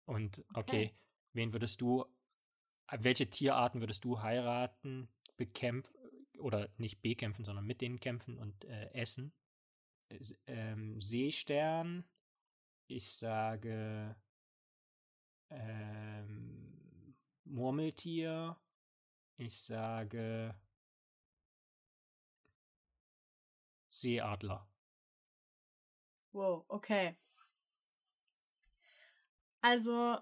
Und 0.06 0.44
okay, 0.54 0.88
okay. 0.88 0.96
wen 1.34 1.54
würdest 1.54 1.80
du, 1.82 2.06
welche 2.92 3.30
Tierarten 3.30 3.80
würdest 3.80 4.04
du 4.04 4.22
heiraten, 4.22 5.08
bekämpfen, 5.38 5.94
oder 6.40 6.70
nicht 6.78 7.02
bekämpfen, 7.02 7.46
sondern 7.46 7.66
mit 7.66 7.82
denen 7.82 8.00
kämpfen 8.00 8.38
und 8.38 8.66
äh, 8.66 8.92
essen. 8.94 9.34
Ähm, 10.46 11.00
Seestern, 11.02 12.06
ich 12.88 13.14
sage 13.14 14.16
ähm, 15.50 16.57
Murmeltier, 17.50 18.58
ich 19.38 19.62
sage 19.62 20.56
Seeadler. 23.90 24.68
Wow, 26.34 26.66
okay. 26.68 27.18
Also, 29.62 30.18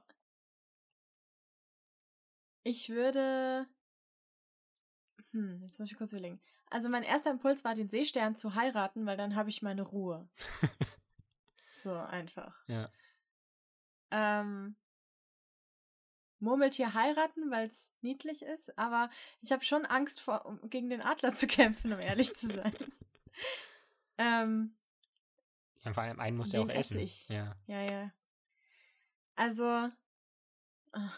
ich 2.63 2.89
würde. 2.89 3.67
Hm, 5.31 5.61
jetzt 5.63 5.79
muss 5.79 5.91
ich 5.91 5.97
kurz 5.97 6.13
überlegen. 6.13 6.39
Also, 6.69 6.89
mein 6.89 7.03
erster 7.03 7.31
Impuls 7.31 7.63
war, 7.63 7.75
den 7.75 7.89
Seestern 7.89 8.35
zu 8.35 8.55
heiraten, 8.55 9.05
weil 9.05 9.17
dann 9.17 9.35
habe 9.35 9.49
ich 9.49 9.61
meine 9.61 9.81
Ruhe. 9.81 10.27
so 11.71 11.93
einfach. 11.93 12.63
Ja. 12.67 12.89
Ähm, 14.11 14.75
Murmeltier 16.39 16.93
heiraten, 16.93 17.49
weil 17.51 17.67
es 17.67 17.93
niedlich 18.01 18.41
ist, 18.43 18.77
aber 18.77 19.09
ich 19.41 19.51
habe 19.51 19.63
schon 19.63 19.85
Angst 19.85 20.19
vor, 20.21 20.45
um 20.45 20.69
gegen 20.69 20.89
den 20.89 21.01
Adler 21.01 21.33
zu 21.33 21.47
kämpfen, 21.47 21.93
um 21.93 21.99
ehrlich 21.99 22.33
zu 22.35 22.47
sein. 22.47 22.73
ähm, 24.17 24.75
ja, 25.83 25.93
vor 25.93 26.03
allem 26.03 26.19
einen 26.19 26.37
muss 26.37 26.51
ja 26.51 26.61
auch 26.61 26.69
essen. 26.69 26.99
ich? 26.99 27.29
Ja. 27.29 27.55
Ja, 27.67 27.81
ja. 27.81 28.11
Also, 29.35 29.65
ah, 30.93 31.11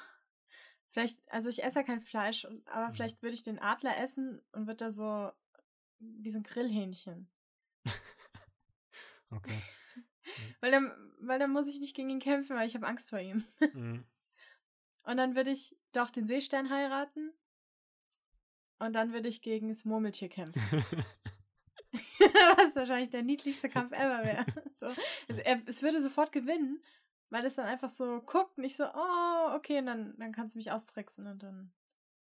vielleicht, 0.90 1.22
also 1.32 1.50
ich 1.50 1.64
esse 1.64 1.80
ja 1.80 1.84
kein 1.86 2.02
Fleisch, 2.02 2.46
aber 2.66 2.90
Mhm. 2.90 2.94
vielleicht 2.94 3.22
würde 3.22 3.34
ich 3.36 3.44
den 3.44 3.60
Adler 3.60 3.98
essen 3.98 4.42
und 4.52 4.68
würde 4.68 4.78
da 4.86 4.92
so 4.92 5.32
wie 6.00 6.30
so 6.30 6.40
ein 6.40 6.44
Grillhähnchen. 6.44 7.30
Okay. 9.30 9.60
Weil 10.62 10.72
dann, 10.72 10.92
weil 11.20 11.38
dann 11.38 11.52
muss 11.52 11.68
ich 11.68 11.82
nicht 11.82 11.96
gegen 11.96 12.10
ihn 12.10 12.20
kämpfen, 12.20 12.56
weil 12.56 12.66
ich 12.68 12.76
habe 12.76 12.88
Angst 12.88 13.10
vor 13.10 13.20
ihm. 13.20 13.44
Mhm. 13.74 14.06
Und 15.08 15.16
dann 15.18 15.36
würde 15.36 15.52
ich 15.52 15.76
doch 15.94 16.10
den 16.10 16.28
Seestern 16.28 16.70
heiraten. 16.70 17.32
Und 18.80 18.94
dann 18.94 19.14
würde 19.14 19.30
ich 19.30 19.42
gegen 19.42 19.70
das 19.70 19.86
Murmeltier 19.86 20.28
kämpfen. 20.28 20.62
Was 22.20 22.76
wahrscheinlich 22.76 23.10
der 23.10 23.24
niedlichste 23.24 23.70
Kampf 23.70 23.94
ever 23.94 24.24
wäre. 24.24 24.46
So, 24.74 24.88
es, 25.28 25.40
er, 25.40 25.62
es 25.66 25.82
würde 25.82 26.02
sofort 26.02 26.32
gewinnen, 26.32 26.84
weil 27.30 27.46
es 27.46 27.56
dann 27.56 27.66
einfach 27.66 27.90
so 27.90 28.22
guckt 28.22 28.58
und 28.58 28.66
ich 28.66 28.76
so, 28.76 28.84
oh, 28.86 29.56
okay, 29.56 29.80
und 29.80 29.86
dann, 29.86 30.16
dann 30.18 30.34
kannst 30.34 30.56
du 30.56 30.60
mich 30.60 30.72
austricksen 30.72 31.26
und 31.26 31.42
dann. 31.42 31.72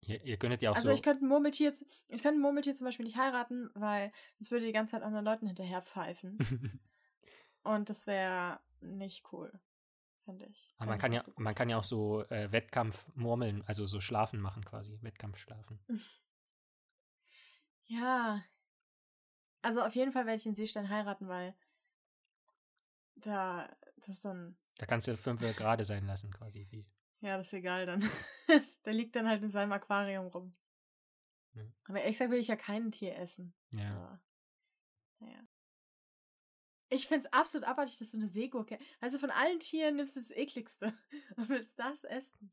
ihr, 0.03 0.23
ihr 0.23 0.37
könntet 0.37 0.63
ja 0.63 0.71
auch 0.71 0.77
Also 0.77 0.89
so. 0.89 0.95
ich 0.95 1.03
könnte 1.03 1.25
ein 1.25 1.29
Murmeltier, 1.29 1.73
ich 1.73 2.23
könnte 2.23 2.39
ein 2.39 2.43
Murmeltier 2.43 2.75
zum 2.75 2.85
Beispiel 2.85 3.07
nicht 3.07 3.17
heiraten, 3.17 3.71
weil 3.75 4.13
es 4.39 4.51
würde 4.51 4.67
die 4.67 4.73
ganze 4.73 4.93
Zeit 4.93 5.03
anderen 5.03 5.25
Leuten 5.25 5.47
hinterher 5.47 5.83
pfeifen. 5.83 6.39
Und 7.65 7.89
das 7.89 8.07
wäre 8.07 8.61
nicht 8.81 9.33
cool, 9.33 9.51
finde 10.25 10.47
ich. 10.47 10.75
Aber 10.79 10.91
man 10.91 10.99
kann 10.99 11.13
ja, 11.13 11.23
so 11.23 11.33
man 11.37 11.55
kann 11.55 11.69
ja 11.69 11.79
auch 11.79 11.85
so 11.85 12.25
äh, 12.29 12.51
Wettkampf 12.51 13.07
murmeln, 13.15 13.63
also 13.67 13.87
so 13.87 14.01
schlafen 14.01 14.41
machen 14.41 14.65
quasi, 14.65 14.99
Wettkampfschlafen. 15.03 15.81
Ja. 17.87 18.43
Also 19.63 19.83
auf 19.83 19.95
jeden 19.95 20.13
Fall 20.13 20.25
werde 20.27 20.37
ich 20.37 20.43
den 20.43 20.55
Seestern 20.55 20.89
heiraten, 20.89 21.29
weil 21.29 21.55
da 23.17 23.69
das 23.97 24.21
dann 24.21 24.57
Da 24.79 24.87
kannst 24.87 25.07
du 25.07 25.17
fünf 25.17 25.41
gerade 25.57 25.85
sein 25.85 26.07
lassen 26.07 26.33
quasi. 26.33 26.67
Wie. 26.71 26.87
ja, 27.21 27.37
das 27.37 27.49
ist 27.49 27.53
egal 27.53 27.87
dann. 27.87 28.03
Der 28.85 28.93
liegt 28.93 29.17
dann 29.17 29.29
halt 29.29 29.43
in 29.43 29.51
seinem 29.51 29.73
Aquarium 29.73 30.27
rum. 30.29 30.57
Mhm. 31.53 31.75
Aber 31.85 32.01
ehrlich 32.01 32.17
gesagt 32.17 32.31
will 32.31 32.41
ich 32.41 32.49
ja 32.49 32.57
kein 32.57 32.91
Tier 32.91 33.17
essen. 33.17 33.55
Ja. 33.71 33.91
Aber, 33.91 34.23
naja. 35.21 35.47
Ich 36.91 37.09
find's 37.09 37.27
absolut 37.27 37.67
abartig, 37.67 37.99
dass 37.99 38.11
du 38.11 38.19
eine 38.19 38.29
Seegurke. 38.29 38.79
Also 39.01 39.19
von 39.19 39.31
allen 39.31 39.59
Tieren 39.59 39.97
nimmst 39.97 40.17
du 40.17 40.21
das 40.21 40.31
ekligste 40.31 40.93
und 41.37 41.49
willst 41.49 41.79
das 41.79 42.05
essen. 42.05 42.51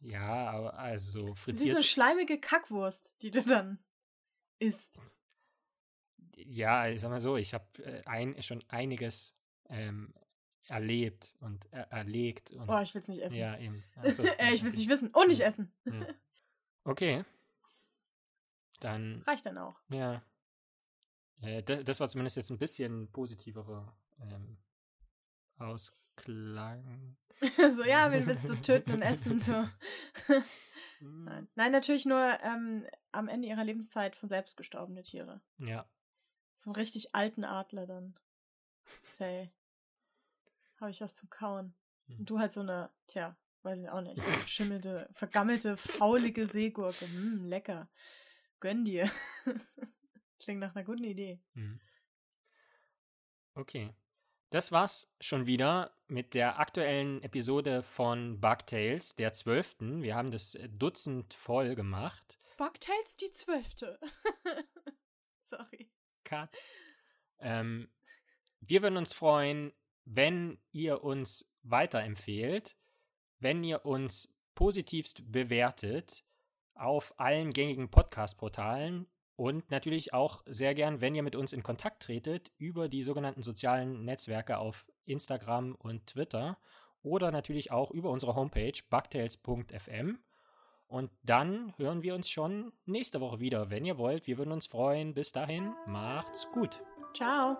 Ja, 0.00 0.50
aber 0.50 0.78
also 0.78 1.20
so 1.20 1.34
frittiert. 1.34 1.74
eine 1.74 1.82
schleimige 1.84 2.38
Kackwurst, 2.40 3.14
die 3.22 3.30
du 3.30 3.42
dann 3.42 3.78
isst. 4.58 5.00
ja, 6.36 6.88
ich 6.88 7.00
sag 7.00 7.10
mal 7.10 7.20
so, 7.20 7.36
ich 7.36 7.52
habe 7.54 7.66
äh, 7.84 8.02
ein, 8.06 8.40
schon 8.42 8.62
einiges 8.68 9.34
ähm, 9.68 10.14
erlebt 10.68 11.34
und 11.40 11.66
er 11.72 11.90
erlegt 11.90 12.52
und 12.52 12.68
Oh, 12.68 12.78
ich 12.80 12.94
will's 12.94 13.08
nicht 13.08 13.20
essen. 13.20 13.38
ja 13.38 13.58
eben. 13.58 13.82
Also, 13.96 14.22
äh, 14.22 14.54
ich 14.54 14.62
will's 14.62 14.74
okay. 14.74 14.80
nicht 14.80 14.88
wissen 14.88 15.08
und 15.08 15.28
nicht 15.28 15.40
essen. 15.40 15.72
Hm. 15.84 16.06
Okay. 16.84 17.24
Dann 18.80 19.20
Reicht 19.26 19.44
dann 19.44 19.58
auch. 19.58 19.76
Ja. 19.90 20.22
Äh, 21.42 21.62
da- 21.62 21.82
das 21.82 22.00
war 22.00 22.08
zumindest 22.08 22.36
jetzt 22.36 22.50
ein 22.50 22.58
bisschen 22.58 23.10
positiverer 23.12 23.96
ähm, 24.20 24.58
Ausklang. 25.58 27.16
so, 27.76 27.84
ja, 27.84 28.10
wen 28.12 28.26
willst 28.26 28.48
du 28.48 28.54
töten 28.56 28.92
und 28.92 29.02
essen? 29.02 29.40
So. 29.40 29.66
Nein. 31.00 31.48
Nein, 31.54 31.72
natürlich 31.72 32.04
nur 32.04 32.38
ähm, 32.42 32.86
am 33.12 33.28
Ende 33.28 33.48
ihrer 33.48 33.64
Lebenszeit 33.64 34.16
von 34.16 34.28
selbst 34.28 34.56
gestorbene 34.56 35.02
Tiere. 35.02 35.40
Ja. 35.58 35.88
So 36.54 36.70
einen 36.70 36.76
richtig 36.76 37.14
alten 37.14 37.44
Adler 37.44 37.86
dann. 37.86 38.14
Say. 39.04 39.50
Habe 40.78 40.90
ich 40.90 41.00
was 41.00 41.16
zum 41.16 41.30
Kauen. 41.30 41.74
Hm. 42.08 42.18
Und 42.18 42.30
du 42.30 42.38
halt 42.38 42.52
so 42.52 42.60
eine, 42.60 42.90
tja, 43.06 43.36
weiß 43.62 43.80
ich 43.80 43.88
auch 43.88 44.02
nicht, 44.02 44.20
verschimmelte, 44.20 45.08
vergammelte, 45.12 45.76
faulige 45.78 46.46
Seegurke. 46.46 47.06
Hm, 47.06 47.44
lecker. 47.46 47.88
Gönn 48.60 48.84
dir. 48.84 49.10
Klingt 50.40 50.60
nach 50.60 50.74
einer 50.74 50.84
guten 50.84 51.04
Idee. 51.04 51.38
Mhm. 51.54 51.80
Okay. 53.54 53.94
Das 54.50 54.72
war's 54.72 55.14
schon 55.20 55.46
wieder 55.46 55.94
mit 56.08 56.34
der 56.34 56.58
aktuellen 56.58 57.22
Episode 57.22 57.84
von 57.84 58.40
Bugtails, 58.40 59.14
der 59.14 59.32
zwölften. 59.32 60.02
Wir 60.02 60.16
haben 60.16 60.32
das 60.32 60.58
Dutzend 60.70 61.34
voll 61.34 61.76
gemacht. 61.76 62.40
Bugtails 62.56 63.16
die 63.16 63.30
Zwölfte. 63.30 64.00
Sorry. 65.42 65.88
Cut. 66.24 66.58
Ähm, 67.38 67.88
wir 68.60 68.82
würden 68.82 68.96
uns 68.96 69.12
freuen, 69.12 69.72
wenn 70.04 70.58
ihr 70.72 71.04
uns 71.04 71.48
weiterempfehlt, 71.62 72.76
wenn 73.38 73.62
ihr 73.62 73.86
uns 73.86 74.34
positivst 74.54 75.30
bewertet 75.30 76.24
auf 76.74 77.14
allen 77.18 77.50
gängigen 77.50 77.90
Podcast-Portalen 77.90 79.06
und 79.40 79.70
natürlich 79.70 80.12
auch 80.12 80.42
sehr 80.44 80.74
gern, 80.74 81.00
wenn 81.00 81.14
ihr 81.14 81.22
mit 81.22 81.34
uns 81.34 81.54
in 81.54 81.62
Kontakt 81.62 82.02
tretet 82.02 82.52
über 82.58 82.90
die 82.90 83.02
sogenannten 83.02 83.42
sozialen 83.42 84.04
Netzwerke 84.04 84.58
auf 84.58 84.84
Instagram 85.06 85.74
und 85.76 86.08
Twitter 86.08 86.58
oder 87.00 87.30
natürlich 87.30 87.72
auch 87.72 87.90
über 87.90 88.10
unsere 88.10 88.34
Homepage 88.34 88.74
bugtails.fm. 88.90 90.18
Und 90.88 91.10
dann 91.22 91.72
hören 91.78 92.02
wir 92.02 92.14
uns 92.14 92.28
schon 92.28 92.74
nächste 92.84 93.22
Woche 93.22 93.40
wieder, 93.40 93.70
wenn 93.70 93.86
ihr 93.86 93.96
wollt. 93.96 94.26
Wir 94.26 94.36
würden 94.36 94.52
uns 94.52 94.66
freuen. 94.66 95.14
Bis 95.14 95.32
dahin, 95.32 95.72
macht's 95.86 96.46
gut. 96.52 96.82
Ciao. 97.14 97.56